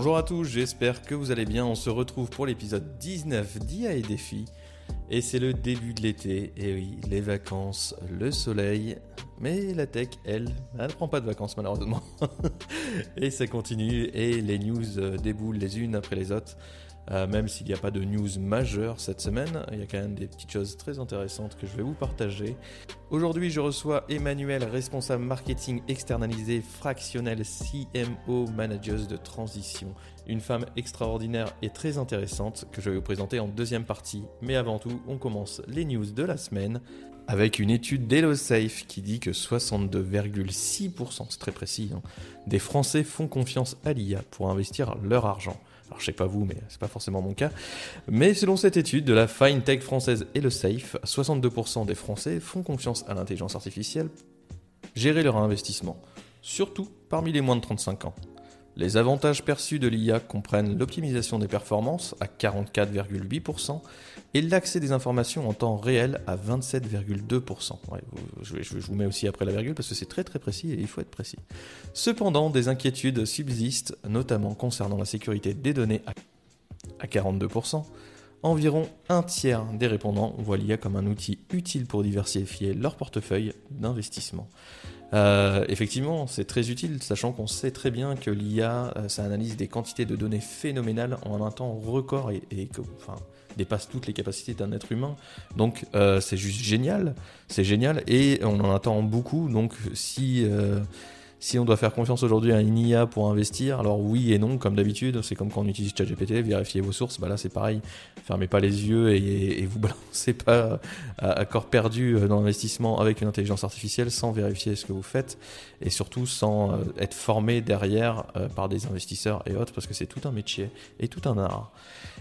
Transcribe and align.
Bonjour 0.00 0.16
à 0.16 0.22
tous, 0.22 0.44
j'espère 0.44 1.02
que 1.02 1.14
vous 1.14 1.30
allez 1.30 1.44
bien. 1.44 1.66
On 1.66 1.74
se 1.74 1.90
retrouve 1.90 2.30
pour 2.30 2.46
l'épisode 2.46 2.96
19 2.96 3.58
d'IA 3.58 3.92
et 3.92 4.00
défis. 4.00 4.46
Et 5.10 5.20
c'est 5.20 5.38
le 5.38 5.52
début 5.52 5.92
de 5.92 6.00
l'été, 6.00 6.54
et 6.56 6.72
oui, 6.72 6.96
les 7.10 7.20
vacances, 7.20 7.94
le 8.10 8.30
soleil. 8.30 8.96
Mais 9.40 9.74
la 9.74 9.86
tech, 9.86 10.08
elle, 10.24 10.48
elle 10.78 10.86
ne 10.86 10.92
prend 10.92 11.06
pas 11.06 11.20
de 11.20 11.26
vacances 11.26 11.54
malheureusement. 11.58 12.00
et 13.18 13.30
ça 13.30 13.46
continue, 13.46 14.04
et 14.14 14.40
les 14.40 14.58
news 14.58 14.98
euh, 14.98 15.18
déboulent 15.18 15.58
les 15.58 15.78
unes 15.78 15.94
après 15.94 16.16
les 16.16 16.32
autres. 16.32 16.56
Euh, 17.10 17.26
même 17.26 17.48
s'il 17.48 17.66
n'y 17.66 17.74
a 17.74 17.76
pas 17.76 17.90
de 17.90 18.00
news 18.00 18.28
majeure 18.38 19.00
cette 19.00 19.20
semaine, 19.20 19.64
il 19.72 19.80
y 19.80 19.82
a 19.82 19.86
quand 19.86 19.98
même 19.98 20.14
des 20.14 20.26
petites 20.26 20.50
choses 20.50 20.76
très 20.76 20.98
intéressantes 20.98 21.56
que 21.56 21.66
je 21.66 21.76
vais 21.76 21.82
vous 21.82 21.94
partager. 21.94 22.56
Aujourd'hui, 23.10 23.50
je 23.50 23.60
reçois 23.60 24.04
Emmanuel, 24.08 24.62
responsable 24.64 25.24
marketing 25.24 25.82
externalisé 25.88 26.60
fractionnel 26.60 27.42
CMO 27.42 28.46
Managers 28.48 29.06
de 29.08 29.16
transition. 29.16 29.94
Une 30.26 30.40
femme 30.40 30.66
extraordinaire 30.76 31.52
et 31.62 31.70
très 31.70 31.98
intéressante 31.98 32.66
que 32.70 32.80
je 32.80 32.90
vais 32.90 32.96
vous 32.96 33.02
présenter 33.02 33.40
en 33.40 33.48
deuxième 33.48 33.84
partie. 33.84 34.22
Mais 34.42 34.54
avant 34.54 34.78
tout, 34.78 35.02
on 35.08 35.18
commence 35.18 35.62
les 35.66 35.84
news 35.84 36.06
de 36.06 36.22
la 36.22 36.36
semaine 36.36 36.80
avec 37.26 37.58
une 37.60 37.70
étude 37.70 38.06
d'HelloSafe 38.08 38.86
qui 38.86 39.02
dit 39.02 39.20
que 39.20 39.30
62,6%, 39.30 41.26
c'est 41.28 41.38
très 41.38 41.52
précis, 41.52 41.90
hein, 41.94 42.02
des 42.48 42.58
Français 42.58 43.04
font 43.04 43.28
confiance 43.28 43.76
à 43.84 43.92
l'IA 43.92 44.22
pour 44.30 44.50
investir 44.50 44.96
leur 45.02 45.26
argent. 45.26 45.56
Alors 45.90 46.00
je 46.00 46.06
sais 46.06 46.12
pas 46.12 46.26
vous, 46.26 46.44
mais 46.44 46.56
c'est 46.68 46.80
pas 46.80 46.88
forcément 46.88 47.20
mon 47.20 47.34
cas. 47.34 47.50
Mais 48.08 48.34
selon 48.34 48.56
cette 48.56 48.76
étude 48.76 49.04
de 49.04 49.12
la 49.12 49.26
FinTech 49.26 49.82
française 49.82 50.26
et 50.34 50.40
le 50.40 50.50
Safe, 50.50 50.96
62% 51.04 51.84
des 51.84 51.94
Français 51.94 52.40
font 52.40 52.62
confiance 52.62 53.04
à 53.08 53.14
l'intelligence 53.14 53.56
artificielle 53.56 54.08
gérer 54.94 55.22
leur 55.22 55.36
investissement, 55.36 56.00
surtout 56.42 56.88
parmi 57.08 57.32
les 57.32 57.40
moins 57.40 57.56
de 57.56 57.60
35 57.60 58.04
ans. 58.06 58.14
Les 58.80 58.96
avantages 58.96 59.44
perçus 59.44 59.78
de 59.78 59.88
l'IA 59.88 60.20
comprennent 60.20 60.78
l'optimisation 60.78 61.38
des 61.38 61.48
performances 61.48 62.14
à 62.18 62.24
44,8% 62.24 63.78
et 64.32 64.40
l'accès 64.40 64.80
des 64.80 64.92
informations 64.92 65.46
en 65.46 65.52
temps 65.52 65.76
réel 65.76 66.22
à 66.26 66.34
27,2%. 66.34 67.72
je, 68.40 68.78
vous 68.78 68.94
mets 68.94 69.04
aussi 69.04 69.28
après 69.28 69.44
la 69.44 69.52
virgule 69.52 69.74
parce 69.74 69.86
que 69.86 69.94
c'est 69.94 70.08
très 70.08 70.24
très 70.24 70.38
précis 70.38 70.72
et 70.72 70.80
il 70.80 70.86
faut 70.86 71.02
être 71.02 71.10
précis. 71.10 71.36
Cependant, 71.92 72.48
des 72.48 72.68
inquiétudes 72.68 73.26
subsistent, 73.26 73.98
notamment 74.08 74.54
concernant 74.54 74.96
la 74.96 75.04
sécurité 75.04 75.52
des 75.52 75.74
données 75.74 76.00
à 77.00 77.06
42%. 77.06 77.84
Environ 78.42 78.88
un 79.10 79.22
tiers 79.22 79.62
des 79.74 79.88
répondants 79.88 80.34
voient 80.38 80.56
l'IA 80.56 80.78
comme 80.78 80.96
un 80.96 81.04
outil 81.04 81.40
utile 81.52 81.84
pour 81.84 82.02
diversifier 82.02 82.72
leur 82.72 82.96
portefeuille 82.96 83.52
d'investissement. 83.70 84.48
Euh, 85.12 85.64
effectivement, 85.68 86.26
c'est 86.26 86.44
très 86.44 86.70
utile, 86.70 87.02
sachant 87.02 87.32
qu'on 87.32 87.46
sait 87.46 87.70
très 87.70 87.90
bien 87.90 88.14
que 88.14 88.30
l'IA, 88.30 88.92
euh, 88.96 89.08
ça 89.08 89.24
analyse 89.24 89.56
des 89.56 89.66
quantités 89.66 90.04
de 90.04 90.16
données 90.16 90.40
phénoménales 90.40 91.18
en 91.24 91.44
un 91.44 91.50
temps 91.50 91.72
record 91.72 92.30
et, 92.30 92.66
que, 92.66 92.80
enfin, 92.96 93.16
dépasse 93.56 93.88
toutes 93.88 94.06
les 94.06 94.12
capacités 94.12 94.54
d'un 94.54 94.72
être 94.72 94.92
humain. 94.92 95.16
Donc, 95.56 95.84
euh, 95.94 96.20
c'est 96.20 96.36
juste 96.36 96.60
génial, 96.62 97.14
c'est 97.48 97.64
génial, 97.64 98.02
et 98.06 98.40
on 98.42 98.60
en 98.60 98.74
attend 98.74 99.02
beaucoup. 99.02 99.48
Donc, 99.48 99.74
si 99.94 100.46
si 101.40 101.58
on 101.58 101.64
doit 101.64 101.78
faire 101.78 101.94
confiance 101.94 102.22
aujourd'hui 102.22 102.52
à 102.52 102.60
une 102.60 102.76
IA 102.76 103.06
pour 103.06 103.30
investir, 103.30 103.80
alors 103.80 103.98
oui 103.98 104.34
et 104.34 104.38
non, 104.38 104.58
comme 104.58 104.76
d'habitude, 104.76 105.22
c'est 105.22 105.34
comme 105.34 105.50
quand 105.50 105.62
on 105.62 105.66
utilise 105.66 105.94
ChatGPT, 105.96 106.32
vérifier 106.42 106.82
vos 106.82 106.92
sources, 106.92 107.18
bah 107.18 107.28
là 107.28 107.38
c'est 107.38 107.48
pareil, 107.48 107.80
fermez 108.24 108.46
pas 108.46 108.60
les 108.60 108.86
yeux 108.88 109.14
et, 109.14 109.64
vous 109.64 109.78
balancez 109.80 110.34
pas 110.34 110.80
à, 111.18 111.44
corps 111.46 111.66
perdu 111.66 112.14
dans 112.28 112.36
l'investissement 112.36 113.00
avec 113.00 113.22
une 113.22 113.28
intelligence 113.28 113.64
artificielle 113.64 114.10
sans 114.10 114.32
vérifier 114.32 114.76
ce 114.76 114.84
que 114.84 114.92
vous 114.92 115.02
faites 115.02 115.38
et 115.80 115.88
surtout 115.88 116.26
sans 116.26 116.72
euh, 116.72 116.76
être 116.98 117.14
formé 117.14 117.62
derrière 117.62 118.24
euh, 118.36 118.48
par 118.48 118.68
des 118.68 118.86
investisseurs 118.86 119.42
et 119.46 119.56
autres 119.56 119.72
parce 119.72 119.86
que 119.86 119.94
c'est 119.94 120.06
tout 120.06 120.28
un 120.28 120.32
métier 120.32 120.68
et 120.98 121.08
tout 121.08 121.26
un 121.26 121.38
art. 121.38 121.72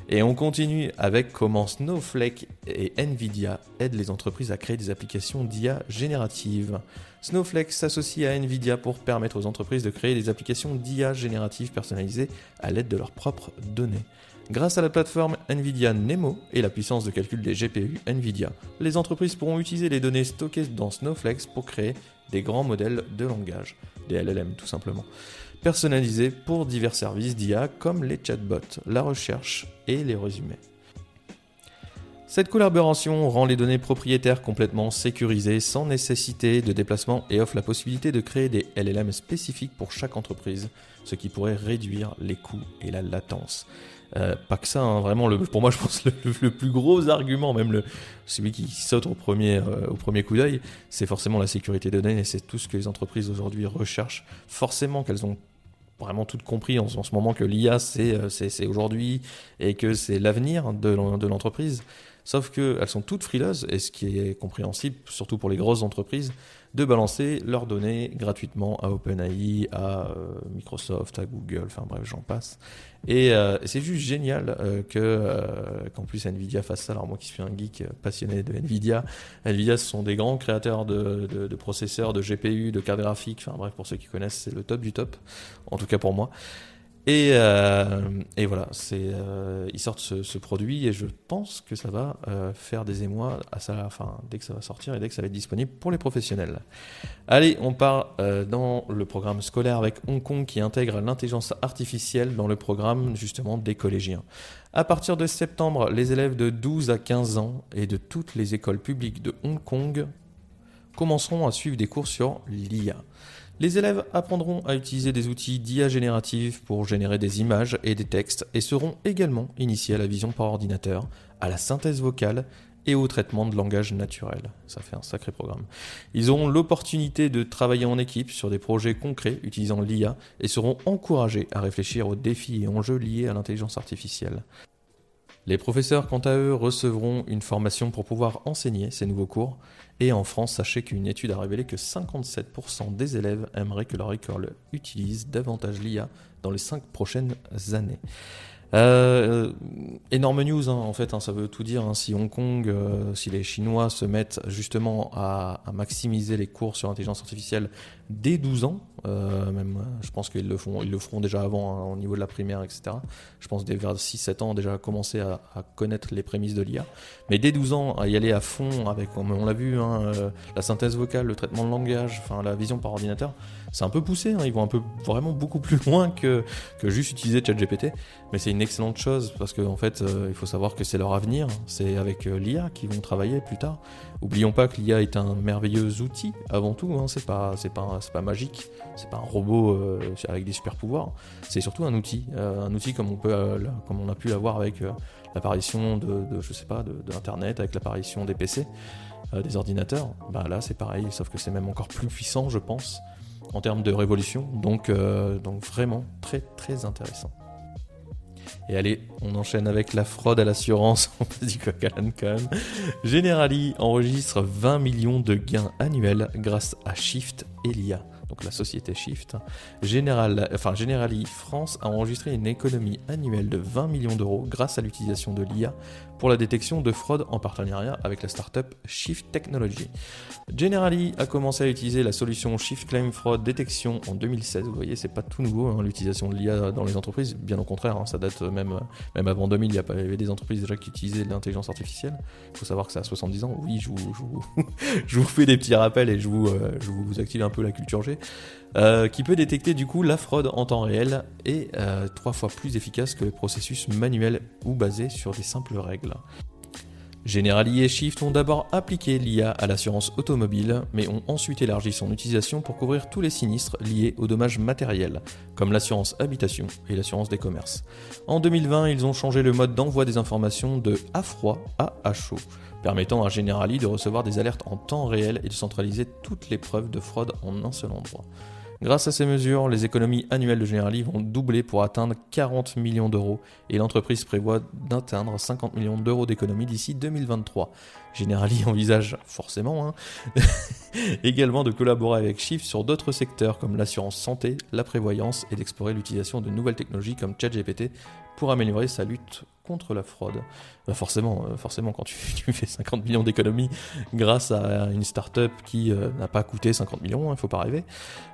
Et 0.07 0.23
on 0.23 0.33
continue 0.33 0.91
avec 0.97 1.33
comment 1.33 1.67
Snowflake 1.67 2.47
et 2.67 2.93
Nvidia 2.97 3.59
aident 3.79 3.95
les 3.95 4.09
entreprises 4.09 4.51
à 4.51 4.57
créer 4.57 4.77
des 4.77 4.89
applications 4.89 5.43
d'IA 5.43 5.83
génératives. 5.89 6.79
Snowflake 7.21 7.71
s'associe 7.71 8.25
à 8.25 8.35
Nvidia 8.35 8.77
pour 8.77 8.99
permettre 8.99 9.37
aux 9.37 9.45
entreprises 9.45 9.83
de 9.83 9.89
créer 9.89 10.15
des 10.15 10.29
applications 10.29 10.75
d'IA 10.75 11.13
génératives 11.13 11.71
personnalisées 11.71 12.29
à 12.59 12.71
l'aide 12.71 12.87
de 12.87 12.97
leurs 12.97 13.11
propres 13.11 13.51
données. 13.75 14.05
Grâce 14.51 14.77
à 14.77 14.81
la 14.81 14.89
plateforme 14.89 15.37
Nvidia 15.47 15.93
Nemo 15.93 16.39
et 16.53 16.61
la 16.61 16.69
puissance 16.69 17.03
de 17.03 17.11
calcul 17.11 17.41
des 17.41 17.53
GPU 17.53 17.99
Nvidia, 18.07 18.51
les 18.79 18.97
entreprises 18.97 19.35
pourront 19.35 19.59
utiliser 19.59 19.89
les 19.89 19.99
données 19.99 20.23
stockées 20.23 20.65
dans 20.65 20.89
Snowflake 20.89 21.45
pour 21.53 21.65
créer 21.65 21.93
des 22.31 22.41
grands 22.41 22.63
modèles 22.63 23.03
de 23.15 23.25
langage, 23.25 23.75
des 24.07 24.23
LLM 24.23 24.55
tout 24.55 24.65
simplement, 24.65 25.05
personnalisés 25.61 26.31
pour 26.31 26.65
divers 26.65 26.95
services 26.95 27.35
d'IA 27.35 27.67
comme 27.67 28.03
les 28.03 28.19
chatbots, 28.23 28.79
la 28.85 29.01
recherche 29.01 29.67
et 29.87 30.03
les 30.03 30.15
résumés. 30.15 30.57
Cette 32.29 32.49
collaboration 32.49 33.27
rend 33.27 33.47
les 33.47 33.55
données 33.55 33.79
propriétaires 33.79 34.43
complètement 34.43 34.91
sécurisées 34.91 35.59
sans 35.59 35.87
nécessité 35.87 36.61
de 36.61 36.71
déplacement 36.73 37.25
et 37.31 37.41
offre 37.41 37.55
la 37.55 37.63
possibilité 37.63 38.11
de 38.11 38.21
créer 38.21 38.49
des 38.49 38.67
LLM 38.75 39.11
spécifiques 39.11 39.71
pour 39.75 39.91
chaque 39.91 40.15
entreprise, 40.15 40.69
ce 41.05 41.15
qui 41.15 41.27
pourrait 41.27 41.55
réduire 41.55 42.13
les 42.21 42.35
coûts 42.35 42.61
et 42.81 42.91
la 42.91 43.01
latence. 43.01 43.65
Euh, 44.15 44.35
pas 44.47 44.57
que 44.57 44.67
ça, 44.67 44.79
hein, 44.79 45.01
vraiment, 45.01 45.27
le, 45.27 45.39
pour 45.39 45.59
moi, 45.59 45.71
je 45.71 45.79
pense 45.79 46.05
le, 46.05 46.13
le, 46.39 46.51
plus 46.51 46.69
gros 46.69 47.09
argument, 47.09 47.51
même 47.55 47.71
le, 47.71 47.83
celui 48.27 48.51
qui 48.51 48.67
saute 48.67 49.07
au 49.07 49.15
premier, 49.15 49.55
euh, 49.57 49.87
au 49.87 49.95
premier 49.95 50.21
coup 50.21 50.37
d'œil, 50.37 50.61
c'est 50.91 51.07
forcément 51.07 51.39
la 51.39 51.47
sécurité 51.47 51.89
de 51.89 51.99
données 51.99 52.19
et 52.19 52.23
c'est 52.23 52.45
tout 52.45 52.59
ce 52.59 52.67
que 52.67 52.77
les 52.77 52.87
entreprises 52.87 53.31
aujourd'hui 53.31 53.65
recherchent. 53.65 54.23
Forcément 54.47 55.03
qu'elles 55.03 55.25
ont 55.25 55.35
vraiment 55.99 56.25
toutes 56.25 56.43
compris 56.43 56.77
en, 56.77 56.85
en 56.85 57.03
ce 57.03 57.13
moment 57.13 57.33
que 57.33 57.43
l'IA 57.43 57.79
c'est 57.79 58.13
euh, 58.13 58.69
aujourd'hui 58.69 59.21
et 59.59 59.73
que 59.73 59.95
c'est 59.95 60.19
l'avenir 60.19 60.73
de 60.73 61.27
l'entreprise. 61.27 61.81
Sauf 62.23 62.51
qu'elles 62.51 62.87
sont 62.87 63.01
toutes 63.01 63.23
frileuses, 63.23 63.65
et 63.69 63.79
ce 63.79 63.91
qui 63.91 64.19
est 64.19 64.35
compréhensible, 64.35 64.97
surtout 65.05 65.37
pour 65.37 65.49
les 65.49 65.57
grosses 65.57 65.81
entreprises, 65.81 66.31
de 66.75 66.85
balancer 66.85 67.41
leurs 67.45 67.65
données 67.65 68.11
gratuitement 68.13 68.77
à 68.77 68.89
OpenAI, 68.89 69.67
à 69.71 70.11
euh, 70.11 70.27
Microsoft, 70.53 71.17
à 71.17 71.25
Google, 71.25 71.63
enfin 71.65 71.83
bref, 71.87 72.01
j'en 72.03 72.21
passe. 72.21 72.59
Et 73.07 73.33
euh, 73.33 73.57
c'est 73.65 73.81
juste 73.81 74.05
génial 74.05 74.55
euh, 74.59 74.83
que 74.83 75.89
qu'en 75.95 76.03
plus 76.03 76.25
Nvidia 76.27 76.61
fasse 76.61 76.81
ça. 76.81 76.93
Alors 76.93 77.07
moi 77.07 77.17
qui 77.17 77.27
suis 77.27 77.41
un 77.41 77.49
geek 77.57 77.83
passionné 78.03 78.43
de 78.43 78.53
Nvidia, 78.53 79.03
Nvidia 79.45 79.77
ce 79.77 79.85
sont 79.85 80.03
des 80.03 80.15
grands 80.15 80.37
créateurs 80.37 80.85
de, 80.85 81.27
de 81.27 81.55
processeurs, 81.55 82.13
de 82.13 82.21
GPU, 82.21 82.71
de 82.71 82.79
cartes 82.79 82.99
graphiques, 82.99 83.43
enfin 83.47 83.57
bref, 83.57 83.73
pour 83.73 83.87
ceux 83.87 83.97
qui 83.97 84.07
connaissent, 84.07 84.41
c'est 84.43 84.53
le 84.53 84.63
top 84.63 84.81
du 84.81 84.93
top, 84.93 85.15
en 85.71 85.77
tout 85.77 85.87
cas 85.87 85.97
pour 85.97 86.13
moi. 86.13 86.29
Et, 87.07 87.31
euh, 87.33 88.21
et, 88.37 88.45
voilà, 88.45 88.67
euh, 88.91 89.67
ils 89.73 89.79
sortent 89.79 89.99
ce, 89.99 90.37
produit 90.37 90.85
et 90.85 90.93
je 90.93 91.05
pense 91.27 91.61
que 91.61 91.75
ça 91.75 91.89
va 91.89 92.17
euh, 92.27 92.53
faire 92.53 92.85
des 92.85 93.03
émois 93.03 93.39
à 93.51 93.59
ça, 93.59 93.83
enfin, 93.85 94.17
dès 94.29 94.37
que 94.37 94.43
ça 94.43 94.53
va 94.53 94.61
sortir 94.61 94.93
et 94.93 94.99
dès 94.99 95.07
que 95.07 95.15
ça 95.15 95.21
va 95.21 95.27
être 95.27 95.31
disponible 95.31 95.71
pour 95.71 95.91
les 95.91 95.97
professionnels. 95.97 96.59
Allez, 97.27 97.57
on 97.61 97.73
part 97.73 98.17
dans 98.49 98.85
le 98.89 99.05
programme 99.05 99.41
scolaire 99.41 99.77
avec 99.77 99.95
Hong 100.07 100.21
Kong 100.21 100.45
qui 100.45 100.59
intègre 100.59 100.99
l'intelligence 100.99 101.53
artificielle 101.61 102.35
dans 102.35 102.47
le 102.47 102.55
programme 102.55 103.15
justement 103.15 103.57
des 103.57 103.75
collégiens. 103.75 104.23
À 104.73 104.83
partir 104.83 105.17
de 105.17 105.25
septembre, 105.25 105.89
les 105.89 106.11
élèves 106.11 106.35
de 106.35 106.49
12 106.49 106.91
à 106.91 106.97
15 106.97 107.37
ans 107.37 107.63
et 107.75 107.87
de 107.87 107.97
toutes 107.97 108.35
les 108.35 108.53
écoles 108.53 108.79
publiques 108.79 109.21
de 109.21 109.33
Hong 109.43 109.63
Kong 109.63 110.07
commenceront 110.95 111.47
à 111.47 111.51
suivre 111.51 111.77
des 111.77 111.87
cours 111.87 112.07
sur 112.07 112.41
l'IA. 112.47 112.97
Les 113.61 113.77
élèves 113.77 114.05
apprendront 114.13 114.61
à 114.65 114.75
utiliser 114.75 115.11
des 115.11 115.27
outils 115.27 115.59
d'IA 115.59 115.89
générative 115.89 116.63
pour 116.63 116.87
générer 116.87 117.17
des 117.17 117.41
images 117.41 117.77
et 117.83 117.93
des 117.93 118.05
textes 118.05 118.47
et 118.53 118.61
seront 118.61 118.95
également 119.03 119.49
initiés 119.57 119.95
à 119.95 119.97
la 119.97 120.07
vision 120.07 120.31
par 120.31 120.47
ordinateur, 120.47 121.09
à 121.41 121.49
la 121.49 121.57
synthèse 121.57 122.01
vocale 122.01 122.45
et 122.85 122.95
au 122.95 123.05
traitement 123.09 123.45
de 123.45 123.57
langage 123.57 123.91
naturel. 123.91 124.43
Ça 124.65 124.81
fait 124.81 124.95
un 124.95 125.01
sacré 125.01 125.33
programme. 125.33 125.65
Ils 126.13 126.29
auront 126.29 126.47
l'opportunité 126.47 127.29
de 127.29 127.43
travailler 127.43 127.85
en 127.85 127.97
équipe 127.97 128.31
sur 128.31 128.49
des 128.49 128.59
projets 128.59 128.95
concrets 128.95 129.39
utilisant 129.43 129.81
l'IA 129.81 130.15
et 130.39 130.47
seront 130.47 130.77
encouragés 130.85 131.49
à 131.51 131.59
réfléchir 131.59 132.07
aux 132.07 132.15
défis 132.15 132.63
et 132.63 132.67
enjeux 132.69 132.97
liés 132.97 133.27
à 133.27 133.33
l'intelligence 133.33 133.77
artificielle. 133.77 134.43
Les 135.49 135.57
professeurs, 135.57 136.05
quant 136.05 136.19
à 136.19 136.35
eux, 136.35 136.53
recevront 136.53 137.23
une 137.25 137.41
formation 137.41 137.89
pour 137.89 138.05
pouvoir 138.05 138.43
enseigner 138.45 138.91
ces 138.91 139.07
nouveaux 139.07 139.25
cours. 139.25 139.57
Et 139.99 140.11
en 140.11 140.23
France, 140.23 140.53
sachez 140.53 140.83
qu'une 140.83 141.07
étude 141.07 141.31
a 141.31 141.39
révélé 141.39 141.63
que 141.63 141.75
57% 141.75 142.95
des 142.95 143.17
élèves 143.17 143.49
aimeraient 143.55 143.85
que 143.85 143.97
leur 143.97 144.13
école 144.13 144.51
utilise 144.73 145.27
davantage 145.27 145.79
l'IA 145.79 146.07
dans 146.43 146.51
les 146.51 146.59
5 146.59 146.83
prochaines 146.83 147.33
années. 147.73 147.97
Euh, 148.75 149.51
énorme 150.11 150.43
news, 150.43 150.69
hein, 150.69 150.73
en 150.73 150.93
fait, 150.93 151.13
hein, 151.13 151.19
ça 151.19 151.31
veut 151.31 151.47
tout 151.47 151.63
dire. 151.63 151.83
Hein. 151.83 151.93
si 151.93 152.13
Hong 152.13 152.29
Kong, 152.29 152.67
euh, 152.67 153.15
si 153.15 153.29
les 153.29 153.43
Chinois 153.43 153.89
se 153.89 154.05
mettent 154.05 154.39
justement 154.47 155.09
à, 155.13 155.61
maximiser 155.73 156.37
les 156.37 156.47
cours 156.47 156.75
sur 156.75 156.87
l'intelligence 156.87 157.21
artificielle 157.21 157.69
dès 158.09 158.37
12 158.37 158.65
ans, 158.65 158.79
euh, 159.07 159.51
même, 159.51 159.77
je 160.01 160.11
pense 160.11 160.29
qu'ils 160.29 160.47
le 160.47 160.57
font, 160.57 160.83
ils 160.83 160.91
le 160.91 160.99
feront 160.99 161.19
déjà 161.19 161.41
avant 161.41 161.91
au 161.91 161.95
niveau 161.95 162.15
de 162.15 162.19
la 162.19 162.27
primaire, 162.27 162.63
etc. 162.63 162.97
Je 163.39 163.47
pense 163.47 163.65
dès 163.65 163.75
vers 163.75 163.95
6-7 163.95 164.43
ans 164.43 164.53
déjà 164.53 164.77
commencer 164.77 165.19
à, 165.19 165.39
connaître 165.75 166.13
les 166.13 166.23
prémices 166.23 166.53
de 166.53 166.61
l'IA, 166.61 166.85
mais 167.29 167.37
dès 167.37 167.51
12 167.51 167.73
ans 167.73 167.93
à 167.93 168.07
y 168.07 168.15
aller 168.15 168.31
à 168.31 168.41
fond 168.41 168.87
avec, 168.87 169.09
on 169.15 169.45
l'a 169.45 169.53
vu, 169.53 169.77
la 170.55 170.61
synthèse 170.61 170.97
vocale, 170.97 171.27
le 171.27 171.35
traitement 171.35 171.63
de 171.65 171.69
langage, 171.69 172.21
enfin 172.23 172.43
la 172.43 172.55
vision 172.55 172.77
par 172.77 172.91
ordinateur 172.91 173.33
c'est 173.71 173.83
un 173.83 173.89
peu 173.89 174.01
poussé, 174.01 174.33
hein. 174.33 174.39
ils 174.45 174.53
vont 174.53 174.63
un 174.63 174.67
peu 174.67 174.81
vraiment 175.05 175.31
beaucoup 175.31 175.59
plus 175.59 175.77
loin 175.85 176.09
que, 176.09 176.43
que 176.79 176.89
juste 176.89 177.11
utiliser 177.11 177.43
ChatGPT, 177.43 177.91
mais 178.31 178.39
c'est 178.39 178.51
une 178.51 178.61
excellente 178.61 178.97
chose 178.97 179.33
parce 179.37 179.53
qu'en 179.53 179.65
en 179.65 179.77
fait, 179.77 180.01
euh, 180.01 180.27
il 180.29 180.33
faut 180.33 180.45
savoir 180.45 180.75
que 180.75 180.83
c'est 180.83 180.97
leur 180.97 181.13
avenir, 181.13 181.47
c'est 181.65 181.97
avec 181.97 182.27
euh, 182.27 182.37
l'IA 182.37 182.69
qu'ils 182.73 182.89
vont 182.89 183.01
travailler 183.01 183.41
plus 183.41 183.57
tard. 183.57 183.79
Oublions 184.21 184.51
pas 184.51 184.67
que 184.67 184.81
l'IA 184.81 185.01
est 185.01 185.15
un 185.15 185.35
merveilleux 185.35 186.01
outil 186.01 186.33
avant 186.49 186.73
tout, 186.73 186.93
hein. 186.93 187.07
c'est 187.07 187.25
pas 187.25 187.53
c'est 187.57 187.73
pas 187.73 187.99
pas 188.11 188.21
magique, 188.21 188.67
c'est 188.95 189.09
pas 189.09 189.17
un 189.17 189.21
robot 189.21 189.71
euh, 189.71 190.15
avec 190.27 190.45
des 190.45 190.51
super 190.51 190.75
pouvoirs, 190.75 191.11
c'est 191.47 191.61
surtout 191.61 191.85
un 191.85 191.93
outil, 191.93 192.25
un 192.35 192.73
outil 192.73 192.93
comme 192.93 193.11
on 193.11 193.15
peut 193.15 193.33
comme 193.87 194.01
on 194.01 194.09
a 194.09 194.15
pu 194.15 194.27
l'avoir 194.27 194.57
avec 194.57 194.75
l'apparition 195.35 195.97
de, 195.97 196.25
de, 196.25 196.41
je 196.41 196.53
sais 196.53 196.65
pas 196.65 196.83
de, 196.83 196.91
de 196.91 197.59
avec 197.59 197.73
l'apparition 197.73 198.25
des 198.25 198.33
PC. 198.33 198.65
des 199.33 199.55
ordinateurs, 199.55 200.09
bah 200.31 200.45
là 200.49 200.61
c'est 200.61 200.77
pareil, 200.77 201.07
sauf 201.11 201.29
que 201.29 201.37
c'est 201.37 201.51
même 201.51 201.69
encore 201.69 201.87
plus 201.87 202.07
puissant, 202.07 202.49
je 202.49 202.57
pense 202.57 203.01
en 203.53 203.61
termes 203.61 203.83
de 203.83 203.91
révolution. 203.91 204.47
Donc, 204.53 204.89
euh, 204.89 205.39
donc 205.39 205.65
vraiment 205.65 206.05
très 206.21 206.41
très 206.41 206.85
intéressant. 206.85 207.31
Et 208.67 208.77
allez, 208.77 209.01
on 209.21 209.35
enchaîne 209.35 209.67
avec 209.67 209.93
la 209.93 210.03
fraude 210.03 210.39
à 210.39 210.45
l'assurance. 210.45 211.11
On 211.19 211.45
dit 211.45 211.59
quoi, 211.59 211.73
quand 211.73 211.95
même. 211.95 212.47
Generali 213.03 213.75
enregistre 213.77 214.41
20 214.41 214.79
millions 214.79 215.19
de 215.19 215.35
gains 215.35 215.71
annuels 215.79 216.29
grâce 216.35 216.75
à 216.85 216.95
Shift 216.95 217.45
et 217.65 217.69
l'IA 217.69 218.03
donc 218.29 218.43
la 218.43 218.51
société 218.51 218.93
Shift, 218.93 219.35
General, 219.81 220.47
enfin 220.53 220.75
Generali 220.75 221.25
France 221.25 221.79
a 221.81 221.89
enregistré 221.89 222.33
une 222.33 222.45
économie 222.45 222.99
annuelle 223.07 223.49
de 223.49 223.57
20 223.57 223.87
millions 223.87 224.15
d'euros 224.15 224.45
grâce 224.47 224.77
à 224.77 224.81
l'utilisation 224.81 225.33
de 225.33 225.43
l'IA 225.43 225.73
pour 226.19 226.29
la 226.29 226.37
détection 226.37 226.81
de 226.81 226.91
fraude 226.91 227.25
en 227.29 227.39
partenariat 227.39 227.97
avec 228.03 228.21
la 228.21 228.29
startup 228.29 228.75
Shift 228.85 229.31
Technology. 229.31 229.89
Generali 230.55 231.13
a 231.17 231.25
commencé 231.25 231.63
à 231.63 231.67
utiliser 231.67 232.03
la 232.03 232.11
solution 232.11 232.57
Shift 232.57 232.89
Claim 232.89 233.11
Fraud 233.11 233.37
Detection 233.37 234.01
en 234.07 234.15
2016. 234.15 234.65
Vous 234.65 234.73
voyez, 234.73 234.95
c'est 234.95 235.07
pas 235.07 235.21
tout 235.21 235.41
nouveau 235.41 235.67
hein, 235.67 235.81
l'utilisation 235.81 236.29
de 236.29 236.35
l'IA 236.35 236.71
dans 236.71 236.83
les 236.83 236.97
entreprises, 236.97 237.35
bien 237.35 237.57
au 237.57 237.63
contraire, 237.63 237.97
hein, 237.97 238.05
ça 238.05 238.17
date 238.17 238.41
même, 238.41 238.79
même 239.15 239.27
avant 239.27 239.47
2000, 239.47 239.71
il 239.71 239.75
y, 239.75 239.79
avait 239.79 240.17
des 240.17 240.29
entreprises 240.29 240.61
déjà 240.61 240.75
qui 240.75 240.89
utilisaient 240.89 241.23
l'intelligence 241.23 241.69
artificielle. 241.69 242.17
Il 242.53 242.57
faut 242.57 242.65
savoir 242.65 242.87
que 242.87 242.93
ça 242.93 242.99
a 242.99 243.03
70 243.03 243.43
ans. 243.45 243.57
Oui, 243.63 243.79
je 243.79 243.89
vous, 243.89 244.45
je 245.07 245.19
vous, 245.19 245.25
fais 245.25 245.45
des 245.45 245.57
petits 245.57 245.75
rappels 245.75 246.09
et 246.09 246.19
je 246.19 246.27
vous, 246.27 246.47
euh, 246.47 246.77
je 246.81 246.91
vous 246.91 247.19
active 247.19 247.41
un 247.41 247.49
peu 247.49 247.61
la 247.61 247.71
culture 247.71 248.03
G. 248.03 248.19
Euh, 248.75 249.07
qui 249.07 249.23
peut 249.23 249.35
détecter 249.35 249.73
du 249.73 249.87
coup 249.87 250.03
la 250.03 250.15
fraude 250.15 250.51
en 250.53 250.63
temps 250.63 250.81
réel 250.81 251.23
et 251.43 251.69
euh, 251.75 252.07
trois 252.07 252.33
fois 252.33 252.49
plus 252.49 252.75
efficace 252.75 253.15
que 253.15 253.25
les 253.25 253.31
processus 253.31 253.87
manuels 253.87 254.41
ou 254.63 254.75
basés 254.75 255.09
sur 255.09 255.31
des 255.31 255.41
simples 255.41 255.79
règles. 255.79 256.13
Generali 257.25 257.83
et 257.83 257.87
Shift 257.87 258.21
ont 258.21 258.31
d'abord 258.31 258.67
appliqué 258.71 259.19
l'IA 259.19 259.51
à 259.51 259.67
l'assurance 259.67 260.13
automobile, 260.17 260.83
mais 260.93 261.07
ont 261.07 261.21
ensuite 261.27 261.61
élargi 261.61 261.91
son 261.91 262.11
utilisation 262.11 262.61
pour 262.61 262.77
couvrir 262.77 263.09
tous 263.09 263.21
les 263.21 263.29
sinistres 263.29 263.75
liés 263.81 264.13
aux 264.17 264.27
dommages 264.27 264.57
matériels, 264.57 265.21
comme 265.55 265.71
l'assurance 265.71 266.15
habitation 266.19 266.67
et 266.89 266.95
l'assurance 266.95 267.27
des 267.27 267.37
commerces. 267.37 267.83
En 268.27 268.39
2020, 268.39 268.89
ils 268.89 269.05
ont 269.05 269.13
changé 269.13 269.43
le 269.43 269.51
mode 269.51 269.75
d'envoi 269.75 270.05
des 270.05 270.17
informations 270.17 270.77
de 270.77 270.97
à 271.13 271.23
froid 271.23 271.59
à 271.77 271.93
à 272.03 272.13
chaud, 272.13 272.39
permettant 272.83 273.23
à 273.23 273.29
Generali 273.29 273.79
de 273.79 273.87
recevoir 273.87 274.23
des 274.23 274.39
alertes 274.39 274.63
en 274.65 274.77
temps 274.77 275.05
réel 275.05 275.41
et 275.43 275.49
de 275.49 275.53
centraliser 275.53 276.05
toutes 276.23 276.49
les 276.49 276.57
preuves 276.57 276.89
de 276.89 276.99
fraude 276.99 277.33
en 277.43 277.65
un 277.65 277.71
seul 277.71 277.91
endroit. 277.91 278.23
Grâce 278.81 279.09
à 279.09 279.11
ces 279.11 279.25
mesures, 279.25 279.67
les 279.67 279.83
économies 279.83 280.25
annuelles 280.29 280.59
de 280.59 280.63
Generali 280.63 281.03
vont 281.03 281.19
doubler 281.19 281.63
pour 281.63 281.83
atteindre 281.83 282.15
40 282.31 282.77
millions 282.77 283.09
d'euros 283.09 283.41
et 283.69 283.77
l'entreprise 283.77 284.23
prévoit 284.23 284.61
d'atteindre 284.89 285.37
50 285.37 285.75
millions 285.75 285.97
d'euros 285.97 286.25
d'économies 286.25 286.65
d'ici 286.65 286.95
2023. 286.95 287.73
Generali 288.13 288.63
envisage 288.67 289.17
forcément 289.25 289.89
hein, 289.89 289.93
également 291.25 291.65
de 291.65 291.71
collaborer 291.71 292.21
avec 292.21 292.39
Shift 292.39 292.63
sur 292.63 292.85
d'autres 292.85 293.11
secteurs 293.11 293.57
comme 293.57 293.75
l'assurance 293.75 294.15
santé, 294.15 294.55
la 294.71 294.85
prévoyance 294.85 295.45
et 295.51 295.57
d'explorer 295.57 295.93
l'utilisation 295.93 296.39
de 296.39 296.49
nouvelles 296.49 296.75
technologies 296.75 297.17
comme 297.17 297.35
ChatGPT 297.37 297.91
pour 298.37 298.49
améliorer 298.49 298.87
sa 298.87 299.03
lutte 299.03 299.43
contre 299.69 299.93
la 299.93 300.01
fraude. 300.01 300.41
Bah, 300.89 300.95
forcément, 300.95 301.45
euh, 301.45 301.55
forcément, 301.55 301.91
quand 301.91 302.03
tu, 302.03 302.15
fais 302.51 302.65
50 302.65 303.05
millions 303.05 303.21
d'économies 303.21 303.69
grâce 304.15 304.49
à 304.49 304.89
une 304.91 305.03
start-up 305.03 305.51
qui 305.63 305.91
euh, 305.91 306.09
n'a 306.17 306.27
pas 306.27 306.41
coûté 306.41 306.73
50 306.73 307.03
millions, 307.03 307.29
il 307.29 307.31
hein, 307.31 307.35
faut 307.35 307.47
pas 307.47 307.59
rêver. 307.59 307.83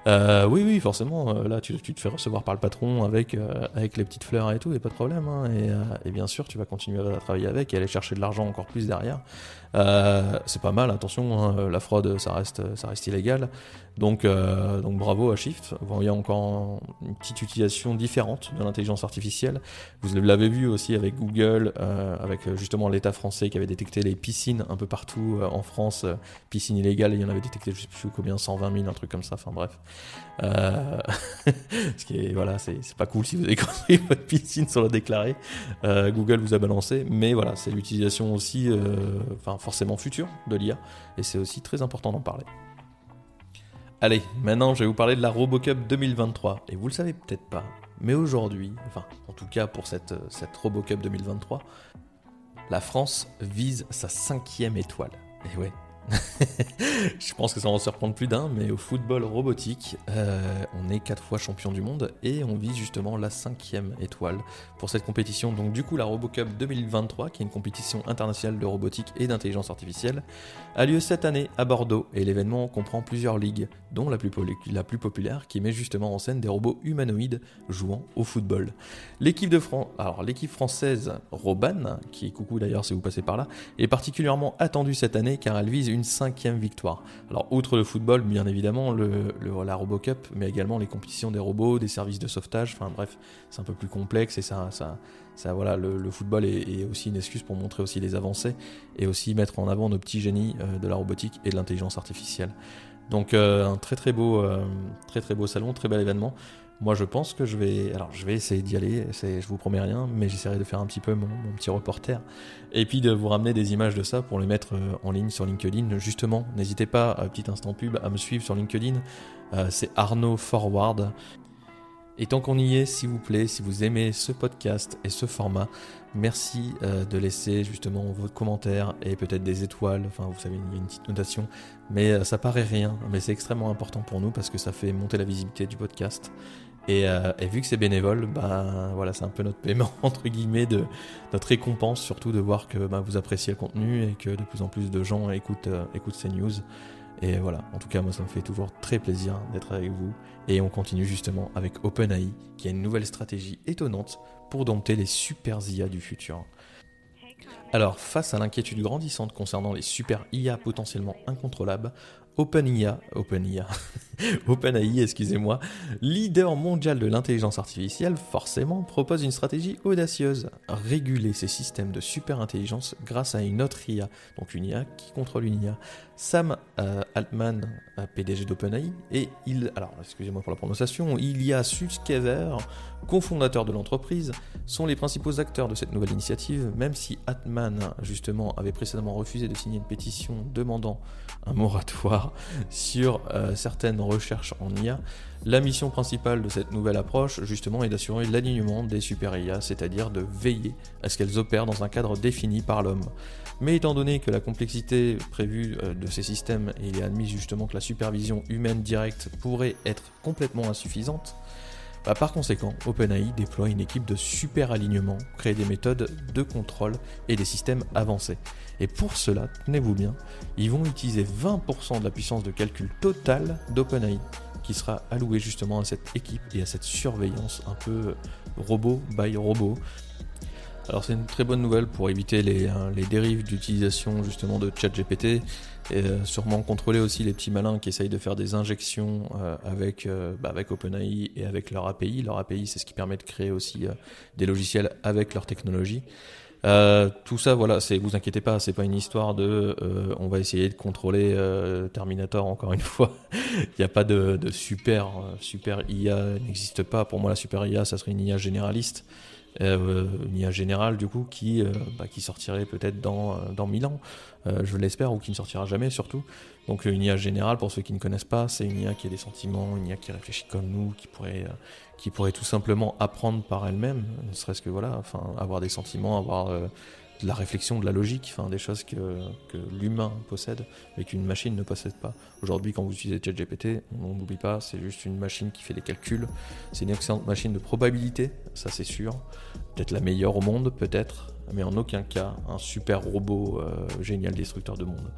Euh, 0.08 0.48
oui, 0.48 0.64
oui, 0.66 0.80
forcément, 0.80 1.34
là, 1.44 1.60
tu, 1.60 1.76
te 1.76 2.00
fais 2.00 2.08
recevoir 2.08 2.44
par 2.44 2.54
le 2.54 2.62
patron 2.62 3.04
avec, 3.04 3.36
avec 3.76 3.98
les 3.98 4.06
petites 4.06 4.24
fleurs 4.24 4.52
et 4.54 4.60
tout, 4.60 4.74
et 4.74 4.80
pas 4.80 4.88
de 4.88 4.94
problème. 4.94 5.28
Hein, 5.28 5.50
et, 6.06 6.12
bien 6.12 6.28
sûr, 6.28 6.48
tu 6.48 6.58
vas 6.58 6.66
continuer 6.66 7.06
à 7.06 7.18
travailler 7.18 7.48
avec 7.48 7.74
et 7.74 7.78
aller 7.78 7.88
chercher 7.88 8.16
de 8.16 8.22
l'argent 8.22 8.48
encore 8.48 8.68
plus 8.68 8.88
derrière. 8.88 9.20
c'est 10.46 10.62
pas 10.62 10.72
mal, 10.72 10.92
attention, 10.92 11.38
hein, 11.38 11.70
la 11.70 11.80
fraude, 11.82 12.18
ça 12.20 12.34
reste, 12.34 12.62
ça 12.78 12.88
reste 12.88 13.08
illégal. 13.08 13.50
Donc, 13.98 14.26
donc 14.26 14.98
bravo 14.98 15.32
à 15.32 15.36
Shift. 15.36 15.74
il 16.00 16.06
y 16.06 16.10
a 16.10 16.14
encore 16.14 16.80
une 17.02 17.16
petite 17.16 17.42
utilisation 17.42 17.96
différente 17.96 18.54
de 18.58 18.64
l'intelligence 18.64 19.04
artificielle. 19.04 19.60
Vous 20.02 20.16
l'avez 20.22 20.50
vu 20.50 20.68
aussi 20.68 20.96
avec 20.96 21.16
Google, 21.16 21.25
avec 22.19 22.48
euh, 22.48 22.56
justement 22.56 22.89
l'État 22.89 23.12
français 23.12 23.50
qui 23.50 23.57
avait 23.57 23.68
détecté 23.68 24.01
les 24.01 24.16
piscines 24.16 24.66
un 24.69 24.75
peu 24.75 24.86
partout 24.86 25.39
euh, 25.42 25.48
en 25.48 25.62
France, 25.62 26.04
euh, 26.04 26.16
piscines 26.50 26.77
illégales, 26.77 27.13
il 27.13 27.22
y 27.22 27.25
en 27.25 27.30
avait 27.30 27.42
détecté 27.42 27.72
je 27.72 27.81
sais 27.81 27.88
plus 27.88 28.10
combien, 28.10 28.38
120 28.38 28.72
000, 28.72 28.89
un 28.89 28.94
truc 28.94 29.10
comme 29.10 29.24
ça, 29.24 29.36
enfin 29.36 29.51
bref. 29.51 29.77
ce 31.98 32.06
qui 32.06 32.18
est, 32.18 32.33
voilà, 32.33 32.57
c'est 32.57 32.80
pas 32.98 33.06
cool 33.06 33.25
si 33.25 33.38
vous 33.38 33.45
avez 33.45 33.56
construit 33.56 33.98
votre 34.10 34.25
piscine 34.25 34.68
sans 34.68 34.81
la 34.81 34.89
déclarer. 34.89 35.36
Google 35.83 36.39
vous 36.39 36.54
a 36.54 36.60
balancé, 36.60 37.06
mais 37.10 37.33
voilà, 37.33 37.56
c'est 37.56 37.72
l'utilisation 37.72 38.33
aussi, 38.33 38.69
enfin 39.33 39.57
forcément 39.57 39.95
future 39.95 40.27
de 40.48 40.57
l'IA, 40.57 40.77
et 41.18 41.24
c'est 41.24 41.38
aussi 41.38 41.62
très 41.62 41.81
important 41.81 42.12
d'en 42.12 42.19
parler. 42.19 42.44
Allez, 44.01 44.22
maintenant 44.44 44.74
je 44.74 44.80
vais 44.80 44.88
vous 44.88 44.94
parler 44.94 45.16
de 45.16 45.22
la 45.22 45.30
RoboCup 45.30 45.88
2023, 45.88 46.66
et 46.68 46.75
vous 46.75 46.88
le 46.88 46.94
savez 46.94 47.13
peut-être 47.13 47.48
pas, 47.50 47.63
mais 48.01 48.13
aujourd'hui, 48.13 48.74
enfin 48.88 49.06
en 49.27 49.33
tout 49.33 49.47
cas 49.47 49.68
pour 49.68 49.88
cette, 49.88 50.13
cette 50.30 50.56
RoboCup 50.56 51.01
2023, 51.01 51.62
la 52.69 52.81
France 52.81 53.27
vise 53.42 53.86
sa 53.89 54.09
cinquième 54.09 54.77
étoile. 54.77 55.12
Et 55.53 55.57
ouais, 55.57 55.71
je 57.19 57.34
pense 57.34 57.54
que 57.54 57.60
ça 57.60 57.68
va 57.68 57.74
en 57.74 57.80
surprendre 57.80 58.13
plus 58.13 58.28
d'un, 58.28 58.50
mais 58.50 58.69
au 58.69 58.78
football 58.78 59.24
robotique, 59.24 59.98
euh, 60.10 60.63
on 60.74 60.90
est 60.90 61.00
quatre 61.00 61.24
fois 61.24 61.38
champion 61.38 61.72
du 61.72 61.81
monde 61.81 62.13
et 62.24 62.44
on 62.44 62.56
vise 62.56 62.75
justement 62.75 63.18
la 63.18 63.30
cinquième 63.30 63.96
étoile 64.00 64.38
pour 64.78 64.90
cette 64.90 65.04
compétition. 65.04 65.52
Donc 65.52 65.74
du 65.74 65.84
coup, 65.84 65.98
la 65.98 66.06
RoboCup 66.06 66.57
2023, 66.57 67.30
qui 67.30 67.42
est 67.42 67.46
une 67.46 67.52
compétition 67.52 68.04
internationale 68.07 68.60
de 68.60 68.66
robotique 68.66 69.13
et 69.18 69.28
d'intelligence 69.28 69.69
artificielle, 69.69 70.24
a 70.75 70.86
lieu 70.86 71.00
cette 71.00 71.25
année 71.25 71.50
à 71.57 71.66
Bordeaux 71.66 72.08
et 72.13 72.24
l'événement 72.24 72.68
comprend 72.68 73.01
plusieurs 73.01 73.38
ligues, 73.38 73.68
dont 73.92 74.10
la 74.10 74.18
plus, 74.18 74.30
la 74.72 74.84
plus 74.84 74.98
populaire 74.98 75.48
qui 75.48 75.62
met 75.62 75.72
justement 75.72 76.13
en 76.13 76.20
scène 76.20 76.39
des 76.39 76.50
robots 76.50 76.79
humanoïdes 76.84 77.41
jouant 77.70 78.03
au 78.15 78.24
football. 78.24 78.74
L'équipe 79.20 79.50
de 79.50 79.60
France, 79.60 79.88
alors 79.98 80.22
l'équipe 80.22 80.51
française 80.51 81.13
Roban, 81.32 81.98
qui 82.12 82.32
coucou 82.32 82.60
d'ailleurs 82.60 82.86
si 82.86 82.94
vous 82.94 83.01
passez 83.01 83.22
par 83.22 83.38
là, 83.38 83.48
est 83.79 83.88
particulièrement 83.88 84.56
attendue 84.60 84.94
cette 84.94 85.15
année 85.15 85.38
car 85.38 85.58
elle 85.58 85.70
vise 85.70 85.88
une 85.88 85.95
cinquième 86.04 86.58
victoire. 86.58 87.04
Alors, 87.30 87.48
outre 87.52 87.78
le 87.78 87.84
football, 87.84 88.22
bien 88.22 88.46
évidemment, 88.46 88.92
le, 88.92 89.34
la 89.66 89.75
RoboCup, 89.75 90.28
mais 90.36 90.50
également 90.50 90.78
les 90.78 90.88
compétitions 90.88 91.32
des 91.32 91.40
robots, 91.40 91.80
des 91.80 91.88
services 91.88 92.20
de 92.20 92.28
sauvetage, 92.28 92.75
enfin 92.75 92.92
bref, 92.94 93.18
c'est 93.50 93.62
un 93.62 93.64
peu 93.64 93.74
plus 93.74 93.88
complexe 93.88 94.38
et 94.38 94.42
ça, 94.42 94.70
ça, 94.72 94.98
voilà, 95.44 95.77
le, 95.77 96.10
football 96.12 96.46
est, 96.46 96.86
aussi 96.89 97.10
une 97.10 97.18
excuse 97.18 97.44
pour 97.44 97.56
montrer 97.56 97.84
aussi 97.84 98.00
les 98.00 98.15
avancées 98.15 98.56
et 98.98 99.08
aussi 99.08 99.36
mettre 99.36 99.60
en 99.60 99.68
avant 99.68 99.89
nos 99.89 99.98
petits 99.98 100.22
génies 100.22 100.56
euh, 100.60 100.80
de 100.80 100.88
la 100.88 100.96
robotique 100.96 101.39
et 101.46 101.50
de 101.50 101.56
l'intelligence 101.56 101.98
artificielle. 101.98 102.50
Donc, 103.10 103.34
euh, 103.34 103.68
un 103.68 103.77
très 103.77 103.96
très 103.96 104.13
beau, 104.13 104.42
euh, 104.42 104.65
très 105.08 105.22
très 105.22 105.36
beau 105.36 105.48
salon, 105.48 105.74
très 105.74 105.88
bel 105.88 106.00
événement. 106.00 106.34
Moi, 106.82 106.94
je 106.96 107.06
pense 107.06 107.34
que 107.34 107.46
je 107.46 107.56
vais, 107.56 107.94
alors 107.94 108.10
je 108.12 108.25
vais 108.25 108.34
essayer 108.34 108.62
d'y 108.62 108.75
aller. 108.75 109.08
Je 109.13 109.48
vous 109.48 109.56
promets 109.56 109.80
rien, 109.80 110.10
mais 110.13 110.27
j'essaierai 110.27 110.58
de 110.58 110.63
faire 110.65 110.80
un 110.80 110.86
petit 110.86 111.00
peu 111.00 111.13
mon, 111.13 111.27
petit 111.56 111.70
reporter 111.70 112.22
et 112.74 112.86
puis 112.86 113.00
de 113.00 113.12
vous 113.12 113.30
ramener 113.30 113.54
des 113.54 113.72
images 113.72 113.96
de 113.96 114.04
ça 114.04 114.22
pour 114.22 114.42
les 114.42 114.46
mettre 114.46 114.74
en 115.04 115.12
ligne 115.12 115.30
sur 115.30 115.46
LinkedIn. 115.46 115.98
Justement, 116.00 116.46
n'hésitez 116.58 116.86
pas, 116.86 117.15
petit 117.32 117.50
instant 117.50 117.74
pub, 117.74 117.98
à 118.04 118.10
me 118.10 118.18
suivre 118.18 118.44
sur 118.44 118.56
LinkedIn. 118.56 118.96
C'est 119.70 119.89
Arnaud 119.96 120.36
Forward. 120.36 121.13
Et 122.17 122.27
tant 122.27 122.39
qu'on 122.39 122.57
y 122.57 122.77
est, 122.77 122.86
s'il 122.86 123.10
vous 123.10 123.19
plaît, 123.19 123.45
si 123.48 123.62
vous 123.62 123.84
aimez 123.84 124.13
ce 124.13 124.31
podcast 124.31 124.98
et 125.03 125.10
ce 125.10 125.25
format, 125.25 125.67
merci 126.13 126.74
euh, 126.81 127.03
de 127.03 127.17
laisser 127.17 127.65
justement 127.65 128.03
votre 128.13 128.34
commentaire 128.34 128.95
et 129.01 129.17
peut-être 129.17 129.43
des 129.43 129.63
étoiles. 129.63 130.03
Enfin, 130.07 130.24
vous 130.31 130.39
savez, 130.39 130.55
il 130.55 130.74
y 130.74 130.77
a 130.77 130.81
une 130.81 130.88
petite 130.88 131.07
notation. 131.10 131.48
Mais 131.91 132.24
ça 132.24 132.38
paraît 132.38 132.63
rien, 132.63 132.98
mais 133.12 133.19
c'est 133.19 133.34
extrêmement 133.34 133.69
important 133.69 134.01
pour 134.01 134.22
nous 134.22 134.31
parce 134.31 134.50
que 134.50 134.57
ça 134.57 134.72
fait 134.72 134.93
monter 134.93 135.17
la 135.17 135.25
visibilité 135.25 135.67
du 135.67 135.75
podcast 135.75 136.31
Et, 136.88 137.05
vu 137.51 137.62
que 137.62 137.67
c'est 137.67 137.77
bénévole, 137.77 138.27
ben 138.27 138.91
voilà, 138.95 139.12
c'est 139.12 139.25
un 139.25 139.29
peu 139.29 139.43
notre 139.43 139.60
paiement 139.60 139.91
entre 140.01 140.29
guillemets 140.29 140.65
de 140.65 140.86
notre 141.34 141.50
récompense, 141.50 142.01
surtout 142.01 142.31
de 142.31 142.39
voir 142.39 142.67
que 142.67 142.77
ben, 142.77 143.01
vous 143.01 143.17
appréciez 143.17 143.53
le 143.53 143.57
contenu 143.57 144.03
et 144.03 144.15
que 144.17 144.29
de 144.29 144.43
plus 144.43 144.62
en 144.62 144.67
plus 144.67 144.89
de 144.89 145.03
gens 145.03 145.29
écoutent 145.31 145.67
ces 146.13 146.29
news. 146.29 146.51
Et 147.22 147.38
voilà, 147.38 147.63
en 147.74 147.79
tout 147.79 147.88
cas, 147.88 148.01
moi, 148.01 148.12
ça 148.12 148.24
me 148.24 148.27
fait 148.27 148.41
toujours 148.41 148.72
très 148.81 149.00
plaisir 149.00 149.39
d'être 149.53 149.72
avec 149.72 149.91
vous. 149.91 150.13
Et 150.48 150.62
on 150.62 150.69
continue 150.69 151.05
justement 151.05 151.50
avec 151.55 151.84
OpenAI, 151.84 152.27
qui 152.57 152.67
a 152.67 152.72
une 152.72 152.81
nouvelle 152.81 153.05
stratégie 153.05 153.60
étonnante 153.67 154.19
pour 154.50 154.65
dompter 154.65 154.95
les 154.95 155.05
super 155.05 155.60
IA 155.67 155.88
du 155.88 156.01
futur. 156.01 156.45
Alors, 157.74 158.00
face 158.00 158.34
à 158.34 158.39
l'inquiétude 158.39 158.81
grandissante 158.81 159.34
concernant 159.34 159.74
les 159.74 159.81
super 159.81 160.25
IA 160.31 160.57
potentiellement 160.57 161.15
incontrôlables, 161.27 161.91
OpenIA, 162.38 163.00
OpenIA, 163.13 163.65
OpenAI, 164.48 165.01
excusez-moi, 165.01 165.60
leader 166.01 166.55
mondial 166.55 167.00
de 167.00 167.05
l'intelligence 167.05 167.60
artificielle, 167.60 168.17
forcément 168.17 168.84
propose 168.84 169.24
une 169.24 169.31
stratégie 169.31 169.77
audacieuse 169.86 170.50
réguler 170.67 171.31
ces 171.31 171.48
systèmes 171.48 171.91
de 171.91 172.01
super 172.01 172.41
intelligence 172.41 172.95
grâce 173.05 173.36
à 173.36 173.41
une 173.41 173.62
autre 173.62 173.89
IA, 173.89 174.10
donc 174.38 174.53
une 174.53 174.65
IA 174.65 174.84
qui 174.98 175.13
contrôle 175.13 175.45
une 175.45 175.63
IA. 175.63 175.77
Sam 176.17 176.55
euh, 176.79 177.01
Altman, 177.13 177.62
euh, 178.00 178.07
PDG 178.15 178.45
d'OpenAI, 178.45 178.91
et 179.12 179.27
il, 179.45 179.72
alors 179.75 179.91
excusez-moi 180.00 180.41
Suskever, 181.63 182.57
cofondateur 183.07 183.65
de 183.65 183.74
l'entreprise, 183.74 184.31
sont 184.65 184.86
les 184.86 184.95
principaux 184.95 185.39
acteurs 185.41 185.67
de 185.67 185.75
cette 185.75 185.91
nouvelle 185.91 186.12
initiative, 186.12 186.72
même 186.75 186.93
si 186.93 187.19
Altman 187.27 187.93
justement 188.01 188.53
avait 188.53 188.72
précédemment 188.72 189.13
refusé 189.13 189.50
de 189.50 189.55
signer 189.55 189.77
une 189.77 189.84
pétition 189.84 190.45
demandant 190.53 191.01
un 191.45 191.53
moratoire 191.53 192.31
sur 192.69 193.22
euh, 193.31 193.53
certaines 193.55 194.00
recherches 194.00 194.53
en 194.62 194.69
IA. 194.81 195.00
La 195.43 195.60
mission 195.60 195.89
principale 195.89 196.41
de 196.41 196.50
cette 196.50 196.72
nouvelle 196.72 196.98
approche, 196.98 197.43
justement, 197.43 197.84
est 197.84 197.89
d'assurer 197.89 198.25
l'alignement 198.25 198.84
des 198.84 199.01
super 199.01 199.38
IA, 199.38 199.62
c'est-à-dire 199.62 200.10
de 200.10 200.25
veiller 200.31 200.74
à 201.03 201.10
ce 201.10 201.17
qu'elles 201.17 201.38
opèrent 201.38 201.65
dans 201.65 201.84
un 201.84 201.89
cadre 201.89 202.17
défini 202.17 202.62
par 202.62 202.81
l'homme. 202.81 203.03
Mais 203.62 203.77
étant 203.77 203.93
donné 203.93 204.19
que 204.19 204.31
la 204.31 204.39
complexité 204.39 205.17
prévue 205.31 205.77
euh, 205.83 205.93
de 205.93 206.07
ces 206.07 206.24
systèmes, 206.24 206.74
il 206.83 207.00
est 207.00 207.03
admis 207.03 207.27
justement 207.27 207.67
que 207.67 207.74
la 207.74 207.81
supervision 207.81 208.43
humaine 208.50 208.81
directe 208.81 209.29
pourrait 209.41 209.75
être 209.85 210.03
complètement 210.21 210.69
insuffisante, 210.69 211.35
bah, 212.05 212.13
par 212.13 212.31
conséquent, 212.33 212.71
OpenAI 212.85 213.33
déploie 213.35 213.67
une 213.67 213.79
équipe 213.79 214.05
de 214.05 214.15
super 214.15 214.71
alignement, 214.71 215.17
créer 215.38 215.55
des 215.55 215.65
méthodes 215.65 216.07
de 216.35 216.43
contrôle 216.43 216.93
et 217.27 217.35
des 217.35 217.45
systèmes 217.45 217.83
avancés. 217.95 218.38
Et 218.79 218.85
pour 218.85 219.17
cela, 219.17 219.47
tenez-vous 219.65 219.95
bien, 219.95 220.13
ils 220.57 220.69
vont 220.69 220.85
utiliser 220.85 221.24
20% 221.24 222.00
de 222.00 222.03
la 222.03 222.12
puissance 222.12 222.43
de 222.43 222.51
calcul 222.51 222.89
totale 223.01 223.57
d'OpenAI, 223.71 224.19
qui 224.62 224.75
sera 224.75 225.01
allouée 225.09 225.39
justement 225.39 225.79
à 225.79 225.85
cette 225.85 226.15
équipe 226.15 226.41
et 226.53 226.62
à 226.62 226.67
cette 226.67 226.83
surveillance 226.83 227.63
un 227.65 227.74
peu 227.74 228.13
robot 228.57 229.01
by 229.17 229.35
robot. 229.35 229.75
Alors 230.88 231.04
c'est 231.04 231.13
une 231.13 231.25
très 231.25 231.44
bonne 231.44 231.62
nouvelle 231.62 231.88
pour 231.88 232.10
éviter 232.10 232.42
les, 232.42 232.68
hein, 232.68 232.92
dérives 233.10 233.44
d'utilisation 233.44 234.24
justement 234.24 234.60
de 234.60 234.72
ChatGPT 234.74 235.25
et 235.25 235.42
euh, 235.94 236.24
sûrement 236.25 236.62
contrôler 236.62 237.00
aussi 237.00 237.24
les 237.24 237.34
petits 237.34 237.51
malins 237.51 237.80
qui 237.80 237.89
essayent 237.89 238.10
de 238.10 238.18
faire 238.18 238.36
des 238.36 238.54
injections 238.54 239.30
euh, 239.39 239.58
avec, 239.65 240.06
euh, 240.06 240.34
bah, 240.39 240.50
avec 240.50 240.72
OpenAI 240.72 241.32
et 241.36 241.46
avec 241.46 241.72
leur 241.72 241.88
API. 241.88 242.22
Leur 242.22 242.38
API 242.38 242.68
c'est 242.68 242.80
ce 242.80 242.86
qui 242.86 242.94
permet 242.94 243.18
de 243.18 243.24
créer 243.24 243.51
aussi 243.51 243.88
des 244.38 244.46
logiciels 244.46 244.92
avec 245.04 245.34
leur 245.34 245.46
technologie. 245.46 246.04
Euh, 246.65 247.10
tout 247.25 247.38
ça, 247.38 247.54
voilà, 247.54 247.80
c'est 247.80 247.98
vous 248.00 248.15
inquiétez 248.15 248.42
pas, 248.42 248.60
c'est 248.60 248.74
pas 248.74 248.84
une 248.84 248.96
histoire 248.96 249.36
de 249.36 249.75
euh, 249.82 250.15
on 250.18 250.27
va 250.27 250.39
essayer 250.39 250.68
de 250.68 250.74
contrôler 250.74 251.34
euh, 251.36 251.88
Terminator 251.89 252.46
encore 252.46 252.74
une 252.74 252.80
fois. 252.82 253.15
Il 253.34 253.70
n'y 253.77 253.86
a 253.86 253.89
pas 253.89 254.04
de, 254.04 254.38
de 254.38 254.51
super 254.51 255.08
super 255.39 255.84
IA 255.89 256.39
n'existe 256.46 256.82
pas. 256.82 257.06
Pour 257.06 257.20
moi, 257.20 257.30
la 257.30 257.36
super 257.36 257.65
IA, 257.65 257.86
ça 257.86 257.98
serait 257.98 258.12
une 258.12 258.22
IA 258.22 258.38
généraliste. 258.38 259.06
Euh, 259.62 260.05
une 260.25 260.38
IA 260.38 260.51
générale 260.51 260.97
du 260.97 261.07
coup 261.07 261.25
qui, 261.29 261.62
euh, 261.62 261.71
bah, 261.97 262.07
qui 262.09 262.19
sortirait 262.19 262.65
peut-être 262.65 263.00
dans, 263.00 263.35
euh, 263.35 263.51
dans 263.55 263.67
1000 263.67 263.85
ans, 263.85 264.00
je 264.63 264.77
l'espère, 264.77 265.12
ou 265.12 265.17
qui 265.17 265.31
ne 265.31 265.35
sortira 265.35 265.65
jamais 265.65 265.89
surtout. 265.89 266.24
Donc 266.67 266.85
une 266.85 267.01
IA 267.01 267.17
générale, 267.17 267.57
pour 267.57 267.71
ceux 267.71 267.81
qui 267.81 267.93
ne 267.93 267.97
connaissent 267.97 268.24
pas, 268.24 268.47
c'est 268.47 268.65
une 268.65 268.79
IA 268.79 268.93
qui 268.93 269.07
a 269.07 269.09
des 269.09 269.17
sentiments, 269.17 269.75
une 269.75 269.88
IA 269.88 269.95
qui 269.95 270.12
réfléchit 270.12 270.45
comme 270.47 270.67
nous, 270.67 270.93
qui 270.95 271.07
pourrait, 271.07 271.47
qui 271.97 272.12
pourrait 272.12 272.31
tout 272.31 272.43
simplement 272.43 272.95
apprendre 273.00 273.41
par 273.41 273.65
elle-même, 273.67 274.05
ne 274.21 274.33
serait-ce 274.33 274.62
que 274.62 274.69
voilà, 274.69 274.97
enfin 275.00 275.33
avoir 275.39 275.62
des 275.62 275.69
sentiments, 275.69 276.19
avoir 276.19 276.69
de 277.22 277.27
la 277.27 277.34
réflexion, 277.34 277.79
de 277.79 277.86
la 277.86 277.91
logique, 277.91 278.34
enfin 278.36 278.50
des 278.50 278.57
choses 278.57 278.84
que, 278.84 278.95
l'humain 279.79 280.12
possède 280.29 280.65
mais 280.98 281.03
qu'une 281.03 281.25
machine 281.25 281.55
ne 281.55 281.63
possède 281.63 281.95
pas. 281.95 282.13
Aujourd'hui, 282.41 282.74
quand 282.74 282.84
vous 282.84 282.91
utilisez 282.91 283.22
ChatGPT, 283.24 283.84
on 284.01 284.13
n'oublie 284.13 284.38
pas, 284.38 284.60
c'est 284.60 284.79
juste 284.79 285.05
une 285.05 285.17
machine 285.17 285.51
qui 285.51 285.63
fait 285.63 285.74
des 285.74 285.81
calculs. 285.81 286.27
C'est 286.72 286.86
une 286.86 286.91
excellente 286.91 287.25
machine 287.25 287.53
de 287.53 287.60
probabilité, 287.60 288.31
ça 288.53 288.69
c'est 288.69 288.84
sûr. 288.84 289.17
Peut-être 289.75 289.91
la 289.91 290.01
meilleure 290.01 290.36
au 290.36 290.41
monde, 290.41 290.74
peut-être, 290.75 291.34
mais 291.53 291.63
en 291.63 291.75
aucun 291.77 292.03
cas 292.03 292.36
un 292.48 292.57
super 292.57 293.01
robot 293.01 293.62
euh, 293.62 293.88
génial 294.01 294.34
destructeur 294.34 294.77
de 294.77 294.86
monde. 294.86 295.12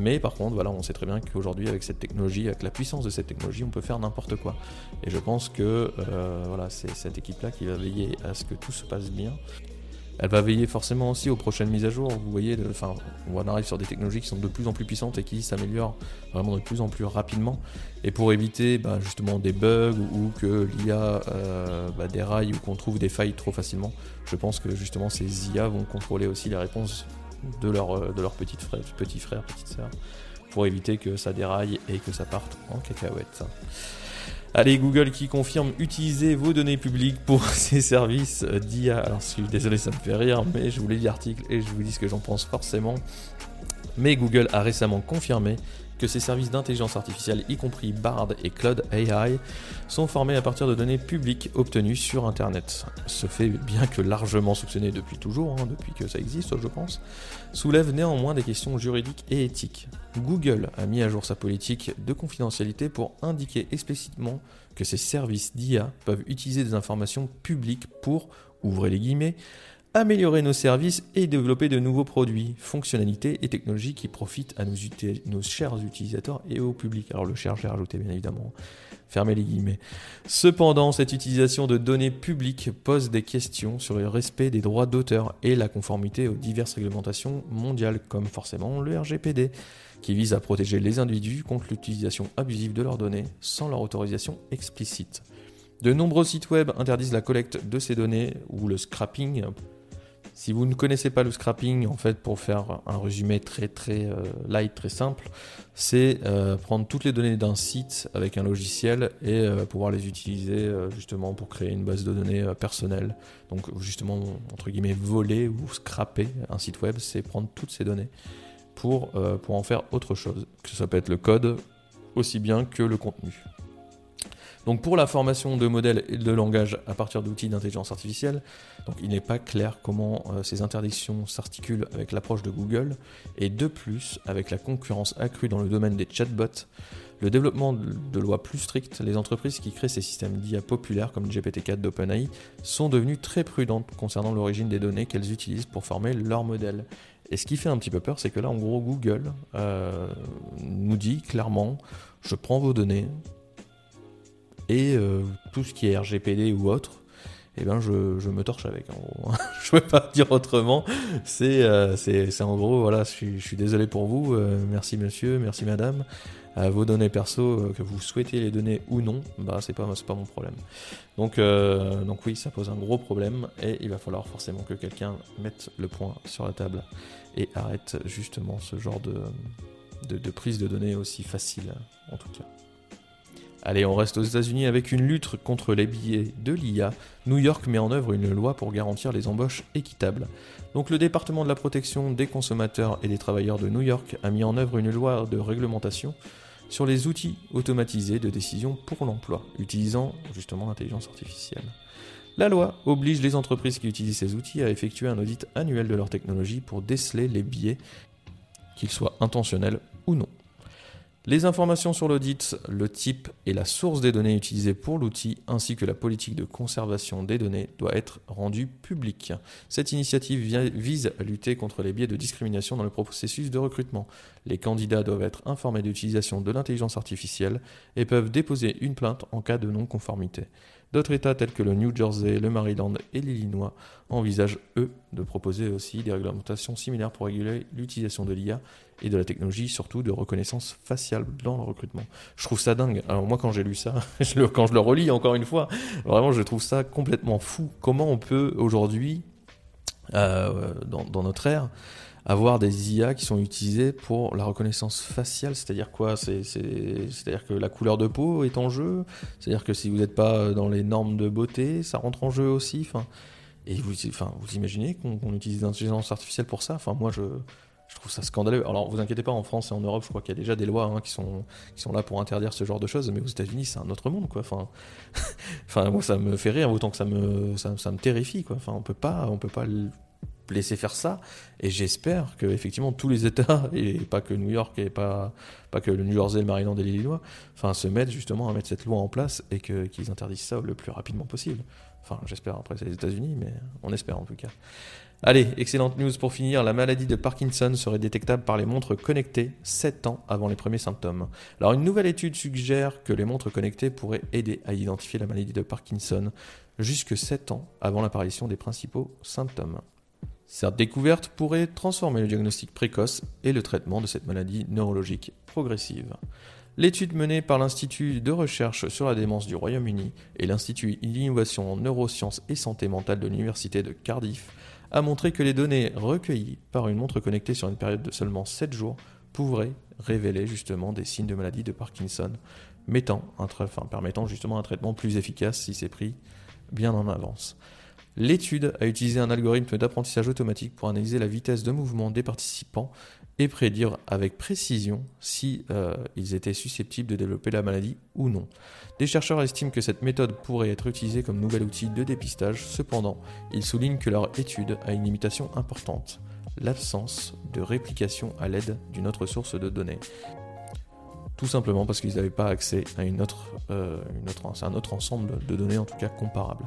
Mais 0.00 0.18
par 0.18 0.34
contre, 0.34 0.54
voilà, 0.54 0.70
on 0.70 0.82
sait 0.82 0.92
très 0.92 1.06
bien 1.06 1.20
qu'aujourd'hui, 1.20 1.68
avec 1.68 1.82
cette 1.82 2.00
technologie, 2.00 2.46
avec 2.46 2.62
la 2.62 2.70
puissance 2.70 3.04
de 3.04 3.10
cette 3.10 3.28
technologie, 3.28 3.64
on 3.64 3.70
peut 3.70 3.80
faire 3.80 3.98
n'importe 3.98 4.36
quoi. 4.36 4.56
Et 5.04 5.10
je 5.10 5.18
pense 5.18 5.48
que 5.48 5.92
euh, 5.98 6.44
voilà, 6.48 6.68
c'est 6.68 6.90
cette 6.90 7.16
équipe-là 7.16 7.50
qui 7.50 7.66
va 7.66 7.76
veiller 7.76 8.16
à 8.24 8.34
ce 8.34 8.44
que 8.44 8.54
tout 8.54 8.72
se 8.72 8.84
passe 8.84 9.10
bien 9.10 9.32
elle 10.18 10.28
va 10.28 10.40
veiller 10.40 10.66
forcément 10.66 11.10
aussi 11.10 11.28
aux 11.28 11.36
prochaines 11.36 11.70
mises 11.70 11.84
à 11.84 11.90
jour. 11.90 12.08
Vous 12.10 12.30
voyez, 12.30 12.56
on 13.32 13.48
arrive 13.48 13.64
sur 13.64 13.78
des 13.78 13.84
technologies 13.84 14.20
qui 14.20 14.28
sont 14.28 14.36
de 14.36 14.46
plus 14.46 14.68
en 14.68 14.72
plus 14.72 14.84
puissantes 14.84 15.18
et 15.18 15.24
qui 15.24 15.42
s'améliorent 15.42 15.96
vraiment 16.32 16.56
de 16.56 16.62
plus 16.62 16.80
en 16.80 16.88
plus 16.88 17.04
rapidement. 17.04 17.60
Et 18.04 18.10
pour 18.10 18.32
éviter 18.32 18.78
bah, 18.78 18.98
justement 19.00 19.38
des 19.38 19.52
bugs 19.52 19.98
ou 20.12 20.30
que 20.38 20.68
l'IA 20.78 21.20
euh, 21.28 21.88
bah, 21.98 22.06
déraille 22.06 22.52
ou 22.52 22.58
qu'on 22.58 22.76
trouve 22.76 22.98
des 22.98 23.08
failles 23.08 23.32
trop 23.32 23.50
facilement, 23.50 23.92
je 24.26 24.36
pense 24.36 24.60
que 24.60 24.74
justement 24.74 25.08
ces 25.08 25.50
IA 25.50 25.68
vont 25.68 25.84
contrôler 25.84 26.26
aussi 26.26 26.48
les 26.48 26.56
réponses 26.56 27.06
de, 27.60 27.70
leur, 27.70 28.12
leurs 28.12 28.32
petits 28.32 28.56
frères, 28.56 28.80
petits 28.96 29.20
frères, 29.20 29.42
petites 29.42 29.68
sœurs, 29.68 29.90
pour 30.50 30.66
éviter 30.66 30.96
que 30.96 31.16
ça 31.16 31.32
déraille 31.32 31.80
et 31.88 31.98
que 31.98 32.12
ça 32.12 32.24
parte 32.24 32.56
en 32.70 32.78
cacahuète. 32.78 33.42
Allez, 34.56 34.78
Google 34.78 35.10
qui 35.10 35.26
confirme 35.26 35.72
utiliser 35.80 36.36
vos 36.36 36.52
données 36.52 36.76
publiques 36.76 37.18
pour 37.26 37.44
ses 37.48 37.80
services 37.80 38.44
d'IA. 38.44 39.00
Alors, 39.00 39.18
je 39.20 39.26
suis 39.26 39.42
désolé, 39.42 39.78
ça 39.78 39.90
me 39.90 39.96
fait 39.96 40.14
rire, 40.14 40.44
mais 40.54 40.70
je 40.70 40.78
vous 40.78 40.86
lis 40.86 41.00
l'article 41.00 41.42
et 41.50 41.60
je 41.60 41.66
vous 41.66 41.82
dis 41.82 41.90
ce 41.90 41.98
que 41.98 42.06
j'en 42.06 42.20
pense 42.20 42.44
forcément. 42.44 42.94
Mais 43.98 44.14
Google 44.14 44.46
a 44.52 44.62
récemment 44.62 45.00
confirmé 45.00 45.56
que 46.04 46.08
ces 46.08 46.20
services 46.20 46.50
d'intelligence 46.50 46.96
artificielle, 46.96 47.46
y 47.48 47.56
compris 47.56 47.92
Bard 47.92 48.28
et 48.42 48.50
Cloud 48.50 48.82
AI, 48.92 49.38
sont 49.88 50.06
formés 50.06 50.36
à 50.36 50.42
partir 50.42 50.66
de 50.66 50.74
données 50.74 50.98
publiques 50.98 51.48
obtenues 51.54 51.96
sur 51.96 52.26
Internet. 52.26 52.84
Ce 53.06 53.26
fait, 53.26 53.48
bien 53.48 53.86
que 53.86 54.02
largement 54.02 54.54
soupçonné 54.54 54.90
depuis 54.90 55.16
toujours, 55.16 55.56
hein, 55.58 55.66
depuis 55.66 55.94
que 55.94 56.06
ça 56.06 56.18
existe, 56.18 56.60
je 56.60 56.68
pense, 56.68 57.00
soulève 57.54 57.90
néanmoins 57.90 58.34
des 58.34 58.42
questions 58.42 58.76
juridiques 58.76 59.24
et 59.30 59.46
éthiques. 59.46 59.88
Google 60.18 60.68
a 60.76 60.84
mis 60.84 61.02
à 61.02 61.08
jour 61.08 61.24
sa 61.24 61.36
politique 61.36 61.92
de 62.04 62.12
confidentialité 62.12 62.90
pour 62.90 63.12
indiquer 63.22 63.66
explicitement 63.72 64.42
que 64.74 64.84
ces 64.84 64.98
services 64.98 65.56
d'IA 65.56 65.90
peuvent 66.04 66.24
utiliser 66.26 66.64
des 66.64 66.74
informations 66.74 67.30
publiques 67.42 67.86
pour, 68.02 68.28
ouvrez 68.62 68.90
les 68.90 68.98
guillemets, 68.98 69.36
améliorer 69.94 70.42
nos 70.42 70.52
services 70.52 71.04
et 71.14 71.28
développer 71.28 71.68
de 71.68 71.78
nouveaux 71.78 72.04
produits, 72.04 72.56
fonctionnalités 72.58 73.38
et 73.42 73.48
technologies 73.48 73.94
qui 73.94 74.08
profitent 74.08 74.52
à 74.58 74.64
nos, 74.64 75.42
chers 75.42 75.76
utilisateurs 75.78 76.42
et 76.50 76.58
au 76.58 76.72
public. 76.72 77.06
Alors 77.12 77.24
le 77.24 77.36
cher, 77.36 77.56
j'ai 77.56 77.68
rajouté 77.68 77.98
bien 77.98 78.10
évidemment. 78.10 78.52
Fermez 79.08 79.36
les 79.36 79.44
guillemets. 79.44 79.78
Cependant, 80.26 80.90
cette 80.90 81.12
utilisation 81.12 81.68
de 81.68 81.78
données 81.78 82.10
publiques 82.10 82.70
pose 82.82 83.12
des 83.12 83.22
questions 83.22 83.78
sur 83.78 83.96
le 83.96 84.08
respect 84.08 84.50
des 84.50 84.60
droits 84.60 84.86
d'auteur 84.86 85.36
et 85.44 85.54
la 85.54 85.68
conformité 85.68 86.26
aux 86.26 86.34
diverses 86.34 86.74
réglementations 86.74 87.44
mondiales, 87.52 88.00
comme 88.08 88.26
forcément 88.26 88.80
le 88.80 88.98
RGPD, 88.98 89.52
qui 90.02 90.14
vise 90.14 90.34
à 90.34 90.40
protéger 90.40 90.80
les 90.80 90.98
individus 90.98 91.44
contre 91.44 91.66
l'utilisation 91.70 92.28
abusive 92.36 92.72
de 92.72 92.82
leurs 92.82 92.98
données 92.98 93.24
sans 93.40 93.68
leur 93.68 93.80
autorisation 93.80 94.38
explicite. 94.50 95.22
De 95.82 95.92
nombreux 95.92 96.24
sites 96.24 96.50
web 96.50 96.72
interdisent 96.76 97.12
la 97.12 97.20
collecte 97.20 97.64
de 97.64 97.78
ces 97.78 97.94
données 97.94 98.34
ou 98.48 98.66
le 98.66 98.76
scrapping 98.76 99.44
si 100.34 100.52
vous 100.52 100.66
ne 100.66 100.74
connaissez 100.74 101.10
pas 101.10 101.22
le 101.22 101.30
scrapping, 101.30 101.86
en 101.86 101.96
fait, 101.96 102.18
pour 102.18 102.40
faire 102.40 102.80
un 102.86 102.98
résumé 102.98 103.38
très 103.38 103.68
très 103.68 104.04
euh, 104.04 104.16
light, 104.48 104.74
très 104.74 104.88
simple, 104.88 105.30
c'est 105.74 106.18
euh, 106.24 106.56
prendre 106.56 106.88
toutes 106.88 107.04
les 107.04 107.12
données 107.12 107.36
d'un 107.36 107.54
site 107.54 108.08
avec 108.14 108.36
un 108.36 108.42
logiciel 108.42 109.10
et 109.22 109.38
euh, 109.38 109.64
pouvoir 109.64 109.92
les 109.92 110.08
utiliser 110.08 110.72
justement 110.94 111.34
pour 111.34 111.48
créer 111.48 111.70
une 111.70 111.84
base 111.84 112.02
de 112.02 112.12
données 112.12 112.44
personnelle. 112.58 113.14
Donc 113.48 113.66
justement, 113.80 114.18
entre 114.52 114.70
guillemets, 114.70 114.92
voler 114.92 115.46
ou 115.46 115.72
scraper 115.72 116.26
un 116.50 116.58
site 116.58 116.82
web, 116.82 116.96
c'est 116.98 117.22
prendre 117.22 117.48
toutes 117.54 117.70
ces 117.70 117.84
données 117.84 118.08
pour, 118.74 119.12
pour 119.42 119.54
en 119.54 119.62
faire 119.62 119.84
autre 119.92 120.16
chose. 120.16 120.46
Que 120.64 120.70
ça 120.70 120.88
peut 120.88 120.96
être 120.96 121.08
le 121.08 121.16
code 121.16 121.58
aussi 122.16 122.40
bien 122.40 122.64
que 122.64 122.82
le 122.82 122.96
contenu. 122.96 123.32
Donc 124.66 124.80
pour 124.80 124.96
la 124.96 125.06
formation 125.06 125.56
de 125.56 125.66
modèles 125.66 126.04
et 126.08 126.16
de 126.16 126.32
langage 126.32 126.78
à 126.86 126.94
partir 126.94 127.22
d'outils 127.22 127.48
d'intelligence 127.48 127.92
artificielle, 127.92 128.42
donc 128.86 128.96
il 129.02 129.10
n'est 129.10 129.20
pas 129.20 129.38
clair 129.38 129.78
comment 129.82 130.24
euh, 130.30 130.42
ces 130.42 130.62
interdictions 130.62 131.26
s'articulent 131.26 131.86
avec 131.92 132.12
l'approche 132.12 132.42
de 132.42 132.50
Google 132.50 132.96
et 133.36 133.50
de 133.50 133.66
plus 133.66 134.18
avec 134.26 134.50
la 134.50 134.58
concurrence 134.58 135.14
accrue 135.18 135.48
dans 135.48 135.60
le 135.60 135.68
domaine 135.68 135.96
des 135.96 136.08
chatbots. 136.10 136.66
le 137.20 137.30
développement 137.30 137.72
de 137.74 138.18
lois 138.18 138.42
plus 138.42 138.58
strictes, 138.58 139.00
les 139.00 139.16
entreprises 139.16 139.60
qui 139.60 139.70
créent 139.70 139.88
ces 139.88 140.02
systèmes 140.02 140.38
d'IA 140.38 140.62
populaires 140.62 141.12
comme 141.12 141.26
GPT-4 141.26 141.76
d'OpenAI 141.76 142.28
sont 142.62 142.88
devenues 142.88 143.18
très 143.18 143.44
prudentes 143.44 143.90
concernant 143.96 144.32
l'origine 144.32 144.68
des 144.68 144.78
données 144.78 145.04
qu'elles 145.04 145.30
utilisent 145.30 145.66
pour 145.66 145.84
former 145.84 146.14
leur 146.14 146.42
modèle. 146.42 146.84
Et 147.30 147.36
ce 147.36 147.46
qui 147.46 147.56
fait 147.56 147.68
un 147.68 147.78
petit 147.78 147.90
peu 147.90 148.00
peur, 148.00 148.18
c'est 148.18 148.30
que 148.30 148.40
là, 148.40 148.50
en 148.50 148.56
gros, 148.56 148.80
Google 148.80 149.32
euh, 149.54 150.08
nous 150.60 150.96
dit 150.96 151.22
clairement, 151.22 151.78
je 152.22 152.34
prends 152.34 152.58
vos 152.58 152.74
données 152.74 153.08
et 154.68 154.96
euh, 154.96 155.22
tout 155.52 155.64
ce 155.64 155.74
qui 155.74 155.88
est 155.88 155.96
RGPD 155.96 156.52
ou 156.52 156.70
autre, 156.70 156.92
eh 157.56 157.64
ben 157.64 157.80
je, 157.80 157.92
me 157.92 158.42
torche 158.42 158.66
avec. 158.66 158.86
En 158.90 158.94
gros. 158.94 159.32
je 159.62 159.70
peux 159.70 159.80
pas 159.80 160.10
dire 160.12 160.30
autrement. 160.32 160.84
Euh, 161.40 161.96
c'est 161.96 162.30
c'est 162.30 162.42
en 162.42 162.56
gros 162.56 162.80
voilà, 162.80 163.04
je 163.04 163.10
suis, 163.10 163.40
je 163.40 163.46
suis 163.46 163.56
désolé 163.56 163.86
pour 163.86 164.06
vous. 164.06 164.36
merci 164.70 164.96
monsieur, 164.96 165.38
merci 165.38 165.64
madame 165.64 166.04
vos 166.56 166.84
données 166.84 167.08
perso, 167.08 167.42
euh, 167.42 167.72
que 167.72 167.82
vous 167.82 168.00
souhaitez 168.00 168.40
les 168.40 168.50
donner 168.50 168.80
ou 168.88 169.00
non, 169.00 169.22
bah 169.38 169.58
c'est 169.60 169.72
pas, 169.72 169.86
pas 170.06 170.14
mon 170.14 170.24
problème. 170.24 170.54
Donc, 171.16 171.38
euh, 171.38 172.02
donc 172.04 172.24
oui, 172.26 172.36
ça 172.36 172.50
pose 172.50 172.70
un 172.70 172.74
gros 172.74 172.98
problème 172.98 173.48
et 173.62 173.76
il 173.80 173.90
va 173.90 173.98
falloir 173.98 174.26
forcément 174.26 174.62
que 174.62 174.74
quelqu'un 174.74 175.16
mette 175.38 175.70
le 175.78 175.88
point 175.88 176.14
sur 176.24 176.46
la 176.46 176.52
table 176.52 176.84
et 177.36 177.48
arrête 177.54 177.98
justement 178.04 178.58
ce 178.60 178.78
genre 178.78 179.00
de, 179.00 179.14
de, 180.08 180.30
prise 180.30 180.58
de 180.58 180.68
données 180.68 180.94
aussi 180.94 181.22
facile, 181.22 181.74
en 182.12 182.16
tout 182.16 182.28
cas. 182.28 182.44
Allez, 183.66 183.86
on 183.86 183.94
reste 183.94 184.18
aux 184.18 184.22
États-Unis 184.22 184.66
avec 184.66 184.92
une 184.92 185.06
lutte 185.06 185.36
contre 185.42 185.74
les 185.74 185.86
billets 185.86 186.34
de 186.44 186.52
l'IA. 186.52 186.92
New 187.26 187.38
York 187.38 187.66
met 187.66 187.78
en 187.78 187.90
œuvre 187.92 188.12
une 188.12 188.30
loi 188.30 188.54
pour 188.54 188.70
garantir 188.72 189.10
les 189.10 189.26
embauches 189.26 189.64
équitables. 189.74 190.28
Donc 190.74 190.90
le 190.90 190.98
département 190.98 191.44
de 191.44 191.48
la 191.48 191.54
protection 191.54 192.10
des 192.10 192.26
consommateurs 192.26 192.98
et 193.02 193.08
des 193.08 193.16
travailleurs 193.16 193.58
de 193.58 193.70
New 193.70 193.80
York 193.80 194.18
a 194.22 194.30
mis 194.30 194.44
en 194.44 194.58
œuvre 194.58 194.76
une 194.76 194.90
loi 194.90 195.26
de 195.30 195.38
réglementation 195.38 196.12
sur 196.68 196.84
les 196.84 197.06
outils 197.06 197.36
automatisés 197.54 198.18
de 198.18 198.28
décision 198.28 198.76
pour 198.84 199.06
l'emploi, 199.06 199.42
utilisant 199.58 200.14
justement 200.34 200.66
l'intelligence 200.66 201.08
artificielle. 201.08 201.64
La 202.36 202.50
loi 202.50 202.74
oblige 202.84 203.22
les 203.22 203.34
entreprises 203.34 203.78
qui 203.78 203.88
utilisent 203.88 204.18
ces 204.18 204.34
outils 204.34 204.62
à 204.62 204.68
effectuer 204.68 205.08
un 205.08 205.16
audit 205.16 205.46
annuel 205.54 205.88
de 205.88 205.94
leur 205.94 206.10
technologie 206.10 206.60
pour 206.60 206.82
déceler 206.82 207.28
les 207.28 207.42
biais, 207.42 207.78
qu'ils 208.76 208.90
soient 208.90 209.14
intentionnels 209.20 209.80
ou 210.06 210.16
non. 210.16 210.28
Les 211.26 211.46
informations 211.46 211.94
sur 211.94 212.06
l'audit, 212.06 212.54
le 212.68 212.86
type 212.86 213.30
et 213.46 213.54
la 213.54 213.64
source 213.64 214.02
des 214.02 214.12
données 214.12 214.34
utilisées 214.34 214.74
pour 214.74 214.98
l'outil, 214.98 215.38
ainsi 215.46 215.74
que 215.74 215.86
la 215.86 215.94
politique 215.94 216.34
de 216.34 216.44
conservation 216.44 217.22
des 217.22 217.38
données, 217.38 217.70
doit 217.78 217.96
être 217.96 218.20
rendue 218.26 218.66
publique. 218.66 219.32
Cette 219.70 219.92
initiative 219.92 220.40
vise 220.74 221.10
à 221.18 221.22
lutter 221.22 221.56
contre 221.56 221.82
les 221.82 221.94
biais 221.94 222.06
de 222.06 222.16
discrimination 222.16 222.76
dans 222.76 222.84
le 222.84 222.90
processus 222.90 223.50
de 223.50 223.56
recrutement. 223.56 224.06
Les 224.44 224.58
candidats 224.58 225.02
doivent 225.02 225.22
être 225.22 225.40
informés 225.46 225.80
de 225.80 225.88
l'utilisation 225.88 226.42
de 226.42 226.52
l'intelligence 226.52 226.98
artificielle 226.98 227.62
et 227.96 228.04
peuvent 228.04 228.30
déposer 228.30 228.76
une 228.82 228.94
plainte 228.94 229.24
en 229.32 229.40
cas 229.40 229.56
de 229.56 229.70
non-conformité. 229.70 230.42
D'autres 230.94 231.10
États 231.10 231.34
tels 231.34 231.50
que 231.50 231.64
le 231.64 231.74
New 231.74 231.94
Jersey, 231.94 232.38
le 232.38 232.50
Maryland 232.50 232.92
et 233.12 233.20
l'Illinois 233.20 233.74
envisagent, 234.10 234.60
eux, 234.76 234.92
de 235.12 235.24
proposer 235.24 235.66
aussi 235.66 236.04
des 236.04 236.12
réglementations 236.12 236.76
similaires 236.76 237.10
pour 237.10 237.26
réguler 237.26 237.66
l'utilisation 237.74 238.24
de 238.24 238.32
l'IA 238.32 238.60
et 239.02 239.10
de 239.10 239.16
la 239.16 239.24
technologie, 239.24 239.68
surtout 239.68 240.04
de 240.04 240.12
reconnaissance 240.12 240.78
faciale 240.84 241.26
dans 241.42 241.56
le 241.56 241.64
recrutement. 241.64 242.04
Je 242.36 242.44
trouve 242.44 242.60
ça 242.60 242.76
dingue. 242.76 243.02
Alors 243.08 243.26
moi, 243.26 243.38
quand 243.38 243.50
j'ai 243.50 243.64
lu 243.64 243.74
ça, 243.74 243.94
quand 244.52 244.68
je 244.68 244.72
le 244.72 244.78
relis 244.78 245.10
encore 245.10 245.34
une 245.34 245.44
fois, 245.44 245.66
vraiment, 246.04 246.30
je 246.30 246.42
trouve 246.42 246.62
ça 246.62 246.84
complètement 246.84 247.40
fou. 247.40 247.72
Comment 247.80 248.08
on 248.08 248.16
peut 248.16 248.54
aujourd'hui, 248.56 249.22
euh, 250.14 250.74
dans, 250.86 251.24
notre 251.24 251.48
ère, 251.48 251.70
avoir 252.26 252.58
des 252.58 252.94
IA 252.94 253.14
qui 253.14 253.24
sont 253.26 253.38
utilisées 253.38 253.92
pour 253.92 254.34
la 254.34 254.44
reconnaissance 254.44 255.00
faciale, 255.02 255.54
c'est-à-dire 255.54 255.90
quoi? 255.90 256.16
C'est-à-dire 256.16 257.44
que 257.44 257.54
la 257.54 257.68
couleur 257.68 257.98
de 257.98 258.06
peau 258.06 258.44
est 258.44 258.56
en 258.56 258.70
jeu, 258.70 259.04
c'est-à-dire 259.38 259.64
que 259.64 259.74
si 259.74 259.90
vous 259.90 259.96
n'êtes 259.96 260.14
pas 260.14 260.52
dans 260.52 260.68
les 260.68 260.82
normes 260.82 261.16
de 261.16 261.28
beauté, 261.28 261.82
ça 261.82 261.98
rentre 261.98 262.24
en 262.24 262.30
jeu 262.30 262.48
aussi? 262.48 262.86
Enfin, 262.88 263.06
et 263.66 263.74
vous, 263.74 263.94
enfin, 264.08 264.32
vous 264.40 264.54
imaginez 264.54 264.94
qu'on 264.94 265.34
utilise 265.34 265.62
l'intelligence 265.62 266.12
artificielle 266.12 266.46
pour 266.46 266.62
ça? 266.62 266.74
Enfin, 266.74 266.94
moi, 266.94 267.10
je, 267.10 267.22
trouve 267.94 268.10
ça 268.10 268.22
scandaleux. 268.22 268.66
Alors, 268.66 268.90
vous 268.90 268.98
inquiétez 269.00 269.22
pas, 269.22 269.30
en 269.30 269.44
France 269.44 269.70
et 269.70 269.74
en 269.74 269.80
Europe, 269.80 270.02
je 270.02 270.08
crois 270.08 270.20
qu'il 270.20 270.34
y 270.34 270.36
a 270.36 270.40
déjà 270.40 270.56
des 270.56 270.66
lois 270.66 270.86
hein, 270.86 271.00
qui, 271.00 271.10
sont, 271.10 271.44
qui 271.76 271.82
sont 271.82 271.92
là 271.92 272.02
pour 272.02 272.20
interdire 272.20 272.52
ce 272.52 272.64
genre 272.64 272.80
de 272.80 272.88
choses, 272.88 273.08
mais 273.12 273.20
aux 273.20 273.26
États-Unis, 273.26 273.66
c'est 273.66 273.78
un 273.78 273.88
autre 273.88 274.10
monde, 274.10 274.28
quoi. 274.28 274.40
Enfin, 274.40 274.68
enfin, 275.66 275.90
moi, 275.90 276.02
ça 276.02 276.16
me 276.16 276.36
fait 276.36 276.50
rire 276.50 276.72
autant 276.72 276.90
que 276.90 276.96
ça 276.96 277.04
me, 277.04 277.56
ça 277.56 277.92
me 277.92 277.98
terrifie, 277.98 278.42
quoi. 278.42 278.56
Enfin, 278.56 278.72
on 278.72 278.82
peut 278.82 278.94
pas, 278.94 279.28
on 279.30 279.36
peut 279.36 279.48
pas 279.48 279.64
laisser 280.50 280.76
faire 280.76 280.92
ça. 280.92 281.20
Et 281.60 281.70
j'espère 281.70 282.36
que 282.36 282.46
effectivement 282.46 282.92
tous 282.92 283.08
les 283.08 283.26
États, 283.26 283.68
et 283.72 283.94
pas 283.98 284.20
que 284.20 284.34
New 284.34 284.50
York 284.50 284.78
et 284.78 284.90
pas, 284.90 285.32
pas 285.70 285.80
que 285.80 285.90
le 285.90 286.04
New 286.04 286.12
Jersey, 286.12 286.40
le 286.40 286.46
Maryland 286.46 286.76
et 286.76 286.82
l'Illinois, 286.82 287.20
enfin, 287.54 287.74
se 287.74 287.88
mettent 287.88 288.10
justement 288.10 288.48
à 288.48 288.52
mettre 288.52 288.68
cette 288.68 288.84
loi 288.84 288.98
en 288.98 289.08
place 289.08 289.42
et 289.50 289.60
qu'ils 289.60 290.10
interdisent 290.10 290.40
ça 290.40 290.60
le 290.60 290.74
plus 290.74 290.90
rapidement 290.90 291.24
possible. 291.24 291.62
Enfin, 292.02 292.20
j'espère, 292.26 292.56
après 292.56 292.76
c'est 292.76 292.84
les 292.84 292.92
États-Unis, 292.92 293.34
mais 293.38 293.52
on 293.82 293.92
espère 293.92 294.18
en 294.18 294.24
tout 294.24 294.34
cas. 294.34 294.48
Allez, 295.22 295.48
excellente 295.56 295.96
news 295.96 296.12
pour 296.20 296.34
finir. 296.34 296.62
La 296.62 296.74
maladie 296.74 297.06
de 297.06 297.16
Parkinson 297.16 297.72
serait 297.76 297.98
détectable 297.98 298.42
par 298.42 298.58
les 298.58 298.66
montres 298.66 298.94
connectées 298.94 299.52
7 299.62 300.06
ans 300.06 300.22
avant 300.28 300.48
les 300.48 300.54
premiers 300.54 300.76
symptômes. 300.76 301.28
Alors, 301.60 301.72
une 301.72 301.82
nouvelle 301.82 302.04
étude 302.04 302.36
suggère 302.36 303.02
que 303.04 303.14
les 303.14 303.24
montres 303.24 303.50
connectées 303.50 303.88
pourraient 303.88 304.20
aider 304.34 304.60
à 304.66 304.74
identifier 304.74 305.18
la 305.18 305.26
maladie 305.26 305.54
de 305.54 305.62
Parkinson 305.62 306.30
jusque 306.78 307.16
7 307.16 307.52
ans 307.52 307.66
avant 307.80 308.02
l'apparition 308.02 308.48
des 308.48 308.56
principaux 308.56 309.16
symptômes. 309.22 309.80
Cette 310.46 310.76
découverte 310.76 311.28
pourrait 311.28 311.66
transformer 311.66 312.20
le 312.20 312.28
diagnostic 312.28 312.72
précoce 312.72 313.22
et 313.42 313.52
le 313.52 313.62
traitement 313.62 314.00
de 314.00 314.06
cette 314.06 314.26
maladie 314.26 314.66
neurologique 314.68 315.32
progressive. 315.46 316.14
L'étude 316.76 317.14
menée 317.14 317.40
par 317.40 317.58
l'Institut 317.58 318.20
de 318.20 318.32
recherche 318.32 318.88
sur 318.88 319.06
la 319.06 319.14
démence 319.14 319.46
du 319.46 319.54
Royaume-Uni 319.54 320.12
et 320.36 320.46
l'Institut 320.46 320.96
d'innovation 320.96 321.72
en 321.72 321.76
neurosciences 321.76 322.42
et 322.48 322.56
santé 322.56 322.88
mentale 322.88 323.20
de 323.20 323.28
l'Université 323.28 323.82
de 323.82 323.92
Cardiff 323.92 324.50
a 324.90 325.00
montré 325.00 325.32
que 325.32 325.42
les 325.42 325.54
données 325.54 325.92
recueillies 325.94 326.58
par 326.72 326.88
une 326.88 326.98
montre 326.98 327.20
connectée 327.20 327.54
sur 327.54 327.68
une 327.68 327.76
période 327.76 328.02
de 328.02 328.10
seulement 328.10 328.44
7 328.44 328.72
jours 328.72 328.96
pourraient 329.32 329.72
révéler 330.00 330.46
justement 330.46 330.92
des 330.92 331.04
signes 331.04 331.26
de 331.26 331.34
maladie 331.34 331.64
de 331.64 331.72
Parkinson, 331.72 332.32
mettant 332.86 333.22
permettant 333.90 334.26
justement 334.26 334.58
un 334.58 334.62
traitement 334.62 334.94
plus 334.94 335.16
efficace 335.16 335.60
si 335.60 335.74
c'est 335.74 335.88
pris 335.88 336.14
bien 336.72 336.92
en 336.92 337.08
avance. 337.08 337.56
L'étude 338.16 338.74
a 338.80 338.86
utilisé 338.86 339.18
un 339.18 339.30
algorithme 339.30 339.76
d'apprentissage 339.76 340.28
automatique 340.28 340.76
pour 340.76 340.88
analyser 340.88 341.18
la 341.18 341.26
vitesse 341.26 341.64
de 341.64 341.72
mouvement 341.72 342.10
des 342.10 342.22
participants 342.22 342.92
et 343.38 343.48
prédire 343.48 343.98
avec 344.06 344.38
précision 344.38 345.04
si 345.18 345.64
euh, 345.70 345.94
ils 346.14 346.34
étaient 346.34 346.54
susceptibles 346.54 347.08
de 347.08 347.16
développer 347.16 347.50
la 347.50 347.62
maladie 347.62 347.96
ou 348.14 348.28
non. 348.28 348.48
Des 349.00 349.08
chercheurs 349.08 349.42
estiment 349.42 349.70
que 349.70 349.80
cette 349.80 350.02
méthode 350.02 350.36
pourrait 350.42 350.70
être 350.70 350.86
utilisée 350.86 351.24
comme 351.24 351.40
nouvel 351.40 351.64
outil 351.64 351.88
de 351.88 352.04
dépistage, 352.04 352.64
cependant, 352.64 353.20
ils 353.52 353.64
soulignent 353.64 353.98
que 353.98 354.10
leur 354.10 354.38
étude 354.38 354.78
a 354.86 354.92
une 354.92 355.02
limitation 355.02 355.50
importante, 355.56 356.20
l'absence 356.60 357.34
de 357.52 357.60
réplication 357.60 358.34
à 358.38 358.46
l'aide 358.46 358.78
d'une 358.92 359.08
autre 359.08 359.26
source 359.26 359.58
de 359.58 359.68
données 359.68 359.98
tout 361.36 361.46
simplement 361.46 361.84
parce 361.86 362.00
qu'ils 362.00 362.16
n'avaient 362.16 362.30
pas 362.30 362.46
accès 362.46 362.84
à 362.96 363.02
euh, 363.02 363.98
un 364.62 364.74
autre 364.74 364.94
ensemble 364.94 365.44
de 365.46 365.56
données, 365.56 365.78
en 365.78 365.84
tout 365.84 365.96
cas 365.96 366.08
comparables. 366.08 366.66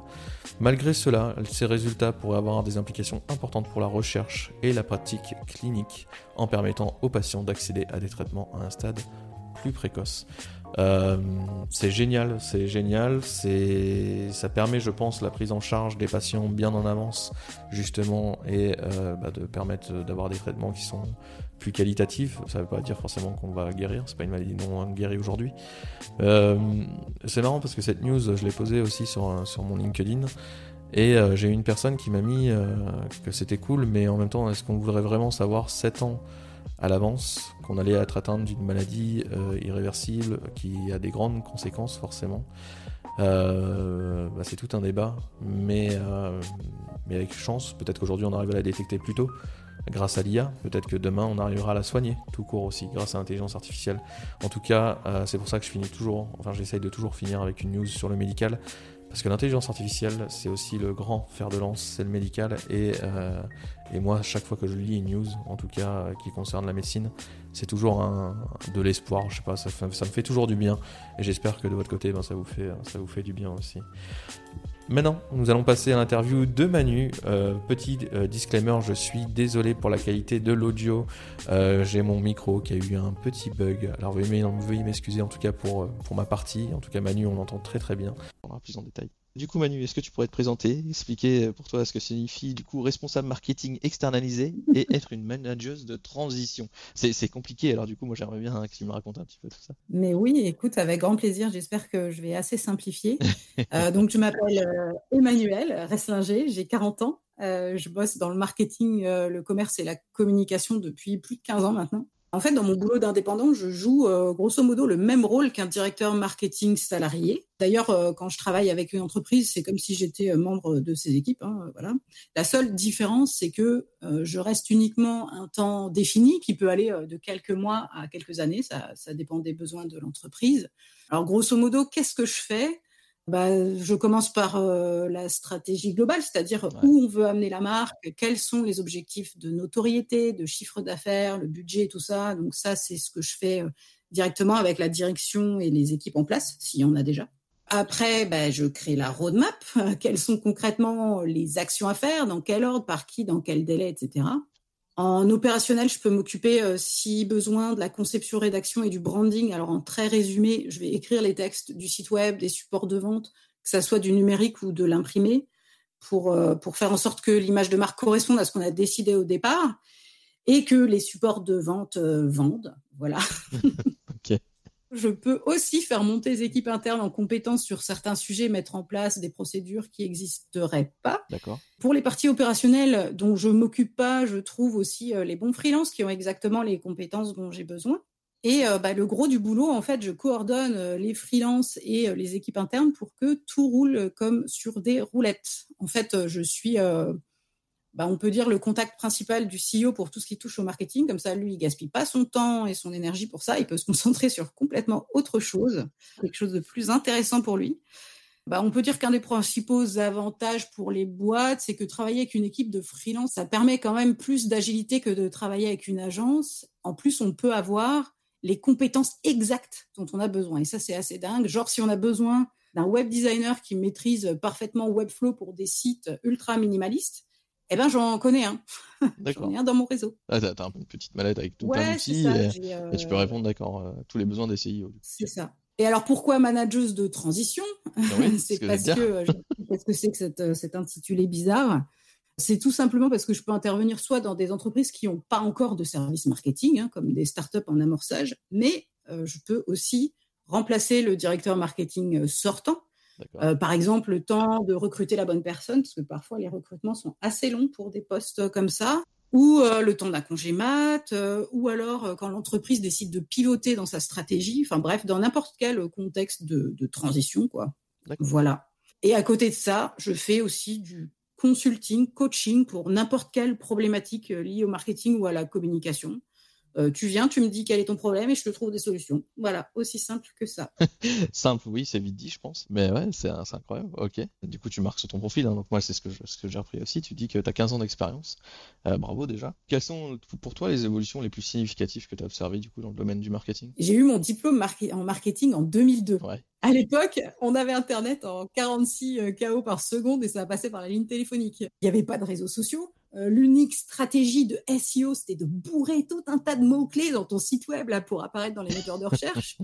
Malgré 0.60 0.93
cela, 0.93 1.36
ces 1.49 1.65
résultats 1.65 2.12
pourraient 2.12 2.38
avoir 2.38 2.63
des 2.63 2.77
implications 2.77 3.21
importantes 3.30 3.67
pour 3.69 3.82
la 3.82 3.88
recherche 3.88 4.51
et 4.63 4.73
la 4.73 4.84
pratique 4.84 5.36
clinique, 5.45 6.08
en 6.36 6.47
permettant 6.47 6.97
aux 7.01 7.10
patients 7.10 7.43
d'accéder 7.43 7.86
à 7.89 7.99
des 7.99 8.10
traitements 8.10 8.49
à 8.53 8.65
un 8.65 8.69
stade 8.69 8.99
plus 9.62 9.71
précoce. 9.71 10.27
Euh, 10.80 11.17
c'est 11.69 11.91
génial, 11.91 12.38
c'est 12.39 12.67
génial, 12.67 13.21
c'est 13.23 14.32
ça 14.32 14.49
permet, 14.49 14.80
je 14.80 14.91
pense, 14.91 15.21
la 15.21 15.30
prise 15.30 15.51
en 15.51 15.60
charge 15.60 15.97
des 15.97 16.08
patients 16.08 16.47
bien 16.49 16.73
en 16.73 16.86
avance, 16.86 17.32
justement, 17.71 18.38
et 18.47 18.75
euh, 18.82 19.15
bah, 19.15 19.32
de 19.32 19.45
permettre 19.45 19.91
d'avoir 20.03 20.30
des 20.30 20.38
traitements 20.38 20.71
qui 20.71 20.84
sont 20.84 21.03
plus 21.60 21.72
qualitatifs. 21.72 22.39
Ça 22.48 22.60
ne 22.60 22.63
veut 22.63 22.70
pas 22.70 22.82
dire 22.82 22.98
forcément 22.98 23.32
qu'on 23.32 23.52
va 23.52 23.72
guérir, 23.72 24.04
c'est 24.06 24.17
pas 24.17 24.24
une 24.24 24.32
maladie 24.32 24.56
non 24.56 24.89
guérie 24.91 25.17
aujourd'hui. 25.17 25.52
Euh, 26.22 26.58
c'est 27.26 27.41
marrant 27.41 27.60
parce 27.60 27.76
que 27.76 27.82
cette 27.82 28.04
news, 28.04 28.20
je 28.20 28.43
l'ai 28.43 28.52
posée 28.52 28.82
aussi 28.82 29.06
sur, 29.06 29.48
sur 29.48 29.63
mon 29.63 29.78
LinkedIn. 29.78 30.22
Et 30.93 31.17
j'ai 31.36 31.50
eu 31.50 31.52
une 31.52 31.63
personne 31.65 31.98
qui 31.98 32.10
m'a 32.10 32.22
mis 32.22 32.50
que 33.26 33.32
c'était 33.32 33.58
cool, 33.58 33.86
mais 33.86 34.08
en 34.08 34.15
même 34.15 34.30
temps, 34.30 34.50
est-ce 34.50 34.63
qu'on 34.63 34.78
voudrait 34.78 35.02
vraiment 35.02 35.32
savoir 35.32 35.70
7 35.70 36.02
ans 36.02 36.22
à 36.80 36.88
l'avance 36.88 37.54
qu'on 37.63 37.78
allait 37.78 37.93
être 37.93 38.17
atteint 38.17 38.38
d'une 38.38 38.63
maladie 38.63 39.24
euh, 39.32 39.58
irréversible 39.62 40.39
qui 40.56 40.91
a 40.91 41.00
des 41.00 41.10
grandes 41.10 41.43
conséquences 41.43 41.98
forcément? 41.98 42.46
Euh, 43.20 44.30
bah, 44.30 44.43
c'est 44.43 44.56
tout 44.56 44.76
un 44.78 44.82
débat, 44.82 45.15
mais, 45.41 45.89
euh, 45.91 46.39
mais 47.08 47.15
avec 47.15 47.34
chance, 47.34 47.74
peut-être 47.74 48.00
qu'aujourd'hui 48.00 48.26
on 48.26 48.34
arrive 48.34 48.52
à 48.52 48.56
la 48.56 48.62
détecter 48.62 49.00
plus 49.00 49.15
tôt. 49.15 49.30
Grâce 49.91 50.17
à 50.17 50.23
l'IA. 50.23 50.52
Peut-être 50.63 50.88
que 50.88 50.95
demain, 50.95 51.26
on 51.26 51.38
arrivera 51.38 51.71
à 51.71 51.76
la 51.76 51.84
soigner 51.84 52.17
tout 52.32 52.43
court 52.43 52.63
aussi, 52.63 52.88
grâce 52.93 53.15
à 53.15 53.17
l'intelligence 53.17 53.56
artificielle. 53.56 54.00
En 54.43 54.50
tout 54.50 54.60
cas, 54.60 55.00
euh, 55.06 55.26
c'est 55.26 55.38
pour 55.38 55.47
ça 55.47 55.60
que 55.60 55.65
je 55.65 55.71
finis 55.71 55.89
toujours, 55.89 56.28
enfin 56.39 56.54
j'essaye 56.54 56.80
de 56.80 56.89
toujours 56.89 57.15
finir 57.15 57.41
avec 57.41 57.62
une 57.62 57.71
news 57.71 57.86
sur 57.86 58.10
le 58.10 58.15
médical. 58.15 58.60
Parce 59.10 59.21
que 59.21 59.30
l'intelligence 59.30 59.69
artificielle, 59.69 60.26
c'est 60.28 60.50
aussi 60.50 60.78
le 60.78 60.93
grand 60.93 61.26
fer 61.30 61.47
de 61.47 61.58
lance, 61.58 61.82
c'est 61.82 62.04
le 62.04 62.10
médical. 62.10 62.58
Et, 62.69 62.91
euh, 63.04 63.41
et, 63.93 64.02
moi, 64.02 64.21
chaque 64.21 64.43
fois 64.43 64.58
que 64.58 64.67
je 64.67 64.76
lis 64.76 64.97
une 64.97 65.06
news, 65.06 65.26
en 65.45 65.56
tout 65.56 65.67
cas 65.67 65.89
euh, 65.89 66.13
qui 66.21 66.30
concerne 66.32 66.65
la 66.65 66.73
médecine, 66.73 67.10
c'est 67.54 67.65
toujours 67.65 68.02
un, 68.02 68.36
de 68.73 68.82
l'espoir. 68.82 69.30
Je 69.30 69.38
sais 69.38 69.43
pas, 69.43 69.56
ça, 69.56 69.69
ça, 69.69 69.86
me 69.88 69.91
fait 69.91 70.23
toujours 70.23 70.45
du 70.45 70.58
bien. 70.58 70.78
Et 71.17 71.23
j'espère 71.23 71.58
que 71.58 71.69
de 71.69 71.76
votre 71.76 71.89
côté, 71.89 72.12
ben, 72.12 72.21
ça, 72.21 72.36
vous 72.36 72.43
fait, 72.43 72.69
ça 72.84 73.00
vous 73.00 73.08
fait 73.08 73.23
du 73.23 73.32
bien 73.32 73.50
aussi. 73.52 73.80
Maintenant, 74.89 75.19
nous 75.34 75.50
allons 75.50 75.65
passer 75.65 75.91
à 75.91 75.97
l'interview 75.97 76.45
de 76.45 76.65
Manu. 76.65 77.12
Euh, 77.26 77.56
petit 77.67 78.00
euh, 78.13 78.26
disclaimer, 78.26 78.80
je 78.82 78.93
suis 78.93 79.26
désolé 79.26 79.73
pour 79.73 79.89
la 79.89 79.97
qualité 79.97 80.39
de 80.39 80.54
l'audio. 80.54 81.06
Euh, 81.50 81.84
j'ai 81.84 82.02
mon 82.02 82.21
micro 82.21 82.62
qui 82.62 82.73
a 82.73 82.78
eu 82.78 82.95
un 82.95 83.12
petit 83.12 83.50
bug. 83.50 83.91
Alors 83.97 84.13
veuillez 84.13 84.84
m'excuser 84.84 85.21
en 85.21 85.28
tout 85.28 85.39
cas 85.39 85.52
pour, 85.52 85.89
pour 85.89 86.15
ma 86.15 86.23
partie. 86.23 86.69
En 86.73 86.80
tout 86.80 86.89
cas, 86.89 87.02
Manu, 87.02 87.28
on 87.28 87.36
l'entend 87.36 87.60
très 87.60 87.80
très 87.80 87.97
bien. 87.97 88.15
On 88.43 88.47
va 88.47 88.60
plus 88.62 88.78
en 88.78 88.82
détail. 88.82 89.10
Du 89.38 89.45
coup, 89.45 89.60
Manu, 89.60 89.84
est-ce 89.84 89.93
que 89.93 90.02
tu 90.02 90.10
pourrais 90.10 90.26
te 90.26 90.32
présenter, 90.32 90.84
expliquer 90.89 91.45
euh, 91.45 91.54
pour 91.54 91.67
toi 91.67 91.86
ce 91.86 91.93
que 91.93 92.00
signifie 92.00 92.56
du 92.56 92.63
coup 92.63 92.82
responsable 92.82 93.28
marketing 93.28 93.78
externalisé 93.84 94.56
et 94.73 94.88
être 94.95 95.13
une 95.13 95.23
manageuse 95.23 95.86
de 95.86 95.95
transition? 95.95 96.69
C'est 96.95 97.28
compliqué, 97.28 97.71
alors 97.71 97.86
du 97.86 97.95
coup, 97.95 98.08
moi 98.08 98.15
j'aimerais 98.15 98.39
bien 98.39 98.65
que 98.65 98.73
tu 98.73 98.84
me 98.84 98.91
racontes 98.91 99.19
un 99.19 99.26
petit 99.26 99.38
peu 99.39 99.47
tout 99.47 99.62
ça. 99.62 99.76
Mais 99.91 100.15
oui, 100.15 100.41
écoute, 100.43 100.80
avec 100.80 101.02
grand 101.02 101.15
plaisir, 101.15 101.52
j'espère 101.52 101.88
que 101.88 102.10
je 102.10 102.19
vais 102.19 102.36
assez 102.36 102.58
simplifier. 102.58 103.19
Euh, 103.73 103.91
donc, 103.91 104.12
je 104.12 104.17
m'appelle 104.17 104.60
euh, 104.60 104.93
Emmanuel 105.12 105.88
Resslinger, 105.89 106.47
j'ai 106.47 106.67
40 106.67 107.02
ans. 107.02 107.21
je 107.39 107.89
bosse 107.89 108.17
dans 108.17 108.30
le 108.30 108.38
marketing, 108.38 109.04
le 109.04 109.41
commerce 109.41 109.80
et 109.80 109.84
la 109.84 109.95
communication 110.13 110.76
depuis 110.76 111.17
plus 111.17 111.38
de 111.38 111.41
15 111.41 111.65
ans 111.65 111.73
maintenant. 111.73 112.06
En 112.34 112.42
fait, 112.42 112.52
dans 112.52 112.63
mon 112.63 112.76
boulot 112.76 113.00
d'indépendant, 113.00 113.54
je 113.54 113.70
joue 113.70 114.06
euh, 114.06 114.34
grosso 114.34 114.62
modo 114.62 114.86
le 114.86 114.98
même 114.98 115.26
rôle 115.26 115.52
qu'un 115.52 115.66
directeur 115.66 116.13
marketing 116.13 116.76
salarié. 116.76 117.46
D'ailleurs, 117.58 117.90
euh, 117.90 118.12
quand 118.12 118.28
je 118.28 118.38
travaille 118.38 118.70
avec 118.70 118.92
une 118.92 119.00
entreprise, 119.00 119.52
c'est 119.54 119.63
comme 119.63 119.78
si 119.78 119.96
j'étais 119.96 120.32
euh, 120.32 120.38
membre 120.38 120.82
de 120.82 120.94
ses 120.94 121.16
équipes. 121.16 121.42
Hein, 121.42 121.72
voilà. 121.74 121.94
La 122.36 122.44
seule 122.44 122.76
différence, 122.76 123.36
c'est 123.38 123.52
que 123.52 123.88
je 124.02 124.40
reste 124.40 124.70
uniquement 124.70 125.32
un 125.32 125.48
temps 125.48 125.90
défini 125.90 126.40
qui 126.40 126.56
peut 126.56 126.70
aller 126.70 126.94
de 127.08 127.18
quelques 127.18 127.52
mois 127.52 127.90
à 127.94 128.08
quelques 128.08 128.40
années. 128.40 128.62
Ça, 128.62 128.92
ça 128.96 129.13
dépend 129.13 129.40
des 129.40 129.54
besoins 129.54 129.86
de 129.86 129.98
l'entreprise. 129.98 130.70
Alors, 131.10 131.26
grosso 131.26 131.56
modo, 131.56 131.86
qu'est-ce 131.86 132.13
que 132.13 132.26
je 132.26 132.40
fais? 132.40 132.82
Bah, 133.28 133.76
je 133.76 133.94
commence 133.94 134.32
par 134.32 134.56
euh, 134.56 135.10
la 135.10 135.28
stratégie 135.28 135.94
globale, 135.94 136.22
c'est-à-dire 136.22 136.70
où 136.82 137.04
on 137.04 137.08
veut 137.10 137.26
amener 137.26 137.50
la 137.50 137.60
marque, 137.60 138.13
quels 138.16 138.40
sont 138.40 138.63
les 138.63 138.80
objectifs 138.80 139.38
de 139.38 139.52
notoriété, 139.52 140.32
de 140.32 140.46
chiffre 140.46 140.82
d'affaires, 140.82 141.38
le 141.38 141.48
budget, 141.48 141.88
tout 141.88 142.00
ça. 142.00 142.36
Donc 142.36 142.56
ça, 142.56 142.78
c'est 142.78 142.98
ce 142.98 143.12
que 143.12 143.22
je 143.22 143.38
fais 143.38 143.62
euh, 143.62 143.70
directement 144.12 144.56
avec 144.56 144.80
la 144.80 144.88
direction 144.88 145.60
et 145.60 145.70
les 145.70 145.92
équipes 145.92 146.16
en 146.16 146.24
place, 146.24 146.56
s'il 146.60 146.80
y 146.80 146.86
en 146.86 146.96
a 146.96 147.04
déjà. 147.04 147.28
Après, 147.70 148.26
bah, 148.26 148.50
je 148.50 148.66
crée 148.66 148.96
la 148.96 149.10
roadmap. 149.10 149.56
Quelles 150.00 150.18
sont 150.18 150.38
concrètement 150.38 151.22
les 151.22 151.58
actions 151.58 151.90
à 151.90 151.94
faire, 151.94 152.28
dans 152.28 152.40
quel 152.40 152.63
ordre, 152.63 152.86
par 152.86 153.06
qui, 153.06 153.26
dans 153.26 153.42
quel 153.42 153.66
délai, 153.66 153.90
etc. 153.90 154.26
En 154.97 155.29
opérationnel, 155.29 155.89
je 155.89 155.99
peux 155.99 156.10
m'occuper, 156.10 156.63
euh, 156.63 156.75
si 156.77 157.23
besoin, 157.23 157.73
de 157.73 157.79
la 157.79 157.88
conception, 157.88 158.39
rédaction 158.39 158.83
et 158.83 158.89
du 158.89 158.99
branding. 158.99 159.53
Alors, 159.53 159.69
en 159.69 159.79
très 159.79 160.07
résumé, 160.07 160.65
je 160.69 160.79
vais 160.79 160.89
écrire 160.89 161.21
les 161.21 161.36
textes 161.36 161.71
du 161.71 161.88
site 161.88 162.10
web, 162.10 162.39
des 162.39 162.49
supports 162.49 162.88
de 162.88 162.97
vente, 162.97 163.31
que 163.63 163.69
ça 163.69 163.83
soit 163.83 163.99
du 163.99 164.12
numérique 164.12 164.63
ou 164.63 164.71
de 164.71 164.83
l'imprimé, 164.83 165.47
pour, 165.99 166.31
euh, 166.31 166.55
pour 166.55 166.77
faire 166.77 166.91
en 166.91 166.97
sorte 166.97 167.21
que 167.21 167.31
l'image 167.31 167.69
de 167.69 167.77
marque 167.77 167.99
corresponde 167.99 168.39
à 168.39 168.45
ce 168.45 168.51
qu'on 168.51 168.62
a 168.62 168.71
décidé 168.71 169.13
au 169.13 169.23
départ 169.23 169.79
et 170.47 170.65
que 170.65 170.75
les 170.75 170.99
supports 170.99 171.41
de 171.41 171.60
vente 171.60 171.97
euh, 171.97 172.27
vendent. 172.27 172.75
Voilà. 172.97 173.19
Je 174.91 175.10
peux 175.10 175.41
aussi 175.45 175.82
faire 175.82 176.04
monter 176.04 176.30
les 176.30 176.43
équipes 176.43 176.67
internes 176.67 177.02
en 177.02 177.10
compétences 177.10 177.63
sur 177.63 177.82
certains 177.82 178.15
sujets, 178.15 178.47
mettre 178.47 178.76
en 178.76 178.84
place 178.84 179.19
des 179.19 179.30
procédures 179.30 179.91
qui 179.91 180.04
n'existeraient 180.04 180.93
pas. 181.02 181.23
D'accord. 181.30 181.60
Pour 181.80 181.93
les 181.93 182.02
parties 182.02 182.30
opérationnelles 182.30 183.15
dont 183.15 183.36
je 183.36 183.50
m'occupe 183.50 183.95
pas, 183.95 184.26
je 184.26 184.38
trouve 184.38 184.76
aussi 184.76 185.13
euh, 185.13 185.23
les 185.23 185.36
bons 185.36 185.54
freelances 185.54 185.91
qui 185.91 186.04
ont 186.04 186.10
exactement 186.10 186.63
les 186.63 186.80
compétences 186.80 187.34
dont 187.34 187.52
j'ai 187.52 187.65
besoin. 187.65 188.02
Et 188.43 188.65
euh, 188.65 188.78
bah, 188.78 188.93
le 188.93 189.06
gros 189.06 189.28
du 189.28 189.39
boulot, 189.39 189.69
en 189.69 189.82
fait, 189.82 190.02
je 190.02 190.12
coordonne 190.12 190.76
euh, 190.76 190.97
les 190.97 191.13
freelances 191.13 191.78
et 191.84 192.13
les 192.15 192.36
équipes 192.36 192.58
internes 192.58 192.93
pour 192.93 193.13
que 193.15 193.34
tout 193.45 193.67
roule 193.67 194.12
comme 194.15 194.47
sur 194.47 194.80
des 194.80 195.02
roulettes. 195.02 195.67
En 195.80 195.88
fait, 195.88 196.28
je 196.28 196.41
suis 196.41 196.78
bah, 197.97 198.05
on 198.07 198.15
peut 198.15 198.29
dire 198.29 198.47
le 198.47 198.60
contact 198.60 198.99
principal 198.99 199.47
du 199.47 199.57
CEO 199.57 199.91
pour 199.91 200.12
tout 200.12 200.19
ce 200.19 200.27
qui 200.27 200.38
touche 200.38 200.60
au 200.60 200.63
marketing. 200.63 201.07
Comme 201.07 201.17
ça, 201.17 201.33
lui, 201.33 201.53
il 201.53 201.57
gaspille 201.57 201.89
pas 201.89 202.05
son 202.05 202.25
temps 202.25 202.67
et 202.67 202.75
son 202.75 202.93
énergie 202.93 203.25
pour 203.25 203.41
ça. 203.41 203.57
Il 203.57 203.65
peut 203.65 203.75
se 203.75 203.86
concentrer 203.86 204.29
sur 204.29 204.53
complètement 204.53 205.07
autre 205.15 205.39
chose, 205.39 205.88
quelque 206.21 206.36
chose 206.36 206.53
de 206.53 206.60
plus 206.60 206.91
intéressant 206.91 207.41
pour 207.41 207.57
lui. 207.57 207.79
Bah, 208.45 208.62
on 208.63 208.69
peut 208.69 208.83
dire 208.83 208.99
qu'un 208.99 209.10
des 209.10 209.19
principaux 209.19 209.97
avantages 209.97 210.69
pour 210.71 210.91
les 210.91 211.05
boîtes, 211.05 211.62
c'est 211.62 211.75
que 211.75 211.83
travailler 211.83 212.19
avec 212.19 212.36
une 212.36 212.45
équipe 212.45 212.69
de 212.69 212.81
freelance, 212.81 213.33
ça 213.33 213.45
permet 213.45 213.79
quand 213.79 213.93
même 213.93 214.15
plus 214.15 214.47
d'agilité 214.47 215.01
que 215.01 215.10
de 215.10 215.27
travailler 215.27 215.67
avec 215.67 215.88
une 215.88 215.99
agence. 215.99 216.67
En 216.83 216.93
plus, 216.93 217.19
on 217.19 217.33
peut 217.33 217.53
avoir 217.53 218.15
les 218.43 218.60
compétences 218.60 219.15
exactes 219.23 219.89
dont 219.97 220.05
on 220.13 220.19
a 220.19 220.27
besoin. 220.27 220.60
Et 220.60 220.65
ça, 220.65 220.77
c'est 220.77 220.93
assez 220.93 221.17
dingue. 221.17 221.47
Genre, 221.47 221.67
si 221.67 221.81
on 221.81 221.89
a 221.89 221.95
besoin 221.95 222.47
d'un 222.75 222.86
web 222.86 223.10
designer 223.10 223.60
qui 223.63 223.75
maîtrise 223.75 224.38
parfaitement 224.39 224.88
Webflow 224.88 225.33
pour 225.33 225.53
des 225.53 225.65
sites 225.65 226.12
ultra 226.23 226.57
minimalistes, 226.57 227.27
eh 227.69 227.75
ben, 227.75 227.89
j'en 227.89 228.17
connais 228.17 228.45
un. 228.45 228.62
j'en 229.25 229.51
ai 229.51 229.58
un 229.58 229.63
dans 229.63 229.73
mon 229.73 229.86
réseau. 229.86 230.17
Ah, 230.30 230.39
t'as, 230.39 230.69
une 230.73 230.86
petite 230.86 231.13
mallette 231.15 231.38
avec 231.39 231.58
tout 231.58 231.69
un 231.73 231.95
outil 231.95 232.25
et, 232.25 232.49
tu 232.97 233.08
peux 233.08 233.15
euh, 233.15 233.17
répondre, 233.17 233.43
d'accord, 233.43 233.82
à 233.82 233.95
tous 234.08 234.17
les 234.17 234.25
besoins 234.25 234.47
des 234.47 234.58
CIO. 234.58 234.93
C'est 235.01 235.27
ça. 235.27 235.53
Et 235.77 235.86
alors, 235.86 236.06
pourquoi 236.06 236.39
manageuse 236.39 236.95
de 236.95 237.08
transition? 237.08 237.63
Ah 237.95 238.01
C'est 238.39 238.60
parce 238.65 238.84
que, 238.84 238.99
euh, 238.99 239.25
qu'est-ce 239.69 239.86
que 239.86 239.93
c'est 239.93 240.12
que 240.12 240.17
cette, 240.17 240.39
euh, 240.39 240.53
cet 240.53 240.75
intitulé 240.75 241.27
bizarre 241.27 241.86
C'est 242.38 242.58
tout 242.58 242.71
simplement 242.71 243.10
parce 243.10 243.25
que 243.25 243.34
je 243.34 243.43
peux 243.43 243.51
intervenir 243.51 243.99
soit 243.99 244.21
dans 244.21 244.34
des 244.34 244.51
entreprises 244.51 244.91
qui 244.91 245.08
n'ont 245.08 245.21
pas 245.27 245.39
encore 245.39 245.75
de 245.75 245.84
service 245.84 246.25
marketing, 246.25 246.80
hein, 246.80 246.89
comme 246.91 247.13
des 247.13 247.25
startups 247.25 247.60
en 247.67 247.80
amorçage, 247.80 248.36
mais 248.51 248.88
je 249.23 249.38
peux 249.45 249.63
aussi 249.67 250.13
remplacer 250.47 251.01
le 251.01 251.15
directeur 251.15 251.56
marketing 251.56 252.27
sortant 252.27 252.82
euh, 253.41 253.56
par 253.56 253.71
exemple, 253.71 254.12
le 254.12 254.23
temps 254.23 254.63
de 254.63 254.73
recruter 254.73 255.15
la 255.15 255.25
bonne 255.25 255.43
personne, 255.43 255.82
parce 255.82 255.93
que 255.93 256.01
parfois 256.01 256.39
les 256.39 256.49
recrutements 256.49 256.93
sont 256.93 257.15
assez 257.21 257.49
longs 257.49 257.67
pour 257.67 257.91
des 257.91 258.01
postes 258.01 258.49
comme 258.49 258.69
ça, 258.69 259.03
ou 259.34 259.60
euh, 259.60 259.82
le 259.82 259.97
temps 259.97 260.10
d'un 260.10 260.21
congé 260.21 260.51
mat, 260.51 261.12
euh, 261.12 261.45
ou 261.51 261.67
alors 261.67 262.15
quand 262.15 262.30
l'entreprise 262.30 262.82
décide 262.82 263.12
de 263.12 263.19
pivoter 263.19 263.75
dans 263.75 263.86
sa 263.86 263.99
stratégie, 263.99 264.63
enfin 264.65 264.80
bref, 264.80 265.06
dans 265.06 265.19
n'importe 265.19 265.56
quel 265.60 265.88
contexte 265.89 266.43
de, 266.45 266.73
de 266.77 266.88
transition, 266.88 267.47
quoi. 267.47 267.73
Voilà. 268.19 268.69
Et 269.03 269.13
à 269.13 269.21
côté 269.21 269.49
de 269.49 269.56
ça, 269.56 269.93
je 269.97 270.13
fais 270.13 270.41
aussi 270.41 270.80
du 270.80 271.12
consulting, 271.36 272.12
coaching 272.12 272.65
pour 272.65 272.89
n'importe 272.89 273.32
quelle 273.32 273.58
problématique 273.58 274.30
liée 274.30 274.63
au 274.63 274.69
marketing 274.69 275.19
ou 275.19 275.27
à 275.27 275.32
la 275.32 275.45
communication. 275.45 276.19
Euh, 276.78 276.92
tu 276.92 277.08
viens, 277.08 277.28
tu 277.28 277.42
me 277.42 277.50
dis 277.50 277.66
quel 277.66 277.80
est 277.80 277.86
ton 277.86 277.96
problème 277.96 278.30
et 278.30 278.36
je 278.36 278.44
te 278.44 278.50
trouve 278.50 278.72
des 278.72 278.80
solutions. 278.80 279.24
Voilà, 279.38 279.70
aussi 279.76 279.98
simple 279.98 280.28
que 280.40 280.46
ça. 280.46 280.72
simple, 281.32 281.68
oui, 281.70 281.86
c'est 281.86 282.00
vite 282.00 282.16
dit, 282.16 282.30
je 282.30 282.40
pense. 282.40 282.68
Mais 282.70 282.92
ouais, 282.92 283.10
c'est 283.12 283.30
incroyable. 283.30 283.90
Ok. 283.98 284.22
Du 284.44 284.60
coup, 284.60 284.70
tu 284.70 284.82
marques 284.82 285.00
sur 285.00 285.08
ton 285.08 285.20
profil. 285.20 285.48
Hein. 285.48 285.56
donc, 285.56 285.68
moi, 285.72 285.82
c'est 285.82 285.94
ce 285.94 286.02
que, 286.02 286.10
ce 286.10 286.48
j'ai 286.48 286.60
appris 286.60 286.80
aussi. 286.80 287.02
Tu 287.02 287.13
dis 287.16 287.28
que 287.28 287.40
tu 287.40 287.50
as 287.50 287.54
15 287.54 287.74
ans 287.74 287.80
d'expérience. 287.80 288.38
Euh, 288.88 288.98
bravo 288.98 289.26
déjà. 289.26 289.56
Quelles 289.68 289.82
sont 289.82 290.20
pour 290.42 290.54
toi 290.54 290.70
les 290.70 290.86
évolutions 290.86 291.22
les 291.22 291.30
plus 291.30 291.42
significatives 291.42 292.08
que 292.08 292.16
tu 292.16 292.24
as 292.24 292.26
observées 292.26 292.60
du 292.60 292.70
coup 292.70 292.82
dans 292.82 292.90
le 292.90 292.96
domaine 292.96 293.20
du 293.20 293.30
marketing? 293.30 293.74
J'ai 293.78 293.96
eu 293.96 294.04
mon 294.04 294.20
diplôme 294.20 294.63
en 294.92 295.04
marketing 295.04 295.54
en 295.54 295.62
2002. 295.62 296.20
Ouais. 296.22 296.44
À 296.62 296.72
l'époque, 296.72 297.20
on 297.42 297.56
avait 297.56 297.74
Internet 297.74 298.26
en 298.26 298.48
46 298.48 299.20
euh, 299.20 299.32
KO 299.32 299.62
par 299.62 299.82
seconde 299.82 300.24
et 300.24 300.28
ça 300.28 300.46
passait 300.46 300.70
par 300.70 300.82
la 300.82 300.90
ligne 300.90 301.06
téléphonique. 301.06 301.62
Il 301.62 301.70
n'y 301.84 301.88
avait 301.88 302.04
pas 302.04 302.18
de 302.18 302.24
réseaux 302.24 302.48
sociaux. 302.48 302.94
Euh, 303.17 303.30
l'unique 303.30 303.73
stratégie 303.73 304.45
de 304.45 304.60
SEO, 304.80 305.15
c'était 305.15 305.36
de 305.36 305.45
bourrer 305.45 306.06
tout 306.06 306.21
un 306.27 306.38
tas 306.38 306.56
de 306.56 306.63
mots-clés 306.63 307.12
dans 307.12 307.25
ton 307.25 307.39
site 307.39 307.67
web 307.67 307.89
là, 307.89 307.99
pour 307.99 308.23
apparaître 308.23 308.53
dans 308.53 308.62
les 308.62 308.75
moteurs 308.75 308.99
de 308.99 309.06
recherche. 309.08 309.58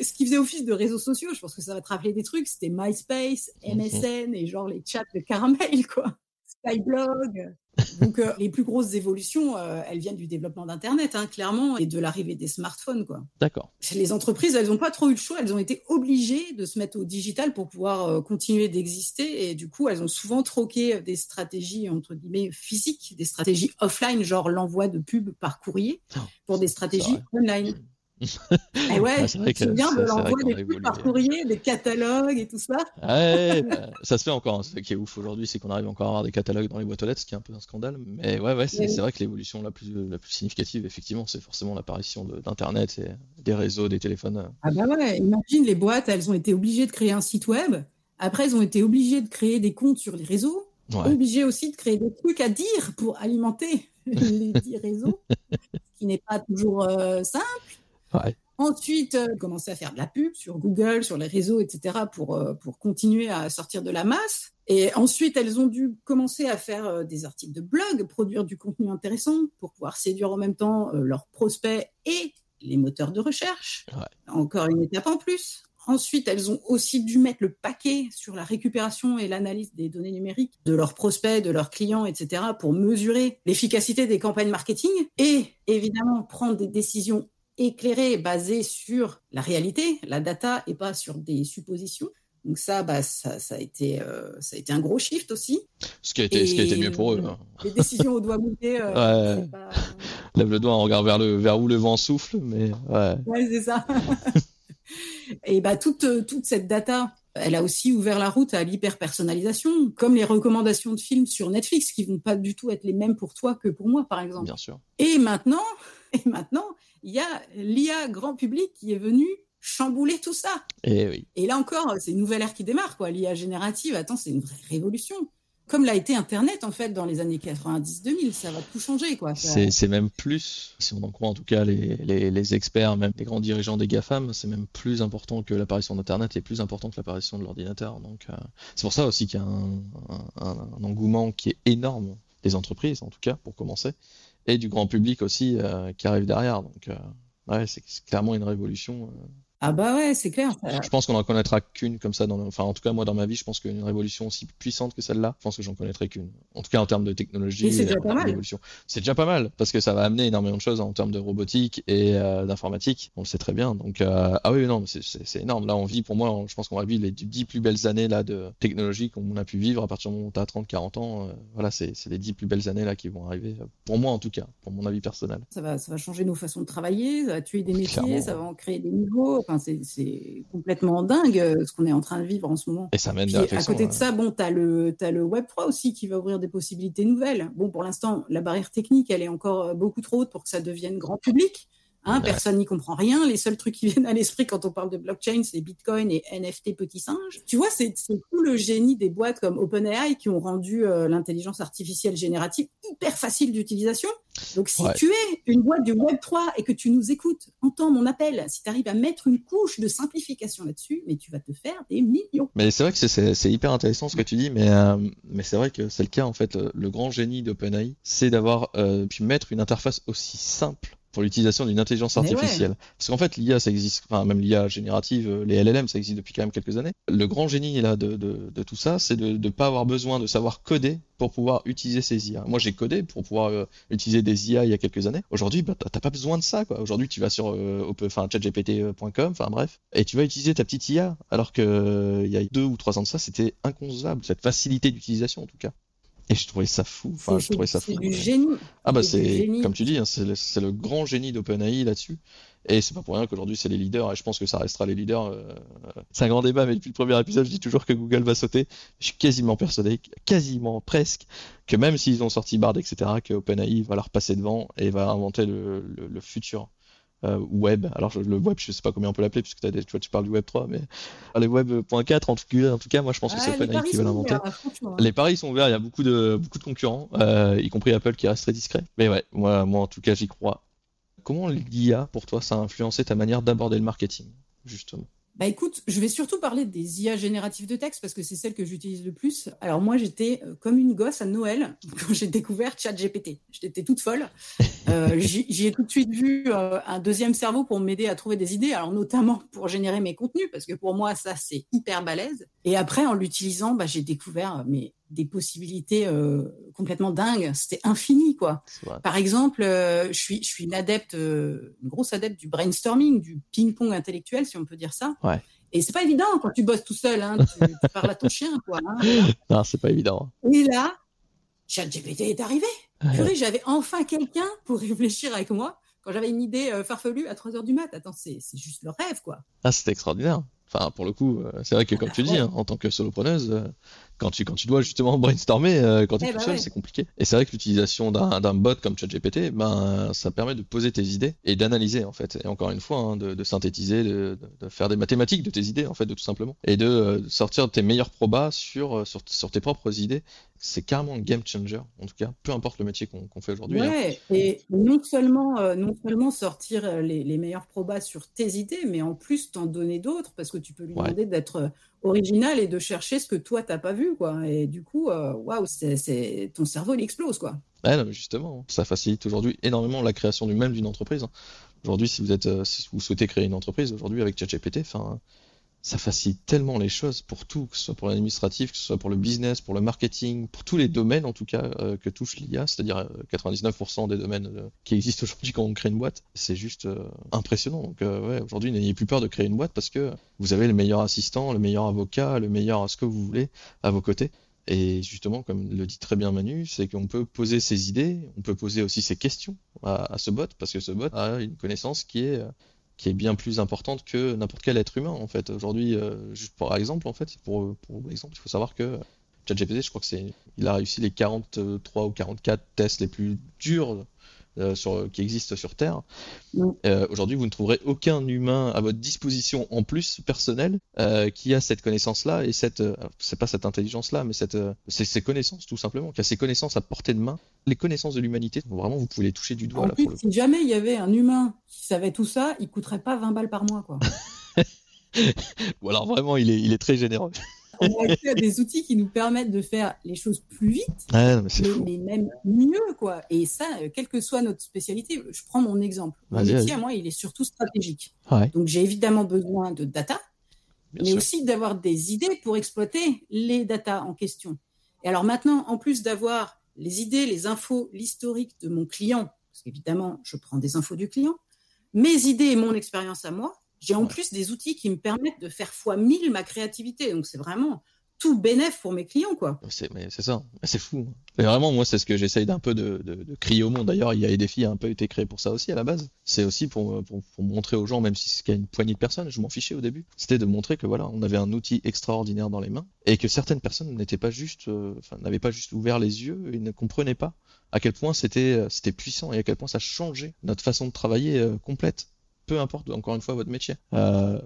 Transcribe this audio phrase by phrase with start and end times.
[0.00, 2.24] Ce qui faisait office de réseaux sociaux, je pense que ça va te rappeler des
[2.24, 4.34] trucs, c'était MySpace, MSN mhm.
[4.34, 6.16] et genre les chats de caramel, quoi.
[6.66, 7.54] Skyblog.
[8.00, 11.86] Donc euh, les plus grosses évolutions, euh, elles viennent du développement d'Internet, hein, clairement, et
[11.86, 13.24] de l'arrivée des smartphones, quoi.
[13.40, 13.72] D'accord.
[13.92, 16.78] Les entreprises, elles n'ont pas trop eu le choix, elles ont été obligées de se
[16.78, 21.00] mettre au digital pour pouvoir euh, continuer d'exister, et du coup, elles ont souvent troqué
[21.00, 26.00] des stratégies entre guillemets physiques, des stratégies offline, genre l'envoi de pubs par courrier,
[26.46, 27.74] pour des stratégies online.
[28.94, 32.76] Et ouais, c'est bien de l'envoi des trucs par courrier, des catalogues et tout ça.
[33.02, 34.60] Ouais, bah, ça se fait encore.
[34.60, 34.62] Hein.
[34.62, 36.84] Ce qui est ouf aujourd'hui, c'est qu'on arrive encore à avoir des catalogues dans les
[36.84, 37.98] boîtes aux lettres, ce qui est un peu un scandale.
[37.98, 41.74] Mais ouais, ouais, c'est vrai que l'évolution la plus, la plus significative, effectivement, c'est forcément
[41.74, 44.50] l'apparition d'Internet et des réseaux, des téléphones.
[44.62, 47.76] Ah bah ouais, imagine les boîtes, elles ont été obligées de créer un site web.
[48.18, 50.68] Après, elles ont été obligées de créer des comptes sur les réseaux.
[50.94, 56.22] Obligées aussi de créer des trucs à dire pour alimenter les réseaux, ce qui n'est
[56.28, 57.44] pas toujours euh, simple.
[58.56, 62.36] Ensuite, euh, commencer à faire de la pub sur Google, sur les réseaux, etc., pour,
[62.36, 64.52] euh, pour continuer à sortir de la masse.
[64.68, 68.56] Et ensuite, elles ont dû commencer à faire euh, des articles de blog, produire du
[68.56, 73.86] contenu intéressant pour pouvoir séduire en même temps leurs prospects et les moteurs de recherche.
[74.28, 75.64] Encore une étape en plus.
[75.86, 80.12] Ensuite, elles ont aussi dû mettre le paquet sur la récupération et l'analyse des données
[80.12, 85.44] numériques de leurs prospects, de leurs clients, etc., pour mesurer l'efficacité des campagnes marketing et
[85.66, 91.44] évidemment prendre des décisions éclairé, basé sur la réalité, la data, et pas sur des
[91.44, 92.08] suppositions.
[92.44, 95.60] Donc ça, bah, ça, ça, a été, euh, ça a été un gros shift aussi.
[96.02, 97.22] Ce qui a été, ce qui a été mieux pour eux.
[97.24, 97.38] Hein.
[97.64, 98.80] Les décisions au doigt mouillé.
[98.80, 99.40] Euh,
[100.34, 103.16] Lève le doigt, on regarde vers, le, vers où le vent souffle, mais ouais.
[103.24, 103.86] Ouais, c'est ça.
[105.46, 110.14] et bah, toute, toute cette data, elle a aussi ouvert la route à l'hyper-personnalisation, comme
[110.14, 113.32] les recommandations de films sur Netflix, qui vont pas du tout être les mêmes pour
[113.32, 114.44] toi que pour moi, par exemple.
[114.44, 114.78] Bien sûr.
[114.98, 115.62] Et maintenant,
[116.14, 116.66] et maintenant,
[117.02, 119.26] il y a l'IA grand public qui est venu
[119.60, 120.64] chambouler tout ça.
[120.82, 121.26] Et, eh oui.
[121.36, 123.10] et là encore, c'est une nouvelle ère qui démarre, quoi.
[123.10, 125.16] L'IA générative, attends, c'est une vraie révolution.
[125.66, 129.34] Comme l'a été Internet, en fait, dans les années 90-2000, ça va tout changer, quoi.
[129.34, 133.24] C'est même plus, si on en croit en tout cas les, les, experts, même les
[133.24, 136.96] grands dirigeants des GAFAM, c'est même plus important que l'apparition d'Internet et plus important que
[136.98, 137.98] l'apparition de l'ordinateur.
[138.00, 138.34] Donc, euh,
[138.76, 139.80] c'est pour ça aussi qu'il y a un,
[140.36, 143.92] un, engouement qui est énorme des entreprises, en tout cas, pour commencer,
[144.46, 146.62] et du grand public aussi euh, qui arrive derrière.
[146.62, 146.96] Donc, euh,
[147.48, 149.12] ouais, c'est clairement une révolution.
[149.64, 149.68] Euh.
[149.68, 150.54] Ah bah ouais, c'est clair.
[150.82, 152.26] Je pense qu'on n'en connaîtra qu'une comme ça.
[152.26, 154.94] Dans Enfin, en tout cas, moi, dans ma vie, je pense qu'une révolution aussi puissante
[154.94, 156.30] que celle-là, je pense que j'en connaîtrai qu'une.
[156.54, 157.72] En tout cas, en termes de technologie.
[157.72, 158.40] c'est déjà pas mal.
[158.86, 161.18] C'est déjà pas mal, parce que ça va amener énormément de choses en termes de
[161.18, 163.12] robotique et d'informatique.
[163.16, 163.74] On le sait très bien.
[163.74, 165.66] Donc, ah oui, non, c'est énorme.
[165.66, 168.08] Là, on vit, pour moi, je pense qu'on va vivre les dix plus belles années
[168.08, 170.66] là, de technologie qu'on a pu vivre à partir du moment où tu as 30,
[170.66, 171.28] 40 ans.
[171.54, 173.56] voilà, c'est les dix plus belles années là qui vont arriver.
[173.84, 175.40] Pour moi, en tout cas, pour mon avis personnel.
[175.50, 178.34] Ça va, ça va changer nos façons de travailler, ça va tuer des métiers, ça
[178.34, 179.38] va en créer des nouveaux.
[179.38, 182.88] Enfin, c'est complètement dingue euh, ce qu'on est en train de vivre en ce moment.
[182.92, 185.46] Et ça mène Puis, À côté de ça, bon, tu as le, as le Web
[185.48, 187.50] 3 aussi qui va ouvrir des possibilités nouvelles.
[187.54, 190.48] Bon, pour l'instant, la barrière technique, elle est encore euh, beaucoup trop haute pour que
[190.48, 191.68] ça devienne grand public.
[192.06, 193.26] Hein, Personne n'y comprend rien.
[193.26, 196.22] Les seuls trucs qui viennent à l'esprit quand on parle de blockchain, c'est Bitcoin et
[196.32, 197.40] NFT petit singe.
[197.46, 201.60] Tu vois, c'est tout le génie des boîtes comme OpenAI qui ont rendu euh, l'intelligence
[201.60, 204.08] artificielle générative hyper facile d'utilisation.
[204.56, 207.90] Donc, si tu es une boîte du Web 3 et que tu nous écoutes, entends
[207.90, 208.44] mon appel.
[208.48, 211.84] Si tu arrives à mettre une couche de simplification là-dessus, mais tu vas te faire
[211.88, 212.50] des millions.
[212.54, 215.56] Mais c'est vrai que c'est hyper intéressant ce que tu dis, mais, euh, mais c'est
[215.56, 216.56] vrai que c'est le cas en fait.
[216.56, 221.64] Le grand génie d'OpenAI, c'est d'avoir euh, pu mettre une interface aussi simple pour l'utilisation
[221.64, 222.76] d'une intelligence artificielle.
[222.98, 226.16] Parce qu'en fait, l'IA, ça existe, enfin, même l'IA générative, euh, les LLM, ça existe
[226.16, 226.92] depuis quand même quelques années.
[227.08, 230.20] Le grand génie là de, de, de tout ça, c'est de ne pas avoir besoin
[230.20, 232.44] de savoir coder pour pouvoir utiliser ces IA.
[232.46, 235.22] Moi, j'ai codé pour pouvoir euh, utiliser des IA il y a quelques années.
[235.30, 236.80] Aujourd'hui, bah, t'as pas besoin de ça, quoi.
[236.80, 240.88] Aujourd'hui, tu vas sur euh, enfin, chatgpt.com, enfin bref, et tu vas utiliser ta petite
[240.88, 241.16] IA.
[241.30, 244.90] Alors que il y a deux ou trois ans de ça, c'était inconcevable, cette facilité
[244.90, 245.72] d'utilisation en tout cas.
[246.28, 247.12] Et je trouvais ça fou.
[247.14, 247.92] Enfin, je trouvais ça fou.
[247.92, 248.56] C'est du génie.
[248.84, 252.18] Ah bah c'est comme tu dis, hein, c'est le, grand génie d'OpenAI là-dessus.
[252.66, 254.10] Et c'est pas pour rien qu'aujourd'hui c'est les leaders.
[254.12, 255.26] Et je pense que ça restera les leaders.
[255.26, 255.54] Euh,
[256.12, 258.34] c'est un grand débat, mais depuis le premier épisode, je dis toujours que Google va
[258.34, 258.66] sauter.
[259.00, 261.26] Je suis quasiment persuadé, quasiment presque,
[261.66, 265.10] que même s'ils ont sorti Bard, etc., que OpenAI va leur passer devant et va
[265.10, 266.70] inventer le, le futur
[267.24, 267.86] euh, web.
[267.94, 270.00] Alors le web, je sais pas combien on peut l'appeler puisque as des, tu, vois,
[270.00, 270.80] tu parles du web 3, mais
[271.38, 273.96] les web.4 en tout cas, en tout cas, moi je pense que c'est OpenAI qui
[273.96, 274.36] va l'inventer.
[274.98, 277.92] Les paris sont ouverts, il y a beaucoup de beaucoup de concurrents, euh, y compris
[277.92, 278.84] Apple qui reste très discret.
[278.98, 280.62] Mais ouais, moi, moi en tout cas, j'y crois.
[281.22, 284.26] Comment l'IA pour toi ça a influencé ta manière d'aborder le marketing
[284.66, 285.06] justement?
[285.36, 288.54] Bah écoute, je vais surtout parler des IA génératives de texte parce que c'est celle
[288.54, 289.48] que j'utilise le plus.
[289.60, 293.40] Alors moi, j'étais euh, comme une gosse à Noël quand j'ai découvert ChatGPT.
[293.50, 294.28] J'étais toute folle.
[294.88, 298.36] Euh, J'y ai tout de suite vu euh, un deuxième cerveau pour m'aider à trouver
[298.36, 302.04] des idées, alors notamment pour générer mes contenus parce que pour moi, ça c'est hyper
[302.04, 302.46] balèze.
[302.64, 307.52] Et après, en l'utilisant, bah, j'ai découvert mais des possibilités euh, complètement dingues.
[307.54, 308.64] C'était infini, quoi.
[309.02, 313.20] Par exemple, euh, je suis, je suis une adepte, euh, une grosse adepte du brainstorming,
[313.20, 315.14] du ping-pong intellectuel, si on peut dire ça.
[315.22, 315.40] Ouais.
[315.72, 318.58] Et c'est pas évident quand tu bosses tout seul, hein, tu, parles à ton chien,
[318.64, 318.78] quoi.
[318.86, 320.30] Hein, non, c'est pas évident.
[320.52, 320.94] Et là,
[321.66, 322.66] ChatGPT est arrivé.
[323.34, 327.64] J'avais enfin quelqu'un pour réfléchir avec moi quand j'avais une idée farfelue à 3 heures
[327.64, 327.92] du mat.
[327.92, 329.40] Attends, c'est juste le rêve, quoi.
[329.64, 330.42] Ah, c'était extraordinaire.
[330.72, 333.64] Enfin, pour le coup, c'est vrai que comme tu dis, hein, en tant que solopreneuse,
[334.18, 336.58] quand tu, quand tu dois justement brainstormer, euh, quand tu es eh tout bah seul,
[336.58, 337.06] c'est compliqué.
[337.18, 341.02] Et c'est vrai que l'utilisation d'un bot comme ChatGPT, ben, ça permet de poser tes
[341.02, 342.38] idées et d'analyser, en fait.
[342.44, 345.62] Et encore une fois, hein, de, de, synthétiser, de, de, faire des mathématiques de tes
[345.62, 346.56] idées, en fait, de tout simplement.
[346.64, 350.22] Et de euh, sortir tes meilleurs probas sur, euh, sur, sur, tes propres idées.
[350.56, 353.80] C'est carrément un game changer, en tout cas, peu importe le métier qu'on fait aujourd'hui.
[353.80, 353.90] Hein.
[353.90, 359.02] Ouais, et non seulement, non seulement sortir les, les meilleurs probas sur tes idées, mais
[359.02, 361.70] en plus t'en donner d'autres, parce que tu peux lui demander d'être
[362.04, 364.46] original et de chercher ce que toi t'as pas vu quoi.
[364.46, 367.58] Et du coup euh, waouh c'est ton cerveau il explose quoi.
[367.84, 371.26] Ouais, justement ça facilite aujourd'hui énormément la création du même d'une entreprise
[371.82, 375.18] aujourd'hui si vous êtes euh, si vous souhaitez créer une entreprise aujourd'hui avec ChatGPT enfin
[375.84, 378.96] ça facilite tellement les choses pour tout, que ce soit pour l'administratif, que ce soit
[378.96, 382.08] pour le business, pour le marketing, pour tous les domaines en tout cas euh, que
[382.08, 385.98] touche l'IA, c'est-à-dire 99% euh, des domaines euh, qui existent aujourd'hui quand on crée une
[385.98, 386.22] boîte.
[386.32, 386.88] C'est juste
[387.32, 387.82] impressionnant.
[387.82, 388.00] Donc
[388.42, 391.52] aujourd'hui, n'ayez plus peur de créer une boîte parce que vous avez le meilleur assistant,
[391.52, 393.50] le meilleur avocat, le meilleur ce que vous voulez
[393.82, 394.30] à vos côtés.
[394.66, 398.40] Et justement, comme le dit très bien Manu, c'est qu'on peut poser ses idées, on
[398.40, 402.04] peut poser aussi ses questions à, ce bot, parce que ce bot a une connaissance
[402.04, 402.40] qui est
[402.96, 405.50] qui est bien plus importante que n'importe quel être humain en fait.
[405.50, 408.98] Aujourd'hui, euh, juste pour exemple en fait, pour, pour exemple, il faut savoir que
[409.46, 413.38] ChatGPT, je crois que c'est, il a réussi les 43 ou 44 tests les plus
[413.58, 414.06] durs
[414.58, 416.02] euh, sur, qui existent sur Terre.
[416.54, 416.70] Mm.
[416.86, 421.54] Euh, aujourd'hui, vous ne trouverez aucun humain à votre disposition en plus personnel euh, qui
[421.54, 422.82] a cette connaissance-là et cette,
[423.18, 424.56] c'est pas cette intelligence-là, mais cette,
[424.88, 427.38] c'est ces connaissances tout simplement, qui a ces connaissances à portée de main.
[427.66, 429.86] Les connaissances de l'humanité, vraiment, vous pouvez les toucher du doigt.
[429.86, 433.00] En plus, si jamais il y avait un humain qui savait tout ça, il coûterait
[433.00, 433.98] pas 20 balles par mois, quoi.
[435.82, 437.30] Ou alors vraiment, il est, il est très généreux
[437.80, 441.06] on a accès à des outils qui nous permettent de faire les choses plus vite,
[441.12, 443.22] mais, même mieux, quoi.
[443.30, 446.18] Et ça, euh, quelle que soit notre spécialité, je prends mon exemple.
[446.30, 448.14] Mon métier, à moi, il est surtout stratégique.
[448.52, 450.20] Donc, j'ai évidemment besoin de data,
[450.92, 454.58] mais aussi d'avoir des idées pour exploiter les data en question.
[455.02, 459.62] Et alors maintenant, en plus d'avoir les idées, les infos, l'historique de mon client, parce
[459.62, 461.36] qu'évidemment, je prends des infos du client,
[461.92, 463.54] mes idées et mon expérience à moi,
[463.84, 467.12] j'ai en plus des outils qui me permettent de faire fois 1000 ma créativité.
[467.12, 467.82] Donc c'est vraiment
[468.18, 469.60] tout bénéf pour mes clients, quoi.
[469.68, 471.08] C'est, ça, c'est fou.
[471.36, 473.86] Mais vraiment, moi, c'est ce que j'essaye d'un peu de, crier au monde.
[473.86, 475.84] D'ailleurs, il y a des filles un peu été créé pour ça aussi à la
[475.84, 476.08] base.
[476.24, 477.04] C'est aussi pour,
[477.38, 480.06] montrer aux gens, même si c'est une poignée de personnes, je m'en fichais au début.
[480.16, 483.28] C'était de montrer que voilà, on avait un outil extraordinaire dans les mains et que
[483.28, 486.70] certaines personnes n'étaient pas juste, euh, enfin, n'avaient pas juste ouvert les yeux et ne
[486.70, 487.34] comprenaient pas
[487.72, 490.86] à quel point c'était, euh, c'était puissant et à quel point ça changeait notre façon
[490.86, 492.06] de travailler euh, complète
[492.46, 493.74] peu importe encore une fois votre métier.
[493.92, 494.38] Euh,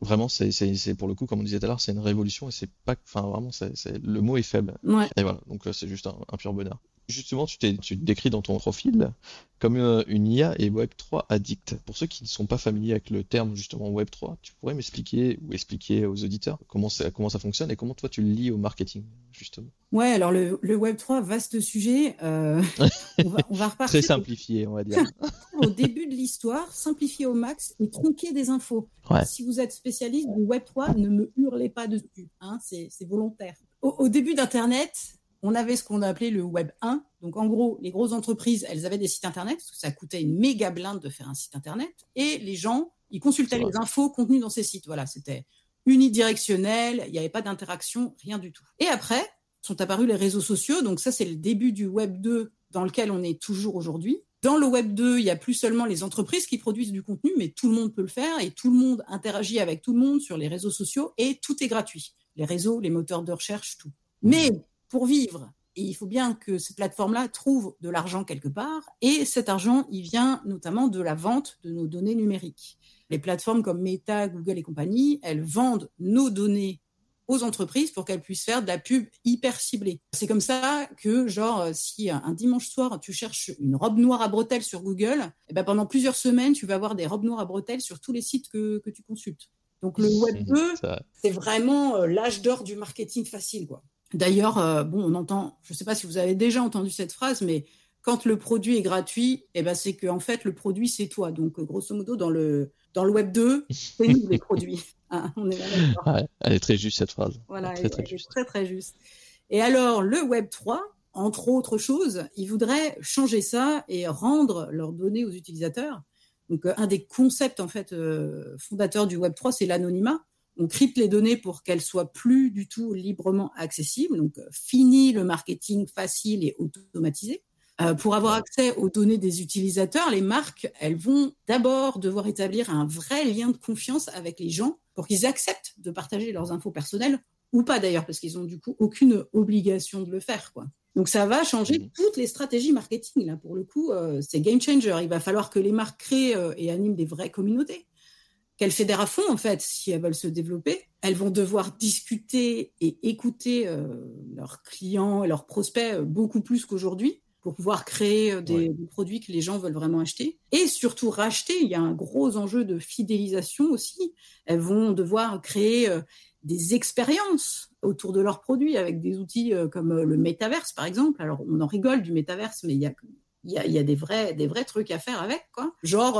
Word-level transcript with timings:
vraiment, 0.00 0.28
c'est 0.28 0.94
pour 0.94 1.08
le 1.08 1.14
coup, 1.14 1.26
comme 1.26 1.40
on 1.40 1.44
disait 1.44 1.58
tout 1.58 1.66
à 1.66 1.68
l'heure, 1.68 1.80
c'est 1.80 1.92
une 1.92 1.98
révolution 1.98 2.48
et 2.48 2.52
c'est 2.52 2.70
pas, 2.84 2.94
enfin 3.04 3.22
vraiment, 3.22 3.50
c'est 3.52 3.98
le 4.02 4.20
mot 4.20 4.36
est 4.36 4.42
faible. 4.42 4.76
Et 5.16 5.22
voilà, 5.22 5.40
donc 5.46 5.66
euh, 5.66 5.72
c'est 5.72 5.88
juste 5.88 6.06
un, 6.06 6.36
pur 6.36 6.52
bonheur. 6.52 6.78
Justement, 7.10 7.46
tu, 7.46 7.58
tu 7.58 7.98
te 7.98 8.04
décris 8.04 8.30
dans 8.30 8.42
ton 8.42 8.58
profil 8.58 9.12
comme 9.60 9.76
euh, 9.76 10.02
une 10.08 10.26
IA 10.26 10.54
et 10.58 10.70
Web3 10.70 11.26
addict. 11.28 11.76
Pour 11.84 11.96
ceux 11.96 12.06
qui 12.06 12.24
ne 12.24 12.28
sont 12.28 12.46
pas 12.46 12.58
familiers 12.58 12.92
avec 12.92 13.10
le 13.10 13.22
terme 13.22 13.54
justement 13.54 13.90
Web3, 13.90 14.36
tu 14.42 14.54
pourrais 14.54 14.74
m'expliquer 14.74 15.38
ou 15.46 15.52
expliquer 15.52 16.06
aux 16.06 16.24
auditeurs 16.24 16.58
comment 16.66 16.88
ça, 16.88 17.10
comment 17.10 17.28
ça 17.28 17.38
fonctionne 17.38 17.70
et 17.70 17.76
comment 17.76 17.94
toi 17.94 18.08
tu 18.08 18.22
le 18.22 18.30
lis 18.30 18.50
au 18.50 18.56
marketing 18.56 19.04
justement? 19.32 19.68
Ouais, 19.92 20.12
alors 20.12 20.32
le, 20.32 20.58
Web3, 20.62 21.22
vaste 21.22 21.60
sujet. 21.60 22.16
Euh, 22.22 22.62
on, 23.24 23.28
va, 23.28 23.38
on, 23.50 23.54
va, 23.54 23.68
repartir. 23.68 24.00
Très 24.00 24.02
simplifié, 24.02 24.66
on 24.66 24.72
va 24.72 24.84
dire. 24.84 25.04
au 25.58 25.66
début 25.66 26.06
de 26.06 26.14
l'histoire, 26.14 26.72
simplifier 26.72 27.26
au 27.26 27.34
max 27.34 27.74
et 27.80 27.90
tronquer 27.90 28.32
des 28.32 28.48
infos. 28.48 28.88
Si 29.26 29.44
vous 29.44 29.60
êtes 29.60 29.72
spécialiste 29.72 30.28
du 30.30 30.42
Web3, 30.42 30.96
ne 30.96 31.08
me 31.08 31.32
hurlez 31.36 31.68
pas 31.68 31.86
dessus. 31.86 32.28
Hein, 32.40 32.58
c'est 32.62 32.88
volontaire. 33.06 33.56
Au, 33.82 33.96
au 33.98 34.08
début 34.08 34.34
d'Internet, 34.34 35.19
on 35.42 35.54
avait 35.54 35.76
ce 35.76 35.84
qu'on 35.84 36.02
appelait 36.02 36.30
le 36.30 36.42
Web 36.42 36.70
1. 36.80 37.02
Donc, 37.22 37.36
en 37.36 37.46
gros, 37.46 37.78
les 37.82 37.90
grosses 37.90 38.12
entreprises, 38.12 38.66
elles 38.68 38.86
avaient 38.86 38.98
des 38.98 39.08
sites 39.08 39.24
Internet, 39.24 39.56
parce 39.56 39.70
que 39.70 39.76
ça 39.76 39.90
coûtait 39.90 40.20
une 40.20 40.38
méga 40.38 40.70
blinde 40.70 41.00
de 41.00 41.08
faire 41.08 41.28
un 41.28 41.34
site 41.34 41.56
Internet. 41.56 41.92
Et 42.14 42.38
les 42.38 42.56
gens, 42.56 42.92
ils 43.10 43.20
consultaient 43.20 43.58
les 43.58 43.76
infos 43.76 44.10
contenues 44.10 44.40
dans 44.40 44.50
ces 44.50 44.62
sites. 44.62 44.86
Voilà, 44.86 45.06
c'était 45.06 45.46
unidirectionnel, 45.86 47.04
il 47.06 47.12
n'y 47.12 47.18
avait 47.18 47.28
pas 47.28 47.42
d'interaction, 47.42 48.14
rien 48.22 48.38
du 48.38 48.52
tout. 48.52 48.64
Et 48.78 48.86
après, 48.86 49.22
sont 49.62 49.80
apparus 49.80 50.06
les 50.06 50.14
réseaux 50.14 50.40
sociaux. 50.40 50.82
Donc, 50.82 51.00
ça, 51.00 51.12
c'est 51.12 51.24
le 51.24 51.36
début 51.36 51.72
du 51.72 51.86
Web 51.86 52.20
2 52.20 52.52
dans 52.70 52.84
lequel 52.84 53.10
on 53.10 53.22
est 53.22 53.40
toujours 53.40 53.76
aujourd'hui. 53.76 54.22
Dans 54.42 54.56
le 54.56 54.66
Web 54.66 54.94
2, 54.94 55.18
il 55.18 55.24
n'y 55.24 55.30
a 55.30 55.36
plus 55.36 55.52
seulement 55.52 55.84
les 55.84 56.02
entreprises 56.02 56.46
qui 56.46 56.56
produisent 56.56 56.92
du 56.92 57.02
contenu, 57.02 57.32
mais 57.36 57.48
tout 57.48 57.68
le 57.68 57.74
monde 57.74 57.94
peut 57.94 58.02
le 58.02 58.08
faire 58.08 58.40
et 58.40 58.50
tout 58.50 58.70
le 58.70 58.76
monde 58.76 59.04
interagit 59.06 59.60
avec 59.60 59.82
tout 59.82 59.92
le 59.92 59.98
monde 59.98 60.20
sur 60.20 60.38
les 60.38 60.48
réseaux 60.48 60.70
sociaux 60.70 61.12
et 61.18 61.38
tout 61.42 61.62
est 61.62 61.68
gratuit. 61.68 62.14
Les 62.36 62.46
réseaux, 62.46 62.80
les 62.80 62.88
moteurs 62.88 63.22
de 63.22 63.32
recherche, 63.32 63.76
tout. 63.76 63.90
Mais 64.22 64.50
pour 64.90 65.06
vivre. 65.06 65.50
Et 65.76 65.82
il 65.82 65.94
faut 65.94 66.06
bien 66.06 66.34
que 66.34 66.58
ces 66.58 66.74
plateformes-là 66.74 67.28
trouvent 67.28 67.74
de 67.80 67.88
l'argent 67.88 68.24
quelque 68.24 68.48
part. 68.48 68.82
Et 69.00 69.24
cet 69.24 69.48
argent, 69.48 69.86
il 69.90 70.02
vient 70.02 70.42
notamment 70.44 70.88
de 70.88 71.00
la 71.00 71.14
vente 71.14 71.58
de 71.62 71.72
nos 71.72 71.86
données 71.86 72.16
numériques. 72.16 72.76
Les 73.08 73.18
plateformes 73.18 73.62
comme 73.62 73.80
Meta, 73.80 74.28
Google 74.28 74.58
et 74.58 74.62
compagnie, 74.62 75.20
elles 75.22 75.42
vendent 75.42 75.88
nos 75.98 76.28
données 76.28 76.80
aux 77.28 77.44
entreprises 77.44 77.92
pour 77.92 78.04
qu'elles 78.04 78.20
puissent 78.20 78.44
faire 78.44 78.60
de 78.60 78.66
la 78.66 78.78
pub 78.78 79.06
hyper 79.24 79.60
ciblée. 79.60 80.00
C'est 80.12 80.26
comme 80.26 80.40
ça 80.40 80.88
que, 80.96 81.28
genre, 81.28 81.68
si 81.72 82.10
un 82.10 82.32
dimanche 82.32 82.68
soir, 82.68 82.98
tu 82.98 83.12
cherches 83.12 83.52
une 83.60 83.76
robe 83.76 83.98
noire 83.98 84.20
à 84.20 84.28
bretelles 84.28 84.64
sur 84.64 84.82
Google, 84.82 85.20
et 85.20 85.50
eh 85.50 85.54
ben 85.54 85.62
pendant 85.62 85.86
plusieurs 85.86 86.16
semaines, 86.16 86.54
tu 86.54 86.66
vas 86.66 86.74
avoir 86.74 86.96
des 86.96 87.06
robes 87.06 87.22
noires 87.22 87.38
à 87.38 87.44
bretelles 87.44 87.80
sur 87.80 88.00
tous 88.00 88.12
les 88.12 88.22
sites 88.22 88.48
que, 88.48 88.78
que 88.84 88.90
tu 88.90 89.04
consultes. 89.04 89.48
Donc 89.80 89.98
le 89.98 90.08
Web 90.08 90.44
2, 90.44 90.72
c'est 91.22 91.30
vraiment 91.30 91.96
euh, 91.96 92.06
l'âge 92.06 92.42
d'or 92.42 92.64
du 92.64 92.74
marketing 92.74 93.24
facile, 93.24 93.68
quoi. 93.68 93.84
D'ailleurs, 94.12 94.58
euh, 94.58 94.82
bon, 94.82 95.02
on 95.02 95.14
entend, 95.14 95.58
je 95.62 95.72
ne 95.72 95.76
sais 95.76 95.84
pas 95.84 95.94
si 95.94 96.06
vous 96.06 96.18
avez 96.18 96.34
déjà 96.34 96.62
entendu 96.62 96.90
cette 96.90 97.12
phrase, 97.12 97.42
mais 97.42 97.64
quand 98.02 98.24
le 98.24 98.38
produit 98.38 98.76
est 98.76 98.82
gratuit, 98.82 99.44
eh 99.54 99.62
ben, 99.62 99.74
c'est 99.74 99.94
qu'en 99.94 100.20
fait, 100.20 100.44
le 100.44 100.54
produit, 100.54 100.88
c'est 100.88 101.08
toi. 101.08 101.32
Donc, 101.32 101.60
grosso 101.60 101.94
modo, 101.94 102.16
dans 102.16 102.30
le, 102.30 102.72
dans 102.94 103.04
le 103.04 103.12
Web 103.12 103.30
2, 103.30 103.66
c'est 103.70 104.08
nous 104.08 104.28
les 104.28 104.38
produits. 104.38 104.82
Hein, 105.10 105.32
on 105.36 105.50
est 105.50 105.58
elle 106.40 106.52
est 106.52 106.60
très 106.60 106.76
juste, 106.76 106.98
cette 106.98 107.12
phrase. 107.12 107.40
Voilà, 107.48 107.72
très, 107.72 107.88
très, 107.88 108.06
juste. 108.06 108.30
très, 108.30 108.44
très 108.44 108.66
juste. 108.66 108.96
Et 109.50 109.60
alors, 109.60 110.02
le 110.02 110.22
Web 110.22 110.48
3, 110.50 110.82
entre 111.12 111.48
autres 111.48 111.78
choses, 111.78 112.24
il 112.36 112.46
voudrait 112.46 112.96
changer 113.00 113.42
ça 113.42 113.84
et 113.88 114.06
rendre 114.08 114.68
leurs 114.72 114.92
données 114.92 115.24
aux 115.24 115.32
utilisateurs. 115.32 116.02
Donc, 116.48 116.66
un 116.76 116.86
des 116.86 117.04
concepts, 117.04 117.60
en 117.60 117.68
fait, 117.68 117.92
euh, 117.92 118.56
fondateurs 118.58 119.06
du 119.06 119.16
Web 119.16 119.34
3, 119.34 119.52
c'est 119.52 119.66
l'anonymat 119.66 120.24
on 120.60 120.68
crypte 120.68 120.98
les 120.98 121.08
données 121.08 121.36
pour 121.36 121.62
qu'elles 121.62 121.80
soient 121.80 122.12
plus 122.12 122.50
du 122.50 122.68
tout 122.68 122.92
librement 122.92 123.50
accessibles. 123.56 124.16
Donc, 124.16 124.38
euh, 124.38 124.46
fini 124.52 125.12
le 125.12 125.24
marketing 125.24 125.86
facile 125.88 126.44
et 126.44 126.54
automatisé. 126.58 127.42
Euh, 127.80 127.94
pour 127.94 128.14
avoir 128.14 128.34
accès 128.34 128.76
aux 128.76 128.90
données 128.90 129.16
des 129.16 129.40
utilisateurs, 129.40 130.10
les 130.10 130.20
marques, 130.20 130.70
elles 130.80 130.96
vont 130.96 131.32
d'abord 131.48 131.98
devoir 131.98 132.26
établir 132.26 132.68
un 132.68 132.86
vrai 132.86 133.24
lien 133.24 133.48
de 133.48 133.56
confiance 133.56 134.08
avec 134.08 134.38
les 134.38 134.50
gens 134.50 134.78
pour 134.94 135.06
qu'ils 135.06 135.24
acceptent 135.24 135.72
de 135.78 135.90
partager 135.90 136.30
leurs 136.30 136.52
infos 136.52 136.70
personnelles 136.70 137.18
ou 137.52 137.62
pas 137.62 137.78
d'ailleurs, 137.78 138.04
parce 138.04 138.20
qu'ils 138.20 138.38
ont 138.38 138.44
du 138.44 138.60
coup 138.60 138.76
aucune 138.78 139.24
obligation 139.32 140.02
de 140.02 140.10
le 140.10 140.20
faire. 140.20 140.52
Quoi. 140.52 140.66
Donc 140.94 141.08
ça 141.08 141.26
va 141.26 141.42
changer 141.42 141.78
mmh. 141.78 141.90
toutes 141.94 142.16
les 142.16 142.26
stratégies 142.26 142.72
marketing. 142.72 143.26
Là, 143.26 143.36
pour 143.36 143.56
le 143.56 143.64
coup, 143.64 143.92
euh, 143.92 144.20
c'est 144.20 144.40
game 144.40 144.60
changer. 144.60 144.96
Il 145.02 145.08
va 145.08 145.20
falloir 145.20 145.50
que 145.50 145.58
les 145.58 145.72
marques 145.72 146.00
créent 146.00 146.36
euh, 146.36 146.52
et 146.56 146.70
animent 146.70 146.96
des 146.96 147.06
vraies 147.06 147.30
communautés 147.30 147.86
qu'elles 148.60 148.70
fédèrent 148.70 149.00
à 149.00 149.06
fond, 149.06 149.28
en 149.28 149.36
fait, 149.36 149.60
si 149.60 149.90
elles 149.90 150.00
veulent 150.00 150.14
se 150.14 150.28
développer. 150.28 150.82
Elles 151.00 151.16
vont 151.16 151.30
devoir 151.30 151.72
discuter 151.78 152.72
et 152.80 152.98
écouter 153.08 153.66
leurs 154.36 154.62
clients 154.62 155.24
et 155.24 155.28
leurs 155.28 155.46
prospects 155.46 155.98
beaucoup 156.00 156.42
plus 156.42 156.66
qu'aujourd'hui 156.66 157.22
pour 157.40 157.54
pouvoir 157.54 157.84
créer 157.84 158.32
euh, 158.32 158.40
des, 158.40 158.70
produits 158.90 159.20
que 159.20 159.32
les 159.32 159.40
gens 159.40 159.58
veulent 159.58 159.74
vraiment 159.74 160.00
acheter. 160.00 160.38
Et 160.52 160.66
surtout 160.66 161.10
racheter, 161.10 161.54
il 161.60 161.68
y 161.68 161.74
a 161.74 161.80
un 161.80 161.92
gros 161.92 162.36
enjeu 162.36 162.64
de 162.64 162.78
fidélisation 162.78 163.66
aussi. 163.66 164.14
Elles 164.46 164.60
vont 164.60 164.92
devoir 164.92 165.40
créer 165.40 165.88
euh, 165.88 166.00
des 166.42 166.74
expériences 166.74 167.70
autour 167.82 168.12
de 168.12 168.20
leurs 168.20 168.40
produits 168.40 168.76
avec 168.76 169.00
des 169.00 169.18
outils 169.18 169.54
euh, 169.54 169.68
comme 169.68 170.02
le 170.02 170.16
métaverse, 170.16 170.72
par 170.72 170.84
exemple. 170.84 171.22
Alors, 171.22 171.42
on 171.48 171.60
en 171.60 171.66
rigole 171.66 172.02
du 172.02 172.12
métaverse, 172.12 172.62
mais 172.64 172.74
il 172.74 172.80
y 172.80 172.86
a, 172.86 172.92
il 173.44 173.52
y 173.52 173.58
a, 173.58 173.66
il 173.66 173.72
y 173.72 173.78
a 173.78 173.82
des, 173.82 173.94
vrais, 173.94 174.34
des 174.34 174.46
vrais 174.46 174.64
trucs 174.64 174.90
à 174.90 174.98
faire 174.98 175.22
avec, 175.22 175.46
quoi. 175.52 175.74
Genre, 175.82 176.18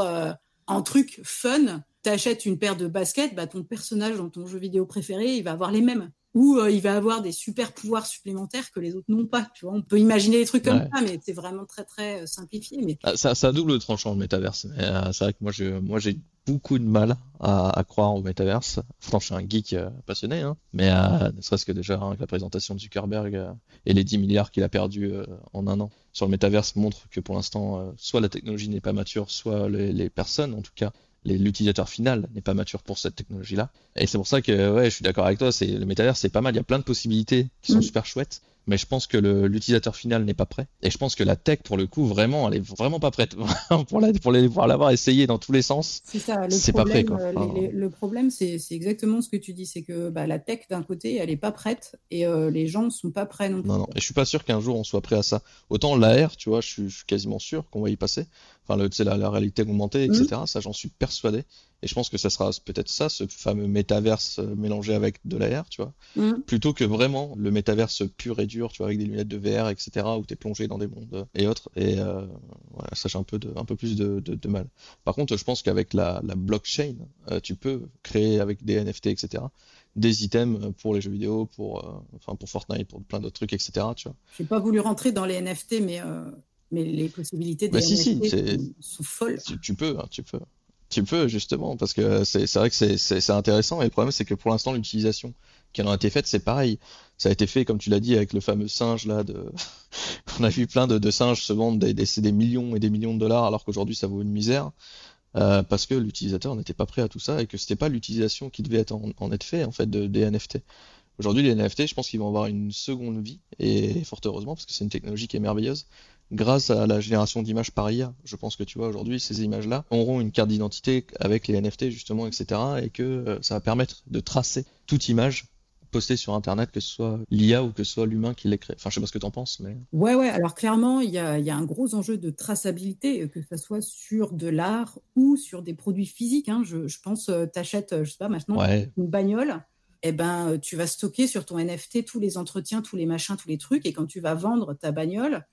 un 0.66 0.82
truc 0.82 1.20
fun, 1.22 1.82
t'achètes 2.02 2.46
une 2.46 2.58
paire 2.58 2.76
de 2.76 2.86
baskets, 2.86 3.34
bah, 3.34 3.46
ton 3.46 3.62
personnage 3.62 4.16
dans 4.16 4.30
ton 4.30 4.46
jeu 4.46 4.58
vidéo 4.58 4.86
préféré, 4.86 5.36
il 5.36 5.42
va 5.42 5.52
avoir 5.52 5.70
les 5.70 5.82
mêmes 5.82 6.10
où 6.34 6.58
euh, 6.58 6.70
il 6.70 6.80
va 6.80 6.96
avoir 6.96 7.22
des 7.22 7.32
super 7.32 7.72
pouvoirs 7.72 8.06
supplémentaires 8.06 8.70
que 8.70 8.80
les 8.80 8.94
autres 8.94 9.06
n'ont 9.08 9.26
pas. 9.26 9.48
Tu 9.54 9.64
vois, 9.64 9.74
on 9.74 9.82
peut 9.82 9.98
imaginer 9.98 10.38
des 10.38 10.46
trucs 10.46 10.64
comme 10.64 10.88
ça, 10.92 11.00
mais 11.02 11.18
c'est 11.22 11.32
vraiment 11.32 11.64
très 11.64 11.84
très 11.84 12.22
euh, 12.22 12.26
simplifié. 12.26 12.80
Mais 12.84 12.98
ah, 13.02 13.16
ça, 13.16 13.34
ça 13.34 13.52
double 13.52 13.78
tranchant 13.78 14.12
le 14.12 14.18
métaverse. 14.18 14.66
Euh, 14.78 15.12
c'est 15.12 15.24
vrai 15.24 15.32
que 15.32 15.38
moi, 15.40 15.50
je, 15.50 15.78
moi, 15.80 15.98
j'ai 15.98 16.18
beaucoup 16.46 16.78
de 16.78 16.84
mal 16.84 17.16
à, 17.40 17.84
croire 17.86 18.14
au 18.14 18.22
métaverse. 18.22 18.80
Franchement, 19.00 19.18
je 19.20 19.26
suis 19.26 19.34
un 19.34 19.48
geek 19.48 19.76
passionné, 20.06 20.40
hein. 20.40 20.56
mais 20.72 20.90
ne 20.90 21.40
serait-ce 21.40 21.64
que 21.64 21.70
déjà 21.70 22.00
avec 22.00 22.18
la 22.18 22.26
présentation 22.26 22.74
de 22.74 22.80
Zuckerberg 22.80 23.54
et 23.86 23.92
les 23.92 24.04
10 24.04 24.18
milliards 24.18 24.50
qu'il 24.50 24.62
a 24.64 24.68
perdus 24.68 25.12
en 25.52 25.66
un 25.68 25.78
an 25.80 25.90
sur 26.12 26.26
le 26.26 26.30
métaverse 26.30 26.74
montre 26.76 27.08
que 27.10 27.20
pour 27.20 27.36
l'instant, 27.36 27.92
soit 27.98 28.20
la 28.20 28.28
technologie 28.28 28.68
n'est 28.68 28.80
pas 28.80 28.92
mature, 28.92 29.30
soit 29.30 29.68
les 29.68 30.10
personnes, 30.10 30.54
en 30.54 30.62
tout 30.62 30.72
cas, 30.74 30.92
l'utilisateur 31.24 31.88
final 31.88 32.28
n'est 32.34 32.40
pas 32.40 32.54
mature 32.54 32.82
pour 32.82 32.98
cette 32.98 33.16
technologie-là. 33.16 33.70
Et 33.96 34.06
c'est 34.06 34.18
pour 34.18 34.26
ça 34.26 34.40
que 34.40 34.72
ouais, 34.72 34.86
je 34.86 34.94
suis 34.94 35.02
d'accord 35.02 35.26
avec 35.26 35.38
toi, 35.38 35.52
c'est 35.52 35.66
le 35.66 35.84
métavers 35.84 36.16
c'est 36.16 36.28
pas 36.28 36.40
mal, 36.40 36.54
il 36.54 36.56
y 36.56 36.60
a 36.60 36.64
plein 36.64 36.78
de 36.78 36.84
possibilités 36.84 37.48
qui 37.62 37.72
sont 37.72 37.78
mm. 37.78 37.82
super 37.82 38.06
chouettes 38.06 38.42
mais 38.66 38.76
je 38.76 38.86
pense 38.86 39.06
que 39.06 39.16
l'utilisateur 39.16 39.96
final 39.96 40.24
n'est 40.24 40.34
pas 40.34 40.46
prêt. 40.46 40.68
Et 40.82 40.90
je 40.90 40.98
pense 40.98 41.14
que 41.14 41.24
la 41.24 41.36
tech, 41.36 41.58
pour 41.64 41.76
le 41.76 41.86
coup, 41.86 42.06
vraiment, 42.06 42.48
elle 42.48 42.58
est 42.58 42.64
vraiment 42.64 43.00
pas 43.00 43.10
prête 43.10 43.34
pour, 43.88 44.00
la, 44.00 44.12
pour, 44.12 44.30
l'avoir 44.32 44.90
essayé 44.90 45.26
dans 45.26 45.38
tous 45.38 45.52
les 45.52 45.62
sens. 45.62 46.02
C'est 46.04 46.18
ça. 46.18 46.46
C'est 46.50 46.72
pas 46.72 46.84
prêt. 46.84 47.04
Quoi. 47.04 47.20
Euh, 47.20 47.68
le 47.72 47.90
problème, 47.90 48.30
c'est 48.30 48.60
exactement 48.70 49.22
ce 49.22 49.28
que 49.28 49.36
tu 49.36 49.54
dis, 49.54 49.66
c'est 49.66 49.82
que 49.82 50.10
bah, 50.10 50.26
la 50.26 50.38
tech 50.38 50.60
d'un 50.68 50.82
côté, 50.82 51.16
elle 51.16 51.30
est 51.30 51.36
pas 51.36 51.52
prête 51.52 51.96
et 52.10 52.26
euh, 52.26 52.50
les 52.50 52.66
gens 52.66 52.82
ne 52.82 52.90
sont 52.90 53.10
pas 53.10 53.26
prêts 53.26 53.48
non 53.48 53.60
plus. 53.60 53.68
Non, 53.68 53.78
non. 53.78 53.88
Et 53.96 54.00
je 54.00 54.04
suis 54.04 54.14
pas 54.14 54.24
sûr 54.24 54.44
qu'un 54.44 54.60
jour 54.60 54.78
on 54.78 54.84
soit 54.84 55.00
prêt 55.00 55.16
à 55.16 55.22
ça. 55.22 55.42
Autant 55.68 55.96
l'AR, 55.96 56.36
tu 56.36 56.48
vois, 56.48 56.60
je 56.60 56.68
suis, 56.68 56.88
quasiment 57.06 57.40
sûr 57.40 57.68
qu'on 57.70 57.82
va 57.82 57.90
y 57.90 57.96
passer. 57.96 58.26
Enfin, 58.70 58.80
le, 58.80 59.04
la, 59.04 59.16
la 59.16 59.30
réalité 59.30 59.62
augmentée, 59.62 60.04
etc. 60.04 60.42
Mm. 60.42 60.46
Ça, 60.46 60.60
j'en 60.60 60.72
suis 60.72 60.88
persuadé. 60.88 61.44
Et 61.82 61.88
je 61.88 61.94
pense 61.94 62.08
que 62.08 62.18
ça 62.18 62.30
sera 62.30 62.50
peut-être 62.64 62.88
ça, 62.88 63.08
ce 63.08 63.26
fameux 63.26 63.66
métaverse 63.66 64.38
euh, 64.38 64.54
mélangé 64.54 64.94
avec 64.94 65.16
de 65.24 65.36
l'AR, 65.36 65.68
tu 65.68 65.82
vois, 65.82 65.92
mm. 66.14 66.42
plutôt 66.42 66.72
que 66.72 66.84
vraiment 66.84 67.34
le 67.36 67.50
métaverse 67.50 68.02
pur 68.16 68.38
et 68.38 68.46
dur, 68.46 68.70
tu 68.70 68.78
vois, 68.78 68.86
avec 68.86 68.98
des 68.98 69.06
lunettes 69.06 69.28
de 69.28 69.38
VR, 69.38 69.70
etc., 69.70 70.06
où 70.18 70.24
tu 70.24 70.34
es 70.34 70.36
plongé 70.36 70.68
dans 70.68 70.78
des 70.78 70.86
mondes 70.86 71.26
et 71.34 71.48
autres. 71.48 71.70
Et 71.74 71.98
euh, 71.98 72.26
voilà, 72.70 72.90
ça 72.92 73.08
j'ai 73.08 73.18
un 73.18 73.24
peu, 73.24 73.38
de, 73.38 73.52
un 73.56 73.64
peu 73.64 73.74
plus 73.76 73.96
de, 73.96 74.20
de, 74.20 74.48
mal. 74.48 74.66
Par 75.04 75.14
contre, 75.14 75.36
je 75.36 75.42
pense 75.42 75.62
qu'avec 75.62 75.94
la, 75.94 76.20
la, 76.22 76.36
blockchain, 76.36 76.94
euh, 77.30 77.40
tu 77.40 77.56
peux 77.56 77.88
créer 78.02 78.40
avec 78.40 78.64
des 78.64 78.82
NFT, 78.84 79.06
etc., 79.06 79.44
des 79.96 80.22
items 80.22 80.72
pour 80.80 80.94
les 80.94 81.00
jeux 81.00 81.10
vidéo, 81.10 81.46
pour, 81.56 81.84
euh, 81.84 82.16
enfin, 82.16 82.36
pour 82.36 82.48
Fortnite, 82.48 82.86
pour 82.86 83.02
plein 83.02 83.18
d'autres 83.18 83.34
trucs, 83.34 83.52
etc. 83.52 83.86
Tu 83.96 84.08
vois. 84.08 84.16
J'ai 84.38 84.44
pas 84.44 84.60
voulu 84.60 84.78
rentrer 84.78 85.10
dans 85.10 85.24
les 85.24 85.40
NFT, 85.40 85.80
mais, 85.82 86.00
mais 86.70 86.84
les 86.84 87.08
possibilités 87.08 87.68
des 87.68 87.78
bah, 87.78 87.84
NFT 87.84 88.60
sont 88.80 89.02
folles. 89.02 89.40
Tu, 89.44 89.60
tu 89.60 89.74
peux, 89.74 89.96
hein, 89.98 90.06
tu 90.10 90.22
peux. 90.22 90.40
Tu 90.88 91.04
peux 91.04 91.28
justement, 91.28 91.76
parce 91.76 91.92
que 91.94 92.24
c'est 92.24 92.52
vrai 92.56 92.68
que 92.68 92.74
c'est 92.74 93.30
intéressant, 93.30 93.80
et 93.80 93.84
le 93.84 93.90
problème 93.90 94.10
c'est 94.10 94.24
que 94.24 94.34
pour 94.34 94.50
l'instant 94.50 94.72
l'utilisation 94.72 95.34
qui 95.72 95.82
en 95.82 95.88
a 95.88 95.94
été 95.94 96.10
faite, 96.10 96.26
c'est 96.26 96.40
pareil. 96.40 96.80
Ça 97.16 97.28
a 97.28 97.32
été 97.32 97.46
fait, 97.46 97.64
comme 97.64 97.78
tu 97.78 97.90
l'as 97.90 98.00
dit, 98.00 98.16
avec 98.16 98.32
le 98.32 98.40
fameux 98.40 98.66
singe 98.66 99.06
là. 99.06 99.22
De... 99.22 99.52
On 100.40 100.42
a 100.42 100.48
vu 100.48 100.66
plein 100.66 100.88
de, 100.88 100.98
de 100.98 101.10
singes 101.12 101.44
se 101.44 101.52
vendre 101.52 101.78
des, 101.78 101.94
des, 101.94 102.06
des, 102.16 102.32
millions 102.32 102.74
et 102.74 102.80
des 102.80 102.90
millions 102.90 103.14
de 103.14 103.20
dollars, 103.20 103.44
alors 103.44 103.64
qu'aujourd'hui 103.64 103.94
ça 103.94 104.08
vaut 104.08 104.20
une 104.20 104.32
misère, 104.32 104.72
euh, 105.36 105.62
parce 105.62 105.86
que 105.86 105.94
l'utilisateur 105.94 106.56
n'était 106.56 106.74
pas 106.74 106.86
prêt 106.86 107.02
à 107.02 107.08
tout 107.08 107.20
ça 107.20 107.40
et 107.40 107.46
que 107.46 107.56
c'était 107.56 107.76
pas 107.76 107.88
l'utilisation 107.88 108.50
qui 108.50 108.62
devait 108.62 108.78
être 108.78 108.92
en, 108.92 109.10
en, 109.18 109.30
être 109.30 109.44
fait 109.44 109.62
en 109.62 109.70
fait 109.70 109.88
de, 109.88 110.08
des 110.08 110.28
NFT. 110.28 110.58
Aujourd'hui, 111.20 111.42
les 111.42 111.54
NFT, 111.54 111.86
je 111.86 111.94
pense 111.94 112.08
qu'ils 112.08 112.18
vont 112.18 112.28
avoir 112.28 112.46
une 112.46 112.72
seconde 112.72 113.22
vie, 113.22 113.40
et 113.58 114.02
fort 114.04 114.20
heureusement, 114.24 114.54
parce 114.54 114.66
que 114.66 114.72
c'est 114.72 114.84
une 114.84 114.90
technologie 114.90 115.28
qui 115.28 115.36
est 115.36 115.40
merveilleuse 115.40 115.86
grâce 116.32 116.70
à 116.70 116.86
la 116.86 117.00
génération 117.00 117.42
d'images 117.42 117.70
par 117.70 117.90
IA. 117.90 118.14
Je 118.24 118.36
pense 118.36 118.56
que 118.56 118.64
tu 118.64 118.78
vois 118.78 118.88
aujourd'hui 118.88 119.20
ces 119.20 119.42
images-là 119.42 119.84
auront 119.90 120.20
une 120.20 120.30
carte 120.30 120.48
d'identité 120.48 121.06
avec 121.18 121.48
les 121.48 121.60
NFT 121.60 121.90
justement, 121.90 122.26
etc. 122.26 122.60
et 122.82 122.90
que 122.90 123.02
euh, 123.02 123.38
ça 123.42 123.54
va 123.54 123.60
permettre 123.60 124.02
de 124.06 124.20
tracer 124.20 124.64
toute 124.86 125.08
image 125.08 125.46
postée 125.90 126.16
sur 126.16 126.34
Internet, 126.34 126.70
que 126.70 126.80
ce 126.80 126.88
soit 126.88 127.18
l'IA 127.30 127.62
ou 127.64 127.72
que 127.72 127.84
ce 127.84 127.92
soit 127.92 128.06
l'humain 128.06 128.32
qui 128.32 128.48
l'ait 128.48 128.58
créé. 128.58 128.76
Enfin, 128.78 128.90
je 128.90 128.94
sais 128.94 129.00
pas 129.00 129.06
ce 129.06 129.12
que 129.12 129.18
tu 129.18 129.26
en 129.26 129.30
penses, 129.30 129.60
mais... 129.60 129.76
Ouais, 129.92 130.14
ouais, 130.14 130.28
alors 130.28 130.54
clairement, 130.54 131.00
il 131.00 131.10
y 131.10 131.18
a, 131.18 131.38
y 131.38 131.50
a, 131.50 131.56
un 131.56 131.64
gros 131.64 131.94
enjeu 131.94 132.16
de 132.16 132.30
traçabilité, 132.30 133.28
que 133.28 133.40
ce 133.42 133.56
soit 133.56 133.82
sur 133.82 134.32
de 134.32 134.46
l'art 134.46 134.98
ou 135.16 135.36
sur 135.36 135.62
des 135.62 135.74
produits 135.74 136.06
physiques. 136.06 136.48
Hein. 136.48 136.62
Je, 136.64 136.86
je, 136.86 137.00
pense, 137.00 137.28
euh, 137.28 137.46
tu 137.52 137.58
achètes, 137.58 137.92
euh, 137.92 138.04
je 138.04 138.12
sais 138.12 138.18
pas, 138.18 138.28
maintenant, 138.28 138.62
une 138.96 139.08
bagnole, 139.08 139.64
eh 140.02 140.12
ben, 140.12 140.58
tu 140.58 140.76
vas 140.76 140.86
stocker 140.86 141.26
sur 141.26 141.44
ton 141.44 141.58
NFT 141.58 142.04
tous 142.04 142.20
les 142.20 142.38
entretiens, 142.38 142.82
tous 142.82 142.96
les 142.96 143.06
machins, 143.06 143.36
tous 143.36 143.48
les 143.48 143.58
trucs, 143.58 143.84
et 143.84 143.92
quand 143.92 144.06
tu 144.06 144.20
vas 144.20 144.34
vendre 144.34 144.74
ta 144.74 144.92
bagnole, 144.92 145.44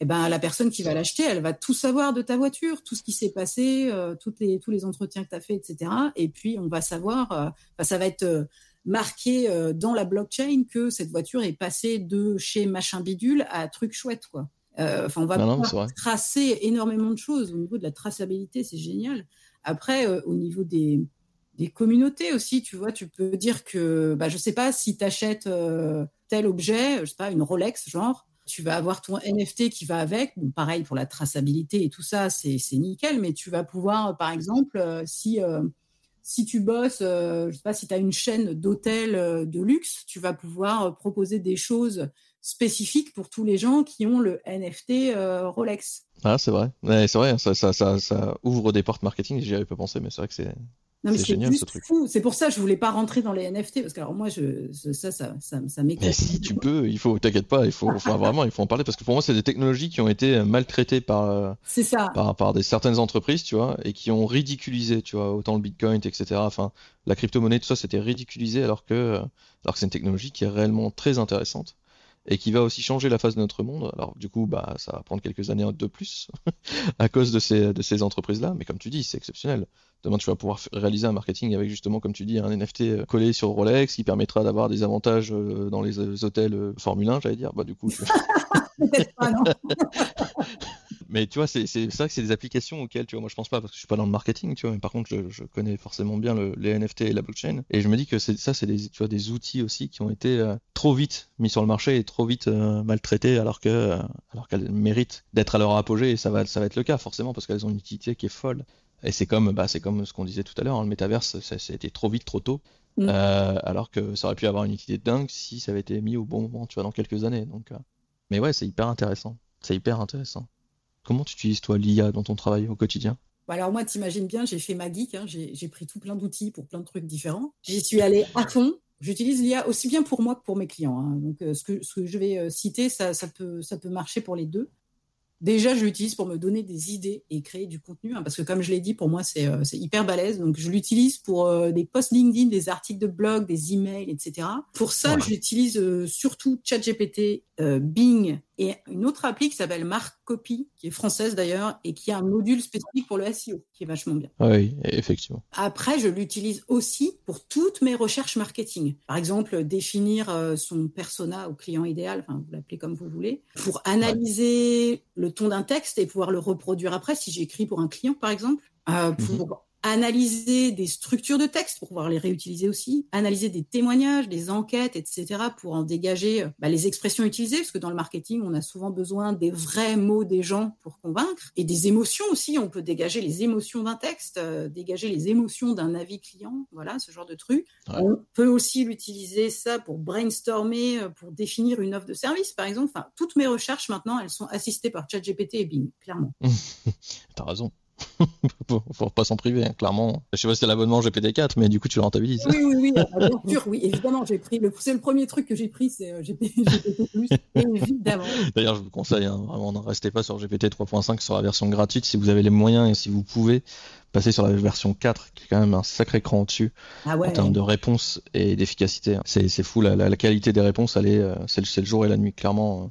eh 0.00 0.04
ben, 0.04 0.28
la 0.28 0.38
personne 0.38 0.70
qui 0.70 0.82
va 0.82 0.92
l'acheter, 0.92 1.22
elle 1.22 1.40
va 1.40 1.52
tout 1.52 1.74
savoir 1.74 2.12
de 2.12 2.20
ta 2.20 2.36
voiture, 2.36 2.82
tout 2.82 2.96
ce 2.96 3.02
qui 3.02 3.12
s'est 3.12 3.30
passé, 3.30 3.90
euh, 3.92 4.16
toutes 4.16 4.40
les, 4.40 4.58
tous 4.58 4.70
les 4.70 4.84
entretiens 4.84 5.22
que 5.22 5.28
tu 5.28 5.34
as 5.36 5.40
fait, 5.40 5.54
etc. 5.54 5.90
Et 6.16 6.28
puis, 6.28 6.58
on 6.58 6.66
va 6.66 6.80
savoir, 6.80 7.30
euh, 7.32 7.84
ça 7.84 7.96
va 7.96 8.06
être 8.06 8.24
euh, 8.24 8.44
marqué 8.84 9.48
dans 9.74 9.94
la 9.94 10.04
blockchain 10.04 10.64
que 10.70 10.90
cette 10.90 11.10
voiture 11.10 11.42
est 11.42 11.54
passée 11.54 11.98
de 11.98 12.36
chez 12.36 12.66
machin 12.66 13.00
bidule 13.00 13.46
à 13.48 13.66
truc 13.68 13.94
chouette, 13.94 14.26
quoi. 14.30 14.50
Enfin, 14.76 15.22
on 15.22 15.26
va 15.26 15.86
tracer 15.96 16.58
énormément 16.60 17.10
de 17.10 17.16
choses 17.16 17.54
au 17.54 17.56
niveau 17.56 17.78
de 17.78 17.82
la 17.82 17.92
traçabilité, 17.92 18.62
c'est 18.62 18.76
génial. 18.76 19.24
Après, 19.62 20.06
au 20.24 20.34
niveau 20.34 20.64
des, 20.64 21.00
des 21.56 21.68
communautés 21.68 22.34
aussi, 22.34 22.60
tu 22.60 22.76
vois, 22.76 22.92
tu 22.92 23.08
peux 23.08 23.38
dire 23.38 23.64
que, 23.64 24.14
bah, 24.18 24.28
je 24.28 24.36
sais 24.36 24.52
pas, 24.52 24.70
si 24.70 24.98
tu 24.98 25.04
achètes 25.04 25.48
tel 26.28 26.46
objet, 26.46 27.00
je 27.00 27.06
sais 27.06 27.16
pas, 27.16 27.30
une 27.30 27.40
Rolex, 27.40 27.88
genre, 27.88 28.26
tu 28.46 28.62
vas 28.62 28.76
avoir 28.76 29.00
ton 29.00 29.18
NFT 29.18 29.70
qui 29.70 29.84
va 29.84 29.98
avec. 29.98 30.32
Bon, 30.36 30.50
pareil 30.50 30.82
pour 30.82 30.96
la 30.96 31.06
traçabilité 31.06 31.84
et 31.84 31.90
tout 31.90 32.02
ça, 32.02 32.30
c'est 32.30 32.58
nickel, 32.72 33.20
mais 33.20 33.32
tu 33.32 33.50
vas 33.50 33.64
pouvoir, 33.64 34.16
par 34.16 34.30
exemple, 34.30 34.78
euh, 34.78 35.02
si, 35.06 35.42
euh, 35.42 35.62
si 36.22 36.44
tu 36.44 36.60
bosses, 36.60 36.98
euh, 37.00 37.50
je 37.50 37.56
sais 37.56 37.62
pas, 37.62 37.74
si 37.74 37.86
tu 37.86 37.94
as 37.94 37.98
une 37.98 38.12
chaîne 38.12 38.54
d'hôtels 38.54 39.48
de 39.48 39.62
luxe, 39.62 40.04
tu 40.06 40.20
vas 40.20 40.32
pouvoir 40.32 40.96
proposer 40.96 41.38
des 41.38 41.56
choses 41.56 42.08
spécifiques 42.40 43.14
pour 43.14 43.30
tous 43.30 43.44
les 43.44 43.56
gens 43.56 43.84
qui 43.84 44.06
ont 44.06 44.20
le 44.20 44.40
NFT 44.46 45.14
Rolex. 45.54 46.04
Ah, 46.22 46.36
c'est 46.36 46.50
vrai. 46.50 46.70
c'est 46.82 47.14
vrai, 47.14 47.38
ça, 47.38 47.54
ça, 47.54 47.72
ça, 47.72 47.98
ça, 47.98 48.36
ouvre 48.42 48.72
des 48.72 48.82
portes 48.82 49.02
marketing, 49.02 49.40
j'y 49.40 49.54
avais 49.54 49.64
pas 49.64 49.76
pensé, 49.76 50.00
mais 50.00 50.10
c'est 50.10 50.20
vrai 50.20 50.28
que 50.28 50.34
c'est 50.34 50.54
c'est 51.04 51.24
génial 51.24 51.54
ce 51.54 51.64
truc. 51.64 51.84
C'est 52.06 52.20
pour 52.20 52.34
ça 52.34 52.48
que 52.48 52.54
je 52.54 52.60
voulais 52.60 52.76
pas 52.76 52.90
rentrer 52.90 53.22
dans 53.22 53.32
les 53.32 53.50
NFT 53.50 53.82
parce 53.82 53.92
que 53.92 54.00
alors 54.00 54.14
moi 54.14 54.28
je, 54.28 54.72
ça 54.72 55.12
ça 55.12 55.34
ça, 55.40 55.60
ça 55.68 55.82
Mais 55.82 55.96
si 56.12 56.40
tu 56.40 56.54
peux, 56.54 56.88
il 56.88 56.98
faut 56.98 57.18
t'inquiète 57.18 57.46
pas, 57.46 57.66
il 57.66 57.72
faut 57.72 57.90
vraiment 57.98 58.44
il 58.44 58.50
faut 58.50 58.62
en 58.62 58.66
parler 58.66 58.84
parce 58.84 58.96
que 58.96 59.04
pour 59.04 59.14
moi 59.14 59.22
c'est 59.22 59.34
des 59.34 59.42
technologies 59.42 59.90
qui 59.90 60.00
ont 60.00 60.08
été 60.08 60.42
maltraitées 60.42 61.00
par 61.00 61.24
euh, 61.30 61.52
ça. 61.64 62.10
par 62.14 62.34
par 62.36 62.52
des 62.52 62.62
certaines 62.62 62.98
entreprises, 62.98 63.42
tu 63.42 63.54
vois, 63.54 63.76
et 63.84 63.92
qui 63.92 64.10
ont 64.10 64.26
ridiculisé, 64.26 65.02
tu 65.02 65.16
vois, 65.16 65.34
autant 65.34 65.54
le 65.54 65.60
Bitcoin, 65.60 66.00
etc. 66.04 66.36
Enfin, 66.36 66.72
la 67.06 67.14
crypto-monnaie, 67.14 67.58
tout 67.58 67.66
ça, 67.66 67.76
c'était 67.76 68.00
ridiculisé 68.00 68.62
alors 68.62 68.84
que 68.84 69.20
alors 69.64 69.74
que 69.74 69.78
c'est 69.78 69.86
une 69.86 69.90
technologie 69.90 70.30
qui 70.30 70.44
est 70.44 70.48
réellement 70.48 70.90
très 70.90 71.18
intéressante 71.18 71.76
et 72.26 72.38
qui 72.38 72.52
va 72.52 72.62
aussi 72.62 72.82
changer 72.82 73.08
la 73.08 73.18
face 73.18 73.34
de 73.34 73.40
notre 73.40 73.62
monde. 73.62 73.90
Alors 73.94 74.14
du 74.16 74.28
coup, 74.28 74.46
bah, 74.46 74.74
ça 74.78 74.92
va 74.92 75.02
prendre 75.02 75.22
quelques 75.22 75.50
années 75.50 75.70
de 75.72 75.86
plus 75.86 76.28
à 76.98 77.08
cause 77.08 77.32
de 77.32 77.38
ces, 77.38 77.72
de 77.72 77.82
ces 77.82 78.02
entreprises-là, 78.02 78.54
mais 78.56 78.64
comme 78.64 78.78
tu 78.78 78.90
dis, 78.90 79.04
c'est 79.04 79.18
exceptionnel. 79.18 79.66
Demain, 80.04 80.18
tu 80.18 80.26
vas 80.26 80.36
pouvoir 80.36 80.60
réaliser 80.72 81.06
un 81.06 81.12
marketing 81.12 81.54
avec 81.54 81.70
justement, 81.70 81.98
comme 81.98 82.12
tu 82.12 82.26
dis, 82.26 82.38
un 82.38 82.54
NFT 82.54 82.80
euh, 82.82 83.04
collé 83.06 83.32
sur 83.32 83.48
Rolex 83.48 83.94
qui 83.94 84.04
permettra 84.04 84.44
d'avoir 84.44 84.68
des 84.68 84.82
avantages 84.82 85.32
euh, 85.32 85.70
dans 85.70 85.80
les 85.80 85.98
euh, 85.98 86.24
hôtels 86.24 86.74
Formule 86.78 87.08
1, 87.08 87.20
j'allais 87.20 87.36
dire. 87.36 87.52
Bah 87.54 87.64
du 87.64 87.74
coup. 87.74 87.90
Mais 91.14 91.28
tu 91.28 91.38
vois, 91.38 91.46
c'est 91.46 91.66
ça 91.66 92.08
que 92.08 92.12
c'est 92.12 92.22
des 92.22 92.32
applications 92.32 92.82
auxquelles, 92.82 93.06
tu 93.06 93.14
vois, 93.14 93.20
moi 93.20 93.28
je 93.30 93.36
pense 93.36 93.48
pas 93.48 93.60
parce 93.60 93.70
que 93.70 93.76
je 93.76 93.78
suis 93.78 93.86
pas 93.86 93.94
dans 93.94 94.04
le 94.04 94.10
marketing, 94.10 94.56
tu 94.56 94.66
vois, 94.66 94.74
mais 94.74 94.80
par 94.80 94.90
contre 94.90 95.08
je, 95.08 95.28
je 95.28 95.44
connais 95.44 95.76
forcément 95.76 96.16
bien 96.16 96.34
le, 96.34 96.54
les 96.56 96.76
NFT 96.76 97.02
et 97.02 97.12
la 97.12 97.22
blockchain. 97.22 97.62
Et 97.70 97.82
je 97.82 97.88
me 97.88 97.96
dis 97.96 98.06
que 98.06 98.18
ça, 98.18 98.52
c'est 98.52 98.66
des, 98.66 98.88
tu 98.88 98.98
vois, 98.98 99.06
des 99.06 99.30
outils 99.30 99.62
aussi 99.62 99.88
qui 99.88 100.02
ont 100.02 100.10
été 100.10 100.40
euh, 100.40 100.56
trop 100.74 100.92
vite 100.92 101.30
mis 101.38 101.48
sur 101.48 101.60
le 101.60 101.68
marché 101.68 101.96
et 101.98 102.02
trop 102.02 102.26
vite 102.26 102.48
euh, 102.48 102.82
maltraités 102.82 103.38
alors 103.38 103.60
que, 103.60 103.68
euh, 103.68 104.02
alors 104.30 104.48
qu'elles 104.48 104.70
méritent 104.72 105.24
d'être 105.32 105.54
à 105.54 105.58
leur 105.58 105.76
apogée 105.76 106.10
et 106.10 106.16
ça 106.16 106.30
va, 106.30 106.44
ça 106.46 106.58
va 106.58 106.66
être 106.66 106.74
le 106.76 106.82
cas 106.82 106.98
forcément 106.98 107.32
parce 107.32 107.46
qu'elles 107.46 107.64
ont 107.64 107.70
une 107.70 107.78
utilité 107.78 108.16
qui 108.16 108.26
est 108.26 108.30
folle. 108.30 108.64
Et 109.04 109.12
c'est 109.12 109.26
comme, 109.26 109.52
bah, 109.52 109.68
c'est 109.68 109.80
comme 109.80 110.04
ce 110.06 110.12
qu'on 110.12 110.24
disait 110.24 110.44
tout 110.44 110.54
à 110.56 110.64
l'heure, 110.64 110.76
hein, 110.76 110.82
le 110.82 110.88
métaverse, 110.88 111.38
ça, 111.40 111.58
ça, 111.58 111.72
a 111.72 111.76
été 111.76 111.90
trop 111.90 112.08
vite, 112.08 112.24
trop 112.24 112.40
tôt. 112.40 112.60
Mm. 112.96 113.08
alors 113.08 113.90
que 113.90 114.14
ça 114.14 114.28
aurait 114.28 114.36
pu 114.36 114.46
avoir 114.46 114.62
une 114.62 114.72
utilité 114.72 115.02
dingue 115.04 115.28
si 115.28 115.58
ça 115.58 115.72
avait 115.72 115.80
été 115.80 116.00
mis 116.00 116.16
au 116.16 116.24
bon 116.24 116.42
moment, 116.42 116.64
tu 116.66 116.74
vois, 116.74 116.84
dans 116.84 116.92
quelques 116.92 117.24
années. 117.24 117.44
Donc, 117.44 117.70
mais 118.30 118.38
ouais, 118.38 118.52
c'est 118.52 118.66
hyper 118.66 118.88
intéressant. 118.88 119.36
C'est 119.60 119.74
hyper 119.74 120.00
intéressant. 120.00 120.48
Comment 121.02 121.24
tu 121.24 121.34
utilises 121.34 121.60
toi 121.60 121.76
l'IA 121.78 122.12
dans 122.12 122.22
ton 122.22 122.34
travail 122.34 122.68
au 122.68 122.76
quotidien? 122.76 123.18
Bah, 123.46 123.54
alors 123.54 123.72
moi, 123.72 123.84
t'imagines 123.84 124.26
bien, 124.26 124.44
j'ai 124.44 124.58
fait 124.58 124.74
ma 124.74 124.90
geek, 124.90 125.14
hein, 125.14 125.24
j'ai 125.26 125.68
pris 125.68 125.86
tout 125.86 125.98
plein 125.98 126.16
d'outils 126.16 126.50
pour 126.50 126.66
plein 126.66 126.80
de 126.80 126.84
trucs 126.84 127.04
différents. 127.04 127.54
J'y 127.62 127.82
suis 127.82 128.00
allée 128.00 128.24
à 128.34 128.46
fond. 128.48 128.74
J'utilise 129.00 129.42
l'IA 129.42 129.68
aussi 129.68 129.88
bien 129.88 130.02
pour 130.02 130.22
moi 130.22 130.34
que 130.34 130.42
pour 130.42 130.56
mes 130.56 130.66
clients. 130.66 130.98
Hein. 130.98 131.16
Donc 131.16 131.42
euh, 131.42 131.52
ce, 131.52 131.62
que, 131.62 131.82
ce 131.82 131.94
que 131.94 132.06
je 132.06 132.16
vais 132.16 132.38
euh, 132.38 132.48
citer, 132.48 132.88
ça, 132.88 133.12
ça, 133.12 133.26
peut, 133.26 133.60
ça 133.60 133.76
peut 133.76 133.90
marcher 133.90 134.22
pour 134.22 134.34
les 134.34 134.46
deux. 134.46 134.70
Déjà, 135.44 135.74
je 135.74 135.84
l'utilise 135.84 136.14
pour 136.14 136.24
me 136.24 136.38
donner 136.38 136.62
des 136.62 136.94
idées 136.94 137.22
et 137.28 137.42
créer 137.42 137.66
du 137.66 137.78
contenu, 137.78 138.14
hein, 138.14 138.22
parce 138.22 138.34
que 138.34 138.40
comme 138.40 138.62
je 138.62 138.70
l'ai 138.70 138.80
dit, 138.80 138.94
pour 138.94 139.10
moi, 139.10 139.22
c'est 139.22 139.46
euh, 139.46 139.62
hyper 139.72 140.06
balèze. 140.06 140.38
Donc, 140.38 140.56
je 140.56 140.70
l'utilise 140.70 141.18
pour 141.18 141.48
euh, 141.48 141.70
des 141.70 141.84
posts 141.84 142.12
LinkedIn, 142.12 142.48
des 142.48 142.70
articles 142.70 142.98
de 142.98 143.06
blog, 143.06 143.46
des 143.46 143.74
emails, 143.74 144.10
etc. 144.10 144.48
Pour 144.72 144.92
ça, 144.94 145.18
j'utilise 145.18 145.76
euh, 145.76 146.06
surtout 146.06 146.58
ChatGPT, 146.64 147.44
Bing 147.58 148.38
et 148.58 148.74
une 148.88 149.06
autre 149.06 149.24
appli 149.24 149.50
qui 149.50 149.56
s'appelle 149.56 149.84
Mark 149.84 150.16
Copy, 150.24 150.68
qui 150.76 150.88
est 150.88 150.90
française 150.90 151.34
d'ailleurs, 151.34 151.78
et 151.84 151.94
qui 151.94 152.12
a 152.12 152.18
un 152.18 152.22
module 152.22 152.60
spécifique 152.60 153.06
pour 153.06 153.18
le 153.18 153.32
SEO, 153.32 153.64
qui 153.72 153.84
est 153.84 153.86
vachement 153.86 154.14
bien. 154.14 154.28
Oui, 154.40 154.76
effectivement. 154.84 155.42
Après, 155.52 155.98
je 155.98 156.08
l'utilise 156.08 156.64
aussi 156.68 157.18
pour 157.26 157.44
toutes 157.46 157.82
mes 157.82 157.94
recherches 157.94 158.36
marketing. 158.36 158.94
Par 159.06 159.16
exemple, 159.16 159.64
définir 159.64 160.30
son 160.56 160.88
persona 160.88 161.48
au 161.48 161.54
client 161.54 161.84
idéal, 161.84 162.24
enfin, 162.26 162.42
vous 162.44 162.52
l'appelez 162.52 162.78
comme 162.78 162.94
vous 162.94 163.08
voulez, 163.08 163.42
pour 163.56 163.82
analyser 163.84 165.02
le 165.14 165.30
ton 165.32 165.48
d'un 165.48 165.62
texte 165.62 165.98
et 165.98 166.06
pouvoir 166.06 166.30
le 166.30 166.38
reproduire 166.38 166.92
après 166.92 167.14
si 167.14 167.30
j'écris 167.30 167.66
pour 167.66 167.80
un 167.80 167.88
client, 167.88 168.14
par 168.14 168.30
exemple. 168.30 168.64
Euh, 168.88 169.12
pour 169.12 169.48
mhm 169.48 169.56
analyser 169.84 170.72
des 170.72 170.86
structures 170.86 171.36
de 171.36 171.44
texte 171.44 171.78
pour 171.78 171.88
pouvoir 171.88 172.08
les 172.08 172.16
réutiliser 172.16 172.70
aussi, 172.70 173.06
analyser 173.12 173.50
des 173.50 173.62
témoignages, 173.62 174.30
des 174.30 174.48
enquêtes, 174.48 174.96
etc., 174.96 175.42
pour 175.58 175.74
en 175.74 175.82
dégager 175.82 176.44
euh, 176.44 176.48
bah, 176.58 176.70
les 176.70 176.86
expressions 176.86 177.22
utilisées, 177.22 177.58
parce 177.58 177.70
que 177.70 177.78
dans 177.78 177.90
le 177.90 177.94
marketing, 177.94 178.40
on 178.42 178.54
a 178.54 178.62
souvent 178.62 178.88
besoin 178.88 179.34
des 179.34 179.50
vrais 179.50 179.96
mots 179.96 180.24
des 180.24 180.42
gens 180.42 180.78
pour 180.80 180.98
convaincre, 181.00 181.52
et 181.56 181.64
des 181.64 181.86
émotions 181.86 182.24
aussi, 182.30 182.58
on 182.58 182.70
peut 182.70 182.80
dégager 182.80 183.20
les 183.20 183.42
émotions 183.42 183.82
d'un 183.82 183.96
texte, 183.96 184.38
euh, 184.38 184.70
dégager 184.70 185.10
les 185.10 185.28
émotions 185.28 185.74
d'un 185.74 185.94
avis 185.94 186.18
client, 186.18 186.66
voilà, 186.72 186.98
ce 186.98 187.12
genre 187.12 187.26
de 187.26 187.34
truc. 187.34 187.66
On 187.88 188.24
peut 188.32 188.48
aussi 188.48 188.86
l'utiliser 188.86 189.50
ça 189.50 189.78
pour 189.78 189.98
brainstormer, 189.98 191.00
euh, 191.00 191.10
pour 191.10 191.30
définir 191.30 191.80
une 191.82 191.94
offre 191.94 192.06
de 192.06 192.14
service, 192.14 192.52
par 192.52 192.64
exemple. 192.64 192.90
Enfin, 192.94 193.08
toutes 193.16 193.36
mes 193.36 193.46
recherches 193.46 193.90
maintenant, 193.90 194.18
elles 194.18 194.30
sont 194.30 194.46
assistées 194.46 194.88
par 194.88 195.06
ChatGPT 195.10 195.56
et 195.56 195.66
Bing, 195.66 195.90
clairement. 196.00 196.32
T'as 197.36 197.44
raison. 197.44 197.70
faut, 198.92 199.10
pas 199.10 199.24
s'en 199.24 199.36
priver, 199.36 199.64
hein, 199.64 199.74
clairement. 199.76 200.22
Je 200.32 200.38
sais 200.38 200.48
pas 200.48 200.54
si 200.54 200.60
c'est 200.60 200.66
l'abonnement 200.66 201.00
GPT-4, 201.00 201.52
mais 201.56 201.68
du 201.68 201.80
coup, 201.80 201.88
tu 201.88 201.98
le 201.98 202.02
rentabilises. 202.02 202.42
Oui, 202.48 202.58
oui, 202.62 202.74
oui, 202.76 202.92
bien 202.92 203.60
oui, 203.66 203.80
évidemment, 203.82 204.24
j'ai 204.24 204.38
pris. 204.38 204.58
Le... 204.58 204.72
C'est 204.78 204.92
le 204.92 205.00
premier 205.00 205.26
truc 205.26 205.46
que 205.46 205.54
j'ai 205.54 205.68
pris, 205.68 205.90
c'est 205.90 206.12
euh, 206.12 206.22
GPT, 206.22 206.52
évidemment. 207.54 208.24
D'ailleurs, 208.54 208.76
je 208.76 208.82
vous 208.82 208.90
conseille, 208.90 209.24
hein, 209.24 209.40
vraiment, 209.46 209.72
ne 209.72 209.78
restez 209.78 210.10
pas 210.10 210.22
sur 210.22 210.38
GPT 210.38 210.64
3.5 210.64 211.20
sur 211.20 211.34
la 211.34 211.42
version 211.42 211.68
gratuite 211.68 212.04
si 212.04 212.16
vous 212.16 212.28
avez 212.28 212.42
les 212.42 212.50
moyens 212.50 212.90
et 212.90 212.94
si 212.94 213.08
vous 213.08 213.22
pouvez 213.22 213.62
passer 214.12 214.32
sur 214.32 214.46
la 214.46 214.52
version 214.52 214.94
4, 214.94 215.32
qui 215.34 215.44
est 215.44 215.46
quand 215.48 215.60
même 215.60 215.74
un 215.74 215.82
sacré 215.82 216.20
cran 216.20 216.42
au-dessus 216.42 216.72
ah 217.04 217.18
en 217.18 217.30
termes 217.30 217.52
de 217.52 217.60
réponse 217.60 218.22
et 218.32 218.54
d'efficacité. 218.54 219.18
C'est 219.24 219.62
fou, 219.62 219.80
la, 219.80 220.16
qualité 220.16 220.52
des 220.52 220.60
réponses, 220.60 220.96
elle 220.96 221.08
est, 221.08 221.18
euh, 221.18 221.34
c'est 221.48 221.60
le, 221.60 221.80
le, 221.82 221.86
jour 221.86 222.06
et 222.06 222.08
la 222.08 222.16
nuit, 222.16 222.32
clairement. 222.32 222.90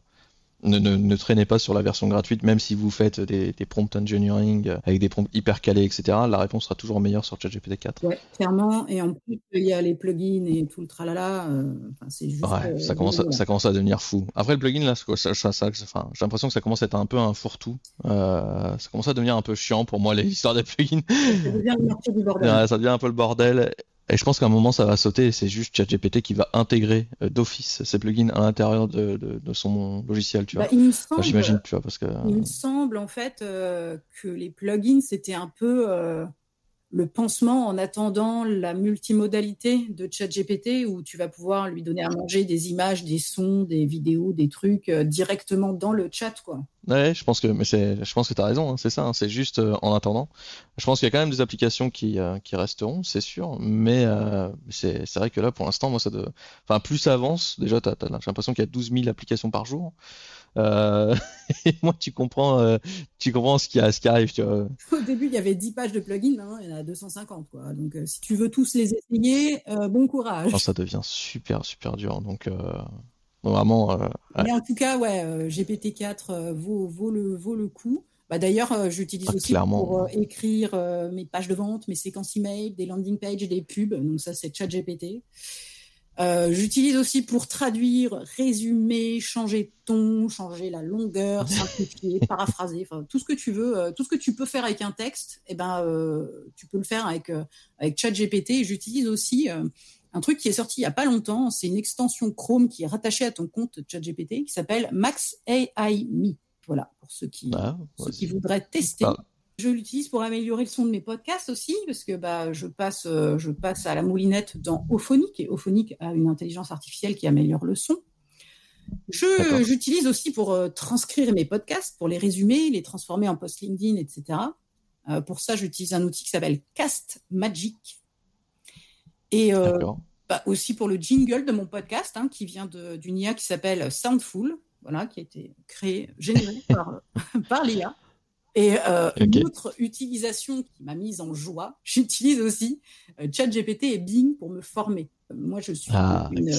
Ne, 0.64 0.80
ne, 0.80 0.96
ne, 0.96 1.16
traînez 1.16 1.46
pas 1.46 1.60
sur 1.60 1.74
la 1.74 1.82
version 1.82 2.08
gratuite, 2.08 2.44
même 2.44 2.60
si 2.60 2.74
vous 2.74 2.90
faites 2.90 3.20
des, 3.20 3.52
des 3.52 3.66
prompts 3.66 3.96
engineering 3.96 4.70
euh, 4.70 4.78
avec 4.84 5.00
des 5.00 5.10
prompts 5.10 5.30
hyper 5.34 5.62
calés, 5.62 5.84
etc. 5.84 6.04
La 6.30 6.38
réponse 6.38 6.64
sera 6.64 6.76
toujours 6.76 7.02
meilleure 7.02 7.26
sur 7.26 7.40
ChatGPT 7.40 7.78
4. 7.78 8.04
Ouais, 8.06 8.18
clairement. 8.38 8.88
Et 8.88 9.02
en 9.02 9.14
plus, 9.14 9.42
il 9.54 9.64
y 9.64 9.74
a 9.74 9.82
les 9.82 9.94
plugins 9.94 10.46
et 10.46 10.66
tout 10.68 10.82
le 10.82 10.88
tralala. 10.88 11.48
Euh, 11.48 11.74
c'est 12.08 12.30
juste. 12.30 12.46
Ouais, 12.46 12.74
euh, 12.74 12.80
ça, 12.80 12.96
commence 12.96 13.20
à, 13.20 13.32
ça 13.32 13.46
commence 13.46 13.66
à 13.66 13.74
devenir 13.74 14.02
fou. 14.02 14.26
Après, 14.36 14.54
le 14.54 14.60
plugin, 14.60 14.86
là, 14.86 14.96
ça, 14.96 15.34
ça, 15.34 15.52
ça 15.52 15.68
enfin, 15.84 16.10
j'ai 16.14 16.24
l'impression 16.24 16.48
que 16.48 16.54
ça 16.54 16.62
commence 16.62 16.82
à 16.82 16.86
être 16.86 16.96
un 16.96 17.06
peu 17.06 17.18
un 17.18 17.34
fourre-tout. 17.34 17.78
Euh, 18.06 18.78
ça 18.78 18.90
commence 18.90 19.08
à 19.08 19.14
devenir 19.14 19.36
un 19.36 19.42
peu 19.42 19.56
chiant 19.56 19.86
pour 19.86 20.00
moi, 20.00 20.16
les 20.16 20.26
histoires 20.26 20.54
des 20.54 20.64
plugins. 20.64 21.02
Ça 21.10 21.52
devient 21.52 21.76
le 21.78 22.14
du 22.14 22.24
bordel. 22.24 22.68
Ça 22.68 22.78
devient 22.78 22.90
un 22.90 22.98
peu 22.98 23.08
le 23.08 23.14
bordel. 23.14 23.74
Et 24.10 24.18
je 24.18 24.24
pense 24.26 24.40
qu'à 24.40 24.48
un 24.48 24.50
moment, 24.50 24.72
ça 24.72 24.86
va 24.86 24.98
sauter. 24.98 25.32
C'est 25.32 25.48
juste 25.48 25.76
ChatGPT 25.76 26.22
qui 26.22 26.34
va 26.34 26.50
intégrer 26.54 27.08
euh, 27.22 27.30
d'office 27.30 27.84
ces 27.84 28.00
plugins 28.00 28.30
à 28.30 28.42
l'intérieur 28.42 28.88
de, 28.88 29.16
de, 29.18 29.40
de, 29.40 29.54
son 29.54 30.04
logiciel, 30.08 30.46
tu 30.46 30.58
vois. 30.58 30.66
Bah, 30.66 31.18
J'imagine, 31.22 31.62
tu 31.64 31.72
vois, 31.72 31.82
parce 31.82 31.98
que. 31.98 32.06
Il 32.28 32.36
me 32.36 32.46
semble 32.46 32.98
en 32.98 33.08
fait 33.08 33.42
euh, 33.42 33.98
que 34.22 34.28
les 34.28 34.50
plugins 34.50 35.00
c'était 35.02 35.34
un 35.34 35.52
peu 35.58 35.86
euh, 35.90 36.26
le 36.94 37.08
pansement 37.08 37.68
en 37.68 37.78
attendant 37.80 38.44
la 38.44 38.76
multimodalité 38.76 39.88
de 39.90 40.08
ChatGPT 40.10 40.86
où 40.88 41.02
tu 41.02 41.18
vas 41.18 41.28
pouvoir 41.28 41.68
lui 41.68 41.82
donner 41.82 42.04
à 42.04 42.10
manger 42.10 42.46
des 42.46 42.70
images, 42.70 43.04
des 43.04 43.18
sons, 43.18 43.64
des 43.64 43.88
vidéos, 43.88 44.32
des 44.32 44.48
trucs 44.48 44.90
euh, 44.90 45.04
directement 45.04 45.74
dans 45.74 45.92
le 45.92 46.08
chat, 46.12 46.36
quoi. 46.46 46.64
Je 46.88 47.24
pense 47.24 47.40
que, 47.40 47.48
mais 47.48 47.66
c'est, 47.66 48.04
je 48.04 48.14
pense 48.14 48.30
que 48.30 48.36
t'as 48.36 48.46
raison, 48.46 48.72
hein, 48.72 48.78
c'est 48.78 48.92
ça, 48.92 49.04
hein, 49.06 49.14
c'est 49.14 49.30
juste 49.30 49.58
euh, 49.58 49.76
en 49.82 49.96
attendant. 49.96 50.30
Je 50.78 50.86
pense 50.86 51.00
qu'il 51.00 51.08
y 51.08 51.10
a 51.10 51.12
quand 51.12 51.20
même 51.20 51.32
des 51.32 51.42
applications 51.42 51.90
qui, 51.90 52.20
euh, 52.20 52.38
qui 52.40 52.56
resteront, 52.56 53.02
c'est 53.02 53.22
sûr, 53.22 53.58
mais 53.60 54.06
c'est, 54.70 55.16
vrai 55.16 55.32
que 55.32 55.42
là, 55.42 55.52
pour 55.52 55.66
l'instant, 55.66 55.90
moi, 55.90 56.00
ça 56.00 56.12
enfin, 56.68 56.80
plus 56.80 57.00
ça 57.00 57.14
avance, 57.14 57.60
déjà, 57.60 57.82
t'as, 57.82 57.96
t'as, 57.96 58.08
j'ai 58.08 58.28
l'impression 58.28 58.54
qu'il 58.54 58.62
y 58.62 58.68
a 58.68 58.72
12 58.72 58.92
000 58.92 59.08
applications 59.08 59.50
par 59.50 59.66
jour. 59.66 59.94
Euh, 60.58 61.16
et 61.66 61.76
moi, 61.82 61.96
tu 62.00 62.12
comprends, 62.12 62.60
euh, 62.60 62.78
tu 63.20 63.32
comprends 63.32 63.58
ce 63.58 63.68
qui, 63.68 63.80
ce 63.80 64.00
qui 64.00 64.08
arrive. 64.08 64.32
Tu 64.32 64.42
vois. 64.42 64.68
Au 64.92 65.02
début, 65.02 65.28
il 65.28 65.34
y 65.34 65.38
avait 65.38 65.56
10 65.56 65.72
pages 65.72 65.92
de 65.92 66.00
plugins, 66.00 66.36
maintenant 66.38 66.58
il 66.58 66.70
y 66.70 66.74
en 66.74 66.78
a 66.78 66.84
250. 66.84 67.48
Quoi. 67.50 67.74
Donc, 67.74 67.96
euh, 67.96 68.06
si 68.06 68.22
tu 68.22 68.36
veux 68.36 68.50
tous 68.50 68.74
les 68.76 68.94
essayer, 68.94 69.64
bon 69.90 70.08
courage. 70.08 70.56
ça 70.58 70.74
devient 70.74 71.02
super, 71.04 71.66
super 71.66 71.96
dur. 71.96 72.22
Donc, 72.22 72.50
vraiment. 73.44 73.98
Mais 74.36 74.52
en 74.52 74.62
tout 74.62 74.76
cas, 74.76 74.98
ouais, 74.98 75.48
GPT-4 75.48 76.52
vaut, 76.54 76.88
vaut, 76.88 77.12
le, 77.12 77.36
vaut 77.36 77.56
le 77.56 77.68
coup. 77.68 78.06
Bah, 78.30 78.40
D'ailleurs, 78.40 78.90
j'utilise 78.90 79.28
ah, 79.30 79.36
aussi 79.36 79.54
pour 79.54 80.08
écrire 80.12 80.76
mes 81.12 81.26
pages 81.26 81.48
de 81.48 81.56
vente, 81.56 81.88
mes 81.88 81.96
séquences 81.96 82.36
email, 82.36 82.72
des 82.72 82.86
landing 82.86 83.18
pages, 83.18 83.48
des 83.48 83.62
pubs. 83.62 83.94
Donc, 83.94 84.20
ça, 84.20 84.34
c'est 84.34 84.56
ChatGPT. 84.56 85.24
Euh, 86.20 86.52
j'utilise 86.52 86.96
aussi 86.96 87.24
pour 87.24 87.48
traduire, 87.48 88.14
résumer, 88.38 89.20
changer 89.20 89.64
de 89.64 89.72
ton, 89.86 90.30
changer 90.30 90.70
la 90.70 90.84
longueur, 90.84 91.48
simplifier, 91.50 92.20
paraphraser, 92.20 92.86
enfin 92.88 93.04
tout 93.10 93.18
ce 93.18 93.26
que 93.26 93.34
tu 93.34 93.52
veux, 93.52 93.78
euh, 93.78 93.92
tout 93.92 94.04
ce 94.04 94.10
que 94.10 94.16
tu 94.16 94.36
peux 94.36 94.46
faire 94.46 94.64
avec 94.64 94.82
un 94.82 94.92
texte, 94.92 95.42
eh 95.48 95.56
ben 95.56 95.84
euh, 95.84 96.52
tu 96.56 96.68
peux 96.68 96.78
le 96.78 96.84
faire 96.84 97.08
avec 97.08 97.32
avec 97.80 98.00
ChatGPT. 98.00 98.64
J'utilise 98.64 99.08
aussi 99.08 99.50
un 99.50 100.22
truc 100.22 100.38
qui 100.38 100.50
est 100.50 100.54
sorti 100.54 100.82
il 100.82 100.84
y 100.84 100.88
a 100.88 100.92
pas 100.92 101.06
longtemps, 101.06 101.50
c'est 101.50 101.68
une 101.68 101.78
extension 101.78 102.32
Chrome 102.32 102.70
qui 102.70 102.84
est 102.84 102.88
rattachée 102.88 103.26
à 103.26 103.32
ton 103.32 103.48
compte 103.48 103.80
ChatGPT 103.88 104.46
qui 104.46 104.54
s'appelle 104.54 104.90
Max 104.92 105.38
AI 105.48 106.08
Me. 106.12 106.34
Voilà 106.68 106.92
pour 107.00 107.12
ceux 107.12 107.28
qui, 107.28 107.52
ah, 107.56 107.78
ceux 107.98 108.12
qui 108.12 108.28
voudraient 108.28 108.62
tester. 108.62 109.06
Je 109.60 109.70
l'utilise 109.70 110.10
pour 110.10 110.24
améliorer 110.24 110.64
le 110.64 110.70
son 110.70 110.86
de 110.86 110.90
mes 110.90 111.02
podcasts 111.02 111.50
aussi, 111.50 111.76
parce 111.86 112.04
que 112.04 112.16
bah, 112.16 112.54
je, 112.54 112.66
passe, 112.66 113.06
euh, 113.06 113.38
je 113.38 113.52
passe 113.52 113.86
à 113.86 113.94
la 113.94 114.02
moulinette 114.02 114.58
dans 114.58 114.86
Ophonic, 114.90 115.40
et 115.40 115.48
Ophonic 115.48 115.96
a 116.00 116.14
une 116.14 116.28
intelligence 116.28 116.72
artificielle 116.72 117.16
qui 117.16 117.28
améliore 117.28 117.64
le 117.66 117.76
son. 117.76 117.98
J'utilise 119.10 120.08
aussi 120.08 120.32
pour 120.32 120.52
euh, 120.52 120.70
transcrire 120.70 121.34
mes 121.34 121.46
podcasts, 121.46 121.98
pour 122.00 122.08
les 122.08 122.18
résumer, 122.18 122.72
les 122.72 122.82
transformer 122.82 123.30
en 123.30 123.38
post 123.38 123.62
LinkedIn, 123.62 123.98
etc. 123.98 124.40
Euh, 125.10 125.22
pour 125.22 125.40
ça, 125.40 125.56
j'utilise 125.56 125.94
un 125.94 126.04
outil 126.04 126.24
qui 126.24 126.32
s'appelle 126.32 126.62
Cast 126.74 127.24
Magic. 127.30 128.02
Et 129.30 129.52
bah, 130.30 130.44
aussi 130.46 130.76
pour 130.76 130.88
le 130.88 130.96
jingle 130.96 131.44
de 131.44 131.52
mon 131.52 131.66
podcast, 131.66 132.18
hein, 132.18 132.28
qui 132.28 132.46
vient 132.46 132.68
d'une 132.68 133.18
IA 133.18 133.34
qui 133.34 133.44
s'appelle 133.44 133.92
Soundful, 133.92 134.60
voilà, 134.84 135.08
qui 135.08 135.22
a 135.22 135.24
été 135.24 135.56
créé, 135.68 136.12
généré 136.20 136.62
par, 136.68 137.02
par 137.50 137.64
l'IA. 137.64 137.96
Et 138.56 138.76
euh, 138.88 139.10
une 139.20 139.46
autre 139.46 139.74
utilisation 139.80 140.62
qui 140.62 140.84
m'a 140.84 140.96
mise 140.96 141.22
en 141.22 141.34
joie, 141.34 141.80
j'utilise 141.84 142.40
aussi 142.40 142.80
euh, 143.20 143.28
ChatGPT 143.32 143.84
et 143.84 143.98
Bing 143.98 144.36
pour 144.38 144.50
me 144.50 144.62
former. 144.62 145.10
Moi, 145.34 145.62
je 145.62 145.74
suis 145.74 145.92
ah, 145.94 146.30
une, 146.32 146.52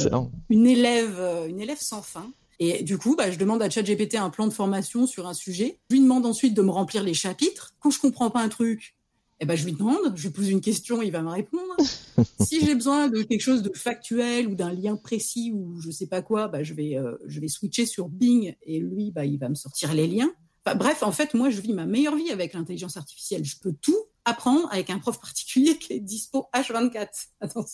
une, 0.49 0.67
élève, 0.67 1.17
euh, 1.19 1.47
une 1.47 1.61
élève 1.61 1.81
sans 1.81 2.03
fin. 2.03 2.27
Et 2.59 2.83
du 2.83 2.99
coup, 2.99 3.15
bah, 3.17 3.31
je 3.31 3.39
demande 3.39 3.63
à 3.63 3.71
ChatGPT 3.71 4.17
un 4.17 4.31
plan 4.31 4.47
de 4.47 4.53
formation 4.53 5.07
sur 5.07 5.27
un 5.27 5.35
sujet. 5.35 5.79
Je 5.91 5.97
lui 5.97 6.03
demande 6.03 6.27
ensuite 6.27 6.55
de 6.55 6.63
me 6.63 6.71
remplir 6.71 7.03
les 7.03 7.15
chapitres. 7.15 7.75
Quand 7.81 7.91
je 7.91 8.01
comprends 8.01 8.31
pas 8.31 8.41
un 8.41 8.49
truc, 8.49 8.97
eh 9.41 9.47
ben, 9.47 9.57
je 9.57 9.65
lui 9.65 9.73
demande, 9.73 10.15
je 10.17 10.23
lui 10.23 10.31
pose 10.31 10.49
une 10.49 10.61
question, 10.61 11.03
il 11.03 11.11
va 11.11 11.23
me 11.23 11.29
répondre. 11.29 11.77
si 12.41 12.65
j'ai 12.65 12.75
besoin 12.75 13.09
de 13.09 13.23
quelque 13.23 13.41
chose 13.41 13.63
de 13.63 13.73
factuel 13.75 14.47
ou 14.49 14.55
d'un 14.55 14.73
lien 14.73 14.97
précis 14.97 15.53
ou 15.53 15.81
je 15.81 15.91
sais 15.91 16.07
pas 16.07 16.23
quoi, 16.23 16.49
bah, 16.49 16.63
je 16.63 16.75
vais, 16.75 16.97
euh, 16.97 17.17
je 17.27 17.41
vais 17.41 17.49
switcher 17.49 17.87
sur 17.87 18.09
Bing 18.09 18.55
et 18.63 18.79
lui, 18.79 19.11
bah, 19.11 19.25
il 19.25 19.39
va 19.39 19.49
me 19.49 19.55
sortir 19.55 19.93
les 19.93 20.07
liens. 20.07 20.33
Bref, 20.65 21.03
en 21.03 21.13
fait, 21.13 21.35
moi, 21.35 21.51
je 21.51 21.61
vis 21.61 21.73
ma 21.73 21.87
meilleure 21.87 22.17
vie 22.17 22.31
avec 22.31 22.55
l'intelligence 22.55 22.97
artificielle. 22.97 23.45
Je 23.45 23.59
peux 23.59 23.73
tout 23.73 23.99
apprendre 24.25 24.69
avec 24.73 24.91
un 24.91 24.99
prof 24.99 25.21
particulier 25.21 25.79
qui 25.79 25.93
est 25.93 26.01
dispo 26.01 26.49
H24. 26.55 27.09
Attends, 27.41 27.67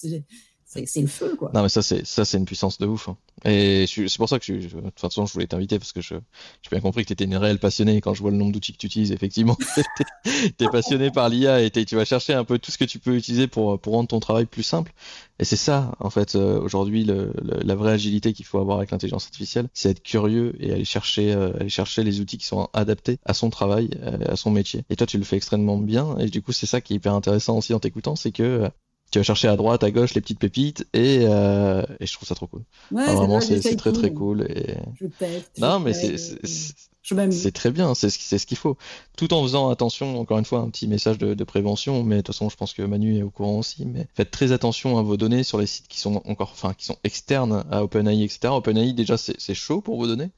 c'est 0.72 1.00
le 1.00 1.08
feu, 1.08 1.34
quoi. 1.36 1.50
Non, 1.52 1.62
mais 1.62 1.68
ça, 1.68 1.82
c'est 1.82 2.06
ça, 2.06 2.24
c'est 2.24 2.38
une 2.38 2.44
puissance 2.44 2.78
de 2.78 2.86
ouf. 2.86 3.08
Hein. 3.08 3.16
Et 3.44 3.86
c'est 3.88 4.16
pour 4.18 4.28
ça 4.28 4.38
que 4.38 4.44
je, 4.44 4.68
de 4.68 4.80
toute 4.80 5.00
façon, 5.00 5.26
je 5.26 5.32
voulais 5.32 5.48
t'inviter 5.48 5.78
parce 5.80 5.92
que 5.92 6.00
je 6.00 6.14
j'ai 6.62 6.70
bien 6.70 6.80
compris 6.80 7.02
que 7.02 7.08
tu 7.08 7.12
étais 7.12 7.24
une 7.24 7.36
réelle 7.36 7.58
passionnée 7.58 8.00
quand 8.00 8.14
je 8.14 8.22
vois 8.22 8.30
le 8.30 8.36
nombre 8.36 8.52
d'outils 8.52 8.72
que 8.72 8.78
tu 8.78 8.86
utilises. 8.86 9.10
Effectivement, 9.10 9.56
tu 10.24 10.64
es 10.64 10.68
passionné 10.68 11.10
par 11.10 11.28
l'IA 11.28 11.62
et 11.62 11.70
tu 11.70 11.96
vas 11.96 12.04
chercher 12.04 12.34
un 12.34 12.44
peu 12.44 12.58
tout 12.58 12.70
ce 12.70 12.78
que 12.78 12.84
tu 12.84 13.00
peux 13.00 13.16
utiliser 13.16 13.48
pour 13.48 13.80
pour 13.80 13.94
rendre 13.94 14.08
ton 14.08 14.20
travail 14.20 14.46
plus 14.46 14.62
simple. 14.62 14.92
Et 15.40 15.44
c'est 15.44 15.56
ça, 15.56 15.96
en 15.98 16.10
fait, 16.10 16.36
euh, 16.36 16.60
aujourd'hui, 16.60 17.04
la 17.04 17.74
vraie 17.74 17.92
agilité 17.92 18.32
qu'il 18.32 18.44
faut 18.44 18.58
avoir 18.58 18.76
avec 18.76 18.92
l'intelligence 18.92 19.24
artificielle, 19.24 19.68
c'est 19.74 19.90
être 19.90 20.02
curieux 20.02 20.54
et 20.60 20.72
aller 20.72 20.84
chercher 20.84 21.32
euh, 21.32 21.52
aller 21.58 21.68
chercher 21.68 22.04
les 22.04 22.20
outils 22.20 22.38
qui 22.38 22.46
sont 22.46 22.68
adaptés 22.74 23.18
à 23.24 23.34
son 23.34 23.50
travail, 23.50 23.90
euh, 24.02 24.18
à 24.26 24.36
son 24.36 24.50
métier. 24.50 24.84
Et 24.90 24.96
toi, 24.96 25.06
tu 25.06 25.18
le 25.18 25.24
fais 25.24 25.36
extrêmement 25.36 25.78
bien. 25.78 26.16
Et 26.18 26.26
du 26.26 26.42
coup, 26.42 26.52
c'est 26.52 26.66
ça 26.66 26.80
qui 26.80 26.92
est 26.92 26.96
hyper 26.96 27.14
intéressant 27.14 27.58
aussi 27.58 27.74
en 27.74 27.80
t'écoutant, 27.80 28.14
c'est 28.14 28.32
que 28.32 28.70
tu 29.10 29.18
vas 29.18 29.22
chercher 29.22 29.48
à 29.48 29.56
droite, 29.56 29.82
à 29.82 29.90
gauche 29.90 30.14
les 30.14 30.20
petites 30.20 30.38
pépites 30.38 30.86
et, 30.92 31.20
euh, 31.22 31.82
et 31.98 32.06
je 32.06 32.12
trouve 32.12 32.28
ça 32.28 32.34
trop 32.34 32.46
cool. 32.46 32.62
Ouais, 32.92 33.04
vraiment, 33.14 33.40
c'est 33.40 33.76
très 33.76 33.92
très 33.92 34.12
cool. 34.12 34.42
Et... 34.42 34.76
Je 35.00 35.06
teste, 35.06 35.58
non, 35.58 35.80
mais 35.80 35.92
c'est 37.30 37.52
très 37.52 37.70
bien, 37.70 37.94
c'est 37.94 38.10
ce, 38.10 38.38
ce 38.38 38.46
qu'il 38.46 38.56
faut. 38.56 38.76
Tout 39.16 39.32
en 39.34 39.42
faisant 39.42 39.68
attention, 39.70 40.20
encore 40.20 40.38
une 40.38 40.44
fois, 40.44 40.60
un 40.60 40.70
petit 40.70 40.86
message 40.86 41.18
de, 41.18 41.34
de, 41.34 41.44
prévention, 41.44 42.04
mais 42.04 42.16
de 42.16 42.20
toute 42.20 42.34
façon, 42.34 42.48
je 42.48 42.56
pense 42.56 42.72
que 42.72 42.82
Manu 42.82 43.18
est 43.18 43.22
au 43.22 43.30
courant 43.30 43.58
aussi. 43.58 43.84
Mais 43.84 44.06
faites 44.14 44.30
très 44.30 44.52
attention 44.52 44.98
à 44.98 45.02
vos 45.02 45.16
données 45.16 45.42
sur 45.42 45.58
les 45.58 45.66
sites 45.66 45.88
qui 45.88 45.98
sont 45.98 46.22
encore, 46.26 46.50
enfin, 46.52 46.74
qui 46.74 46.84
sont 46.84 46.96
externes 47.02 47.64
à 47.70 47.82
OpenAI, 47.82 48.22
etc. 48.22 48.52
OpenAI, 48.52 48.92
déjà, 48.92 49.16
c'est 49.16 49.54
chaud 49.54 49.80
pour 49.80 49.96
vos 49.96 50.06
données. 50.06 50.30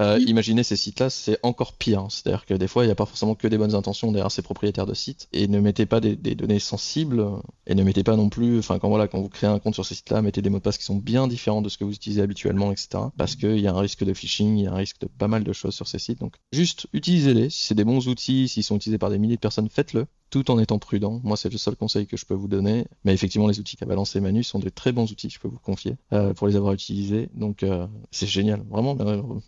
Euh, 0.00 0.18
imaginez 0.26 0.62
ces 0.62 0.76
sites-là, 0.76 1.10
c'est 1.10 1.38
encore 1.42 1.74
pire. 1.74 2.06
C'est-à-dire 2.08 2.46
que 2.46 2.54
des 2.54 2.68
fois, 2.68 2.84
il 2.84 2.86
n'y 2.86 2.92
a 2.92 2.96
pas 2.96 3.06
forcément 3.06 3.34
que 3.34 3.46
des 3.46 3.58
bonnes 3.58 3.74
intentions 3.74 4.12
derrière 4.12 4.30
ces 4.30 4.42
propriétaires 4.42 4.86
de 4.86 4.94
sites. 4.94 5.28
Et 5.32 5.46
ne 5.46 5.60
mettez 5.60 5.84
pas 5.86 6.00
des, 6.00 6.16
données 6.16 6.58
sensibles. 6.58 7.24
Et 7.66 7.74
ne 7.74 7.82
mettez 7.82 8.02
pas 8.02 8.16
non 8.16 8.28
plus, 8.30 8.58
enfin, 8.58 8.78
quand 8.78 8.88
voilà, 8.88 9.08
quand 9.08 9.20
vous 9.20 9.28
créez 9.28 9.50
un 9.50 9.58
compte 9.58 9.74
sur 9.74 9.84
ces 9.84 9.94
sites-là, 9.94 10.22
mettez 10.22 10.42
des 10.42 10.50
mots 10.50 10.58
de 10.58 10.62
passe 10.62 10.78
qui 10.78 10.84
sont 10.84 10.96
bien 10.96 11.28
différents 11.28 11.62
de 11.62 11.68
ce 11.68 11.76
que 11.76 11.84
vous 11.84 11.92
utilisez 11.92 12.22
habituellement, 12.22 12.72
etc. 12.72 13.04
Parce 13.16 13.36
qu'il 13.36 13.58
y 13.58 13.66
a 13.66 13.74
un 13.74 13.80
risque 13.80 14.04
de 14.04 14.14
phishing, 14.14 14.56
il 14.56 14.64
y 14.64 14.66
a 14.66 14.72
un 14.72 14.76
risque 14.76 15.00
de 15.00 15.06
pas 15.06 15.28
mal 15.28 15.44
de 15.44 15.52
choses 15.52 15.74
sur 15.74 15.86
ces 15.86 15.98
sites. 15.98 16.20
Donc, 16.20 16.36
juste 16.52 16.86
utilisez-les. 16.92 17.50
Si 17.50 17.66
c'est 17.66 17.74
des 17.74 17.84
bons 17.84 18.08
outils, 18.08 18.48
s'ils 18.48 18.64
sont 18.64 18.76
utilisés 18.76 18.98
par 18.98 19.10
des 19.10 19.18
milliers 19.18 19.36
de 19.36 19.40
personnes, 19.40 19.68
faites-le 19.68 20.06
tout 20.30 20.50
en 20.50 20.58
étant 20.58 20.78
prudent. 20.78 21.20
Moi, 21.24 21.36
c'est 21.36 21.50
le 21.50 21.58
seul 21.58 21.76
conseil 21.76 22.06
que 22.06 22.16
je 22.16 22.24
peux 22.24 22.34
vous 22.34 22.48
donner. 22.48 22.86
Mais 23.04 23.12
effectivement, 23.12 23.48
les 23.48 23.58
outils 23.58 23.76
qu'a 23.76 23.86
balancé 23.86 24.20
Manu 24.20 24.42
sont 24.44 24.58
des 24.58 24.70
très 24.70 24.92
bons 24.92 25.10
outils, 25.10 25.28
je 25.28 25.40
peux 25.40 25.48
vous 25.48 25.58
confier, 25.58 25.96
euh, 26.12 26.32
pour 26.32 26.46
les 26.46 26.56
avoir 26.56 26.72
utilisés. 26.72 27.28
Donc, 27.34 27.62
euh, 27.62 27.86
c'est 28.10 28.26
génial. 28.26 28.62
Vraiment, 28.70 28.96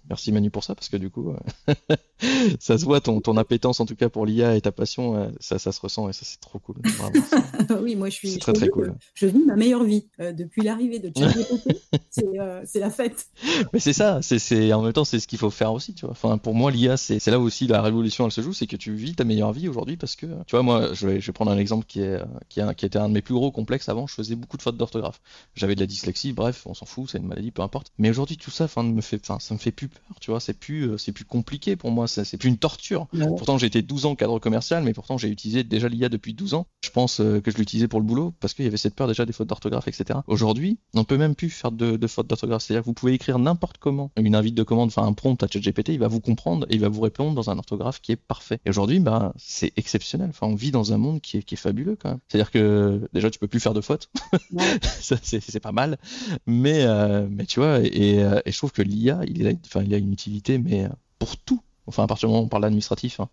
merci 0.09 0.33
Manu 0.33 0.51
pour 0.51 0.64
ça, 0.64 0.74
parce 0.74 0.89
que 0.89 0.97
du 0.97 1.11
coup, 1.11 1.30
euh, 1.30 1.74
ça 2.59 2.76
se 2.76 2.85
voit, 2.85 3.01
ton, 3.01 3.20
ton 3.20 3.37
appétence 3.37 3.80
en 3.80 3.87
tout 3.87 3.95
cas 3.95 4.09
pour 4.09 4.26
l'IA 4.26 4.57
et 4.57 4.61
ta 4.61 4.72
passion, 4.72 5.33
ça, 5.41 5.59
ça 5.59 5.72
se 5.72 5.80
ressent 5.80 6.09
et 6.09 6.12
ça, 6.12 6.22
c'est 6.24 6.41
trop 6.41 6.59
cool. 6.59 6.76
oui, 7.83 7.95
moi, 7.95 8.09
je 8.09 8.16
suis 8.16 8.39
très, 8.39 8.53
très 8.53 8.68
cool. 8.68 8.95
Je 9.14 9.26
vis 9.26 9.45
ma 9.45 9.57
meilleure 9.57 9.85
vie 9.85 10.07
depuis 10.18 10.62
l'arrivée 10.62 10.99
de 10.99 11.12
ChatGPT. 11.16 11.78
c'est 12.64 12.80
la 12.80 12.91
fête. 12.91 13.26
Mais 13.72 13.78
c'est 13.78 13.93
ça, 13.93 14.20
c'est 14.22 14.72
en 14.72 14.83
même 14.83 14.93
temps, 14.93 15.05
c'est 15.05 15.20
ce 15.20 15.28
qu'il 15.28 15.39
faut 15.39 15.51
faire 15.51 15.72
aussi. 15.72 15.95
Tu 15.95 16.05
vois. 16.05 16.12
Enfin, 16.12 16.39
pour 16.39 16.55
moi, 16.55 16.70
l'IA, 16.70 16.97
c'est 16.97 17.24
là 17.28 17.39
aussi 17.39 17.66
la 17.66 17.83
révolution, 17.83 18.24
elle 18.24 18.33
se 18.33 18.41
joue, 18.41 18.53
c'est 18.53 18.66
que 18.66 18.76
tu 18.76 18.93
vis 18.95 19.14
ta 19.14 19.24
meilleure 19.24 19.53
vie 19.53 19.68
aujourd'hui 19.68 19.97
parce 19.97 20.16
que, 20.16 20.26
tu 20.47 20.53
vois, 20.53 20.62
moi, 20.62 20.72
je 20.93 21.07
vais, 21.07 21.33
prendre 21.33 21.51
un 21.51 21.59
exemple 21.59 21.87
qui, 21.87 22.01
est, 22.01 22.20
qui, 22.49 22.61
qui 22.77 22.87
était 22.87 22.99
un 22.99 23.09
de 23.09 23.14
mes 23.14 23.23
plus 23.23 23.35
gros 23.35 23.51
complexes 23.51 23.89
avant. 23.89 24.07
Je 24.07 24.14
faisais 24.14 24.35
beaucoup 24.35 24.57
de 24.57 24.62
fautes 24.62 24.77
d'orthographe. 24.77 25.20
J'avais 25.55 25.75
de 25.75 25.81
la 25.81 25.87
dyslexie, 25.87 26.33
bref, 26.33 26.66
on 26.66 26.75
s'en 26.75 26.87
fout, 26.87 27.11
c'est 27.11 27.18
une 27.18 27.27
maladie, 27.27 27.51
peu 27.51 27.62
importe. 27.62 27.93
Mais 27.99 28.11
aujourd'hui, 28.11 28.37
tout 28.37 28.51
ça, 28.51 28.68
me 28.83 29.01
fait, 29.01 29.25
ça 29.25 29.55
me 29.55 29.59
fait 29.59 29.73
plus 29.73 29.89
peur, 29.89 30.18
tu 30.20 30.31
vois. 30.31 30.41
C'est 30.41 30.55
plus, 30.55 30.91
euh, 30.91 30.99
c'est 30.99 31.12
plus 31.12 31.25
compliqué 31.25 31.77
pour 31.77 31.91
moi, 31.91 32.07
c'est 32.07 32.37
plus 32.37 32.49
une 32.49 32.59
torture. 32.59 33.07
Pourtant, 33.37 33.59
j'ai 33.59 33.66
été 33.66 33.83
12 33.83 34.07
ans 34.07 34.14
cadre 34.14 34.39
commercial, 34.39 34.83
mais 34.83 34.93
pourtant, 34.93 35.18
j'ai 35.18 35.29
utilisé 35.29 35.64
déjà 35.64 35.89
l'IA 35.89 36.09
depuis 36.09 36.35
12 36.35 36.55
ans. 36.55 36.66
Je 36.85 36.91
pense 36.91 37.20
euh, 37.20 37.41
que 37.41 37.51
je 37.51 37.57
l'utilisais 37.57 37.89
pour 37.89 38.01
le 38.01 38.07
boulot 38.07 38.35
parce 38.41 38.55
qu'il 38.55 38.64
y 38.64 38.68
avait 38.68 38.77
cette 38.77 38.95
peur 38.95 39.09
déjà 39.09 39.25
des 39.25 39.33
fautes 39.33 39.49
d'orthographe, 39.49 39.89
etc. 39.89 40.20
Aujourd'hui, 40.27 40.79
on 40.95 41.05
peut 41.05 41.16
même 41.16 41.35
plus 41.35 41.51
faire 41.51 41.73
de, 41.73 42.07
fautes 42.07 42.27
d'orthographe. 42.27 42.62
C'est-à-dire 42.62 42.83
que 42.83 42.87
vous 42.87 42.95
pouvez 42.95 43.12
écrire 43.12 43.39
n'importe 43.39 43.79
comment 43.79 44.11
une 44.16 44.35
invite 44.35 44.55
de 44.55 44.62
commande, 44.62 44.89
enfin 44.89 45.07
un 45.07 45.12
prompt 45.12 45.43
à 45.43 45.47
ChatGPT, 45.47 45.91
il 45.91 45.99
va 45.99 46.09
vous 46.09 46.20
comprendre 46.20 46.66
et 46.70 46.75
il 46.75 46.81
va 46.81 46.89
vous 46.89 47.01
répondre 47.01 47.35
dans 47.35 47.51
un 47.51 47.59
orthographe 47.59 48.01
qui 48.01 48.12
est 48.12 48.16
parfait. 48.16 48.61
Et 48.64 48.70
aujourd'hui, 48.70 49.01
bah, 49.01 49.33
c'est 49.37 49.73
exceptionnel. 49.77 50.31
Enfin, 50.31 50.47
on 50.47 50.55
vit 50.62 50.70
dans 50.70 50.92
un 50.92 50.98
monde 50.98 51.20
qui 51.20 51.38
est, 51.38 51.56
fabuleux 51.56 51.96
quand 51.96 52.10
même. 52.10 52.18
C'est-à-dire 52.28 52.50
que 52.50 53.08
déjà 53.12 53.30
tu 53.30 53.38
peux 53.38 53.48
plus 53.48 53.60
faire 53.60 53.74
de 53.74 53.80
fautes, 53.80 54.10
c'est 55.00 55.60
pas 55.60 55.72
mal, 55.72 55.98
mais 56.46 56.84
euh, 56.84 57.26
mais 57.28 57.46
tu 57.46 57.60
vois 57.60 57.80
et, 57.80 58.22
euh, 58.22 58.40
et, 58.46 58.52
je 58.52 58.56
trouve 58.56 58.72
que 58.72 58.82
l'IA 58.82 59.20
il, 59.26 59.46
a, 59.46 59.52
enfin, 59.66 59.82
il 59.82 59.92
a 59.92 59.98
une 59.98 60.12
utilité 60.12 60.58
mais 60.58 60.88
pour 61.18 61.36
tout 61.36 61.60
Enfin, 61.87 62.05
à 62.05 62.07
partir 62.07 62.28
du 62.28 62.33
moment 62.33 62.43
où 62.43 62.47
on 62.47 62.49
parle 62.49 62.62
d'administratif, 62.62 63.18
hein. 63.18 63.28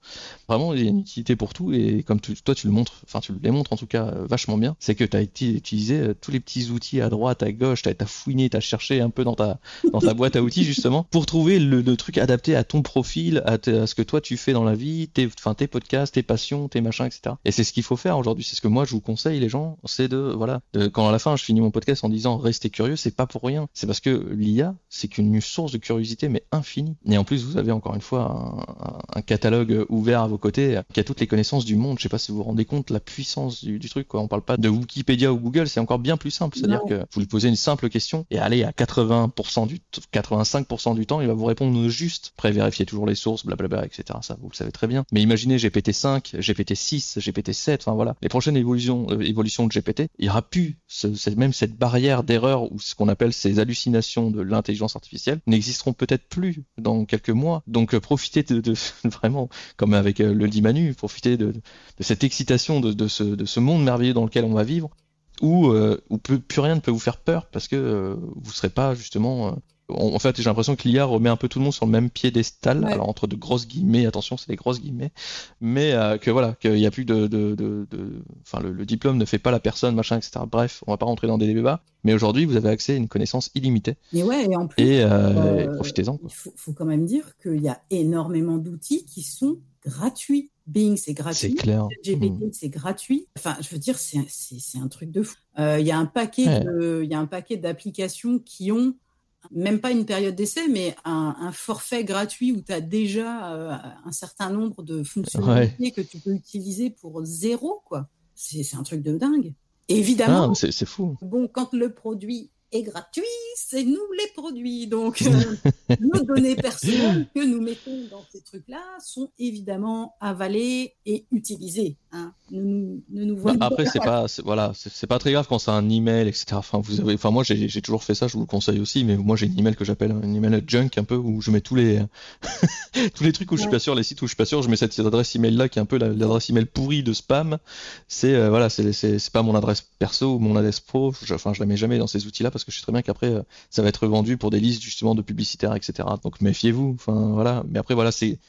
vraiment, 0.47 0.73
il 0.73 0.83
y 0.83 0.87
a 0.87 0.89
une 0.89 0.99
utilité 0.99 1.35
pour 1.35 1.53
tout. 1.53 1.71
Et 1.71 2.03
comme 2.03 2.19
toi, 2.19 2.55
tu 2.55 2.67
le 2.67 2.73
montres, 2.73 3.01
enfin, 3.05 3.19
tu 3.19 3.33
les 3.41 3.51
montres 3.51 3.73
en 3.73 3.77
tout 3.77 3.85
cas 3.85 4.07
euh, 4.07 4.25
vachement 4.27 4.57
bien, 4.57 4.75
c'est 4.79 4.95
que 4.95 5.03
tu 5.03 5.15
as 5.15 5.21
utilisé 5.21 5.99
euh, 5.99 6.15
tous 6.19 6.31
les 6.31 6.39
petits 6.39 6.71
outils 6.71 7.01
à 7.01 7.09
droite, 7.09 7.43
à 7.43 7.51
gauche, 7.51 7.83
tu 7.83 7.89
as, 7.89 8.05
fouiné, 8.05 8.49
tu 8.49 8.57
as 8.57 8.59
cherché 8.59 9.01
un 9.01 9.11
peu 9.11 9.23
dans 9.23 9.35
ta, 9.35 9.59
boîte 10.15 10.35
à 10.35 10.41
outils, 10.41 10.63
justement, 10.63 11.03
pour 11.11 11.25
trouver 11.25 11.59
le, 11.59 11.83
truc 11.95 12.17
adapté 12.17 12.55
à 12.55 12.63
ton 12.63 12.81
profil, 12.81 13.43
à, 13.45 13.57
ce 13.63 13.93
que 13.93 14.01
toi 14.01 14.21
tu 14.21 14.37
fais 14.37 14.53
dans 14.53 14.63
la 14.63 14.75
vie, 14.75 15.09
tes, 15.09 15.27
podcasts, 15.67 16.13
tes 16.13 16.23
passions, 16.23 16.67
tes 16.69 16.81
machins, 16.81 17.05
etc. 17.05 17.35
Et 17.45 17.51
c'est 17.51 17.63
ce 17.63 17.73
qu'il 17.73 17.83
faut 17.83 17.97
faire 17.97 18.17
aujourd'hui. 18.17 18.43
C'est 18.43 18.55
ce 18.55 18.61
que 18.61 18.67
moi, 18.67 18.85
je 18.85 18.91
vous 18.91 19.01
conseille, 19.01 19.39
les 19.39 19.49
gens, 19.49 19.77
c'est 19.85 20.07
de, 20.07 20.17
voilà, 20.17 20.61
quand 20.93 21.07
à 21.07 21.11
la 21.11 21.19
fin, 21.19 21.35
je 21.35 21.43
finis 21.43 21.61
mon 21.61 21.71
podcast 21.71 22.03
en 22.03 22.09
disant 22.09 22.37
restez 22.37 22.69
curieux, 22.69 22.95
c'est 22.95 23.15
pas 23.15 23.27
pour 23.27 23.43
rien. 23.43 23.67
C'est 23.73 23.87
parce 23.87 23.99
que 23.99 24.27
l'IA, 24.31 24.75
c'est 24.89 25.07
qu'une 25.07 25.39
source 25.41 25.71
de 25.71 25.77
curiosité, 25.77 26.29
mais 26.29 26.43
infinie. 26.51 26.95
Et 27.05 27.17
en 27.17 27.23
plus, 27.23 27.43
vous 27.43 27.57
avez 27.57 27.71
encore 27.71 27.95
une 27.95 28.01
fois 28.01 28.38
un, 29.15 29.21
catalogue 29.21 29.85
ouvert 29.89 30.21
à 30.21 30.27
vos 30.27 30.37
côtés 30.37 30.79
qui 30.93 30.99
a 30.99 31.03
toutes 31.03 31.19
les 31.19 31.27
connaissances 31.27 31.65
du 31.65 31.75
monde. 31.75 31.97
Je 31.97 32.03
sais 32.03 32.09
pas 32.09 32.17
si 32.17 32.31
vous 32.31 32.37
vous 32.37 32.43
rendez 32.43 32.65
compte 32.65 32.89
la 32.89 32.99
puissance 32.99 33.63
du, 33.63 33.79
truc. 33.89 34.07
Quoi. 34.07 34.21
On 34.21 34.27
parle 34.27 34.41
pas 34.41 34.57
de 34.57 34.69
Wikipédia 34.69 35.31
ou 35.31 35.37
Google, 35.37 35.67
c'est 35.67 35.79
encore 35.79 35.99
bien 35.99 36.17
plus 36.17 36.31
simple. 36.31 36.57
C'est-à-dire 36.57 36.81
que 36.87 37.05
vous 37.11 37.19
lui 37.19 37.27
posez 37.27 37.49
une 37.49 37.55
simple 37.55 37.89
question 37.89 38.25
et 38.31 38.39
allez 38.39 38.63
à 38.63 38.71
80% 38.71 39.67
du 39.67 39.79
85% 40.13 40.95
du 40.95 41.05
temps, 41.05 41.21
il 41.21 41.27
va 41.27 41.33
vous 41.33 41.45
répondre 41.45 41.89
juste. 41.89 42.33
Après, 42.37 42.51
vérifiez 42.51 42.85
toujours 42.85 43.05
les 43.05 43.15
sources, 43.15 43.45
blablabla, 43.45 43.85
etc. 43.85 44.19
Ça, 44.21 44.37
vous 44.41 44.49
le 44.49 44.55
savez 44.55 44.71
très 44.71 44.87
bien. 44.87 45.05
Mais 45.11 45.21
imaginez 45.21 45.57
GPT-5, 45.57 46.39
GPT-6, 46.39 47.19
GPT-7, 47.19 47.77
enfin 47.81 47.93
voilà. 47.93 48.15
Les 48.21 48.29
prochaines 48.29 48.57
évolutions, 48.57 49.07
euh, 49.09 49.21
évolutions 49.21 49.67
de 49.67 49.71
GPT, 49.71 50.07
il 50.17 50.25
y 50.25 50.29
aura 50.29 50.41
plus 50.41 50.77
ce, 50.87 51.07
même 51.35 51.53
cette 51.53 51.77
barrière 51.77 52.23
d'erreur 52.23 52.71
ou 52.71 52.79
ce 52.79 52.95
qu'on 52.95 53.07
appelle 53.07 53.33
ces 53.33 53.59
hallucinations 53.59 54.31
de 54.31 54.41
l'intelligence 54.41 54.95
artificielle 54.95 55.39
n'existeront 55.47 55.93
peut-être 55.93 56.27
plus 56.27 56.63
dans 56.77 57.05
quelques 57.05 57.29
mois. 57.29 57.63
Donc 57.67 57.93
euh, 57.93 57.99
profitez 58.29 58.61
de, 58.61 58.73
vraiment, 59.09 59.49
comme 59.77 59.93
avec 59.93 60.19
euh, 60.19 60.33
le 60.33 60.47
dit 60.47 60.61
Manu, 60.61 60.93
profiter 60.93 61.37
de, 61.37 61.53
cette 61.99 62.23
excitation 62.23 62.79
de, 62.79 63.07
ce, 63.07 63.59
monde 63.59 63.83
merveilleux 63.83 64.13
dans 64.13 64.25
lequel 64.25 64.45
on 64.45 64.53
va 64.53 64.63
vivre, 64.63 64.89
où, 65.41 65.69
euh, 65.69 66.01
plus 66.23 66.61
rien 66.61 66.75
ne 66.75 66.81
peut 66.81 66.91
vous 66.91 66.99
faire 66.99 67.17
peur 67.17 67.47
parce 67.47 67.67
que 67.67 67.75
euh, 67.75 68.15
vous 68.35 68.51
ne 68.51 68.55
serez 68.55 68.69
pas 68.69 68.93
justement 68.93 69.57
en 69.89 70.19
fait, 70.19 70.37
j'ai 70.37 70.43
l'impression 70.43 70.75
que 70.75 70.87
l'IA 70.87 71.05
remet 71.05 71.29
un 71.29 71.35
peu 71.35 71.47
tout 71.47 71.59
le 71.59 71.63
monde 71.63 71.73
sur 71.73 71.85
le 71.85 71.91
même 71.91 72.09
piédestal, 72.09 72.85
alors 72.85 73.09
entre 73.09 73.27
de 73.27 73.35
grosses 73.35 73.67
guillemets, 73.67 74.05
attention, 74.05 74.37
c'est 74.37 74.47
des 74.47 74.55
grosses 74.55 74.81
guillemets, 74.81 75.11
mais 75.61 75.93
que 76.21 76.29
voilà, 76.31 76.53
qu'il 76.59 76.75
n'y 76.75 76.85
a 76.85 76.91
plus 76.91 77.05
de, 77.05 77.27
de, 77.27 77.85
enfin, 78.41 78.59
le, 78.61 78.85
diplôme 78.85 79.17
ne 79.17 79.25
fait 79.25 79.39
pas 79.39 79.51
la 79.51 79.59
personne, 79.59 79.95
machin, 79.95 80.17
etc. 80.17 80.41
Bref, 80.49 80.83
on 80.87 80.91
va 80.91 80.97
pas 80.97 81.05
rentrer 81.05 81.27
dans 81.27 81.37
des 81.37 81.53
débats, 81.53 81.81
mais 82.03 82.13
aujourd'hui, 82.13 82.45
vous 82.45 82.55
avez 82.55 82.69
accès 82.69 82.93
à 82.93 82.95
une 82.95 83.07
connaissance 83.07 83.51
illimitée. 83.55 83.95
Et 84.13 84.23
ouais, 84.23 84.45
et 84.45 84.55
en 84.55 84.67
plus, 84.67 84.83
et, 84.83 85.05
profitez-en. 85.75 86.19
Il 86.23 86.33
faut, 86.33 86.73
quand 86.73 86.85
même 86.85 87.05
dire 87.05 87.37
qu'il 87.41 87.61
y 87.61 87.69
a 87.69 87.81
énormément 87.89 88.57
d'outils 88.57 89.05
qui 89.05 89.23
sont 89.23 89.57
gratuits. 89.83 90.51
Bing, 90.67 90.97
c'est 90.97 91.13
gratuit. 91.13 91.49
C'est 91.49 91.55
clair. 91.55 91.87
GPT, 92.03 92.41
hmm. 92.41 92.49
c'est 92.51 92.69
gratuit. 92.69 93.27
Enfin, 93.35 93.57
je 93.59 93.69
veux 93.69 93.79
dire, 93.79 93.97
c'est 93.97 94.77
un 94.77 94.87
truc 94.87 95.09
de 95.09 95.23
fou. 95.23 95.35
Il 95.57 95.81
y 95.81 95.91
a 95.91 95.97
un 95.97 96.05
paquet 96.05 96.43
il 96.43 97.09
y 97.09 97.15
a 97.15 97.19
un 97.19 97.25
paquet 97.25 97.57
d'applications 97.57 98.37
qui 98.37 98.71
ont 98.71 98.93
même 99.51 99.79
pas 99.79 99.91
une 99.91 100.05
période 100.05 100.35
d'essai, 100.35 100.67
mais 100.67 100.95
un, 101.05 101.51
forfait 101.51 102.03
gratuit 102.03 102.51
où 102.51 102.61
tu 102.61 102.71
as 102.71 102.81
déjà 102.81 103.53
euh, 103.53 103.77
un 104.05 104.11
certain 104.11 104.49
nombre 104.49 104.83
de 104.83 105.03
fonctionnalités 105.03 105.91
que 105.91 106.01
tu 106.01 106.19
peux 106.19 106.33
utiliser 106.33 106.89
pour 106.89 107.23
zéro, 107.23 107.81
quoi. 107.85 108.07
C'est 108.35 108.75
un 108.75 108.83
truc 108.83 109.01
de 109.01 109.17
dingue. 109.17 109.53
évidemment, 109.89 110.53
ah, 110.53 110.55
c'est 110.71 110.85
fou. 110.85 111.17
Bon, 111.21 111.47
quand 111.47 111.73
le 111.73 111.93
produit 111.93 112.51
est 112.71 112.83
gratuit, 112.83 113.23
c'est 113.55 113.83
nous 113.83 114.11
les 114.17 114.27
produits. 114.35 114.87
Donc, 114.87 115.21
euh, 115.21 115.55
nos 115.99 116.23
données 116.23 116.55
personnelles 116.55 117.27
que 117.33 117.43
nous 117.43 117.61
mettons 117.61 118.05
dans 118.11 118.23
ces 118.31 118.41
trucs-là 118.41 118.81
sont 119.03 119.29
évidemment 119.39 120.15
avalées 120.19 120.93
et 121.05 121.25
utilisées. 121.31 121.97
Hein. 122.11 122.33
Ne, 122.51 122.97
nous, 123.09 123.35
bah, 123.35 123.53
après, 123.59 123.85
c'est 123.85 123.99
pas, 123.99 124.25
voilà, 124.43 124.71
c'est 124.75 125.07
pas 125.07 125.19
très 125.19 125.31
grave 125.31 125.45
quand 125.47 125.59
c'est 125.59 125.71
un 125.71 125.87
email, 125.89 126.27
etc. 126.27 126.45
Enfin, 126.53 126.79
vous 126.79 126.99
avez, 127.01 127.13
enfin, 127.13 127.31
moi, 127.31 127.43
j'ai 127.43 127.81
toujours 127.81 128.03
fait 128.03 128.15
ça, 128.15 128.27
je 128.27 128.33
vous 128.33 128.41
le 128.41 128.45
conseille 128.45 128.79
aussi, 128.79 129.03
mais 129.03 129.17
moi, 129.17 129.35
j'ai 129.35 129.45
une 129.45 129.57
email 129.59 129.75
que 129.75 129.85
j'appelle 129.85 130.11
un 130.11 130.33
email 130.33 130.63
junk 130.67 130.89
un 130.97 131.03
peu 131.03 131.15
où 131.15 131.41
je 131.41 131.51
mets 131.51 131.61
tous 131.61 131.75
les, 131.75 131.99
tous 133.15 133.23
les 133.23 133.31
trucs 133.31 133.51
où 133.51 133.57
je 133.57 133.61
suis 133.61 133.71
pas 133.71 133.79
sûr, 133.79 133.95
les 133.95 134.03
sites 134.03 134.21
où 134.21 134.25
je 134.25 134.29
suis 134.29 134.37
pas 134.37 134.45
sûr, 134.45 134.61
je 134.61 134.69
mets 134.69 134.75
cette 134.75 134.97
adresse 134.99 135.35
email 135.35 135.55
là 135.55 135.69
qui 135.69 135.79
est 135.79 135.81
un 135.81 135.85
peu 135.85 135.97
l'adresse 135.97 136.49
email 136.49 136.65
pourrie 136.65 137.03
de 137.03 137.13
spam. 137.13 137.57
C'est, 138.07 138.33
euh, 138.33 138.49
voilà, 138.49 138.69
c'est 138.69 139.29
pas 139.31 139.43
mon 139.43 139.55
adresse 139.55 139.81
perso 139.81 140.35
ou 140.35 140.39
mon 140.39 140.55
adresse 140.55 140.79
pro. 140.79 141.13
enfin, 141.31 141.53
je 141.53 141.59
la 141.59 141.65
mets 141.65 141.77
jamais 141.77 141.97
dans 141.97 142.07
ces 142.07 142.25
outils-là 142.25 142.51
parce 142.59 142.65
que 142.65 142.71
je 142.71 142.77
sais 142.77 142.83
très 142.83 142.91
bien 142.91 143.01
qu'après, 143.01 143.27
euh, 143.27 143.41
ça 143.69 143.81
va 143.81 143.89
être 143.89 144.07
vendu 144.07 144.37
pour 144.37 144.51
des 144.51 144.59
listes 144.59 144.81
justement 144.81 145.15
de 145.15 145.21
publicitaires, 145.21 145.75
etc. 145.75 146.07
Donc 146.23 146.41
méfiez-vous. 146.41 146.95
Enfin 146.95 147.31
voilà. 147.33 147.63
Mais 147.67 147.79
après 147.79 147.95
voilà, 147.95 148.11
c'est 148.11 148.39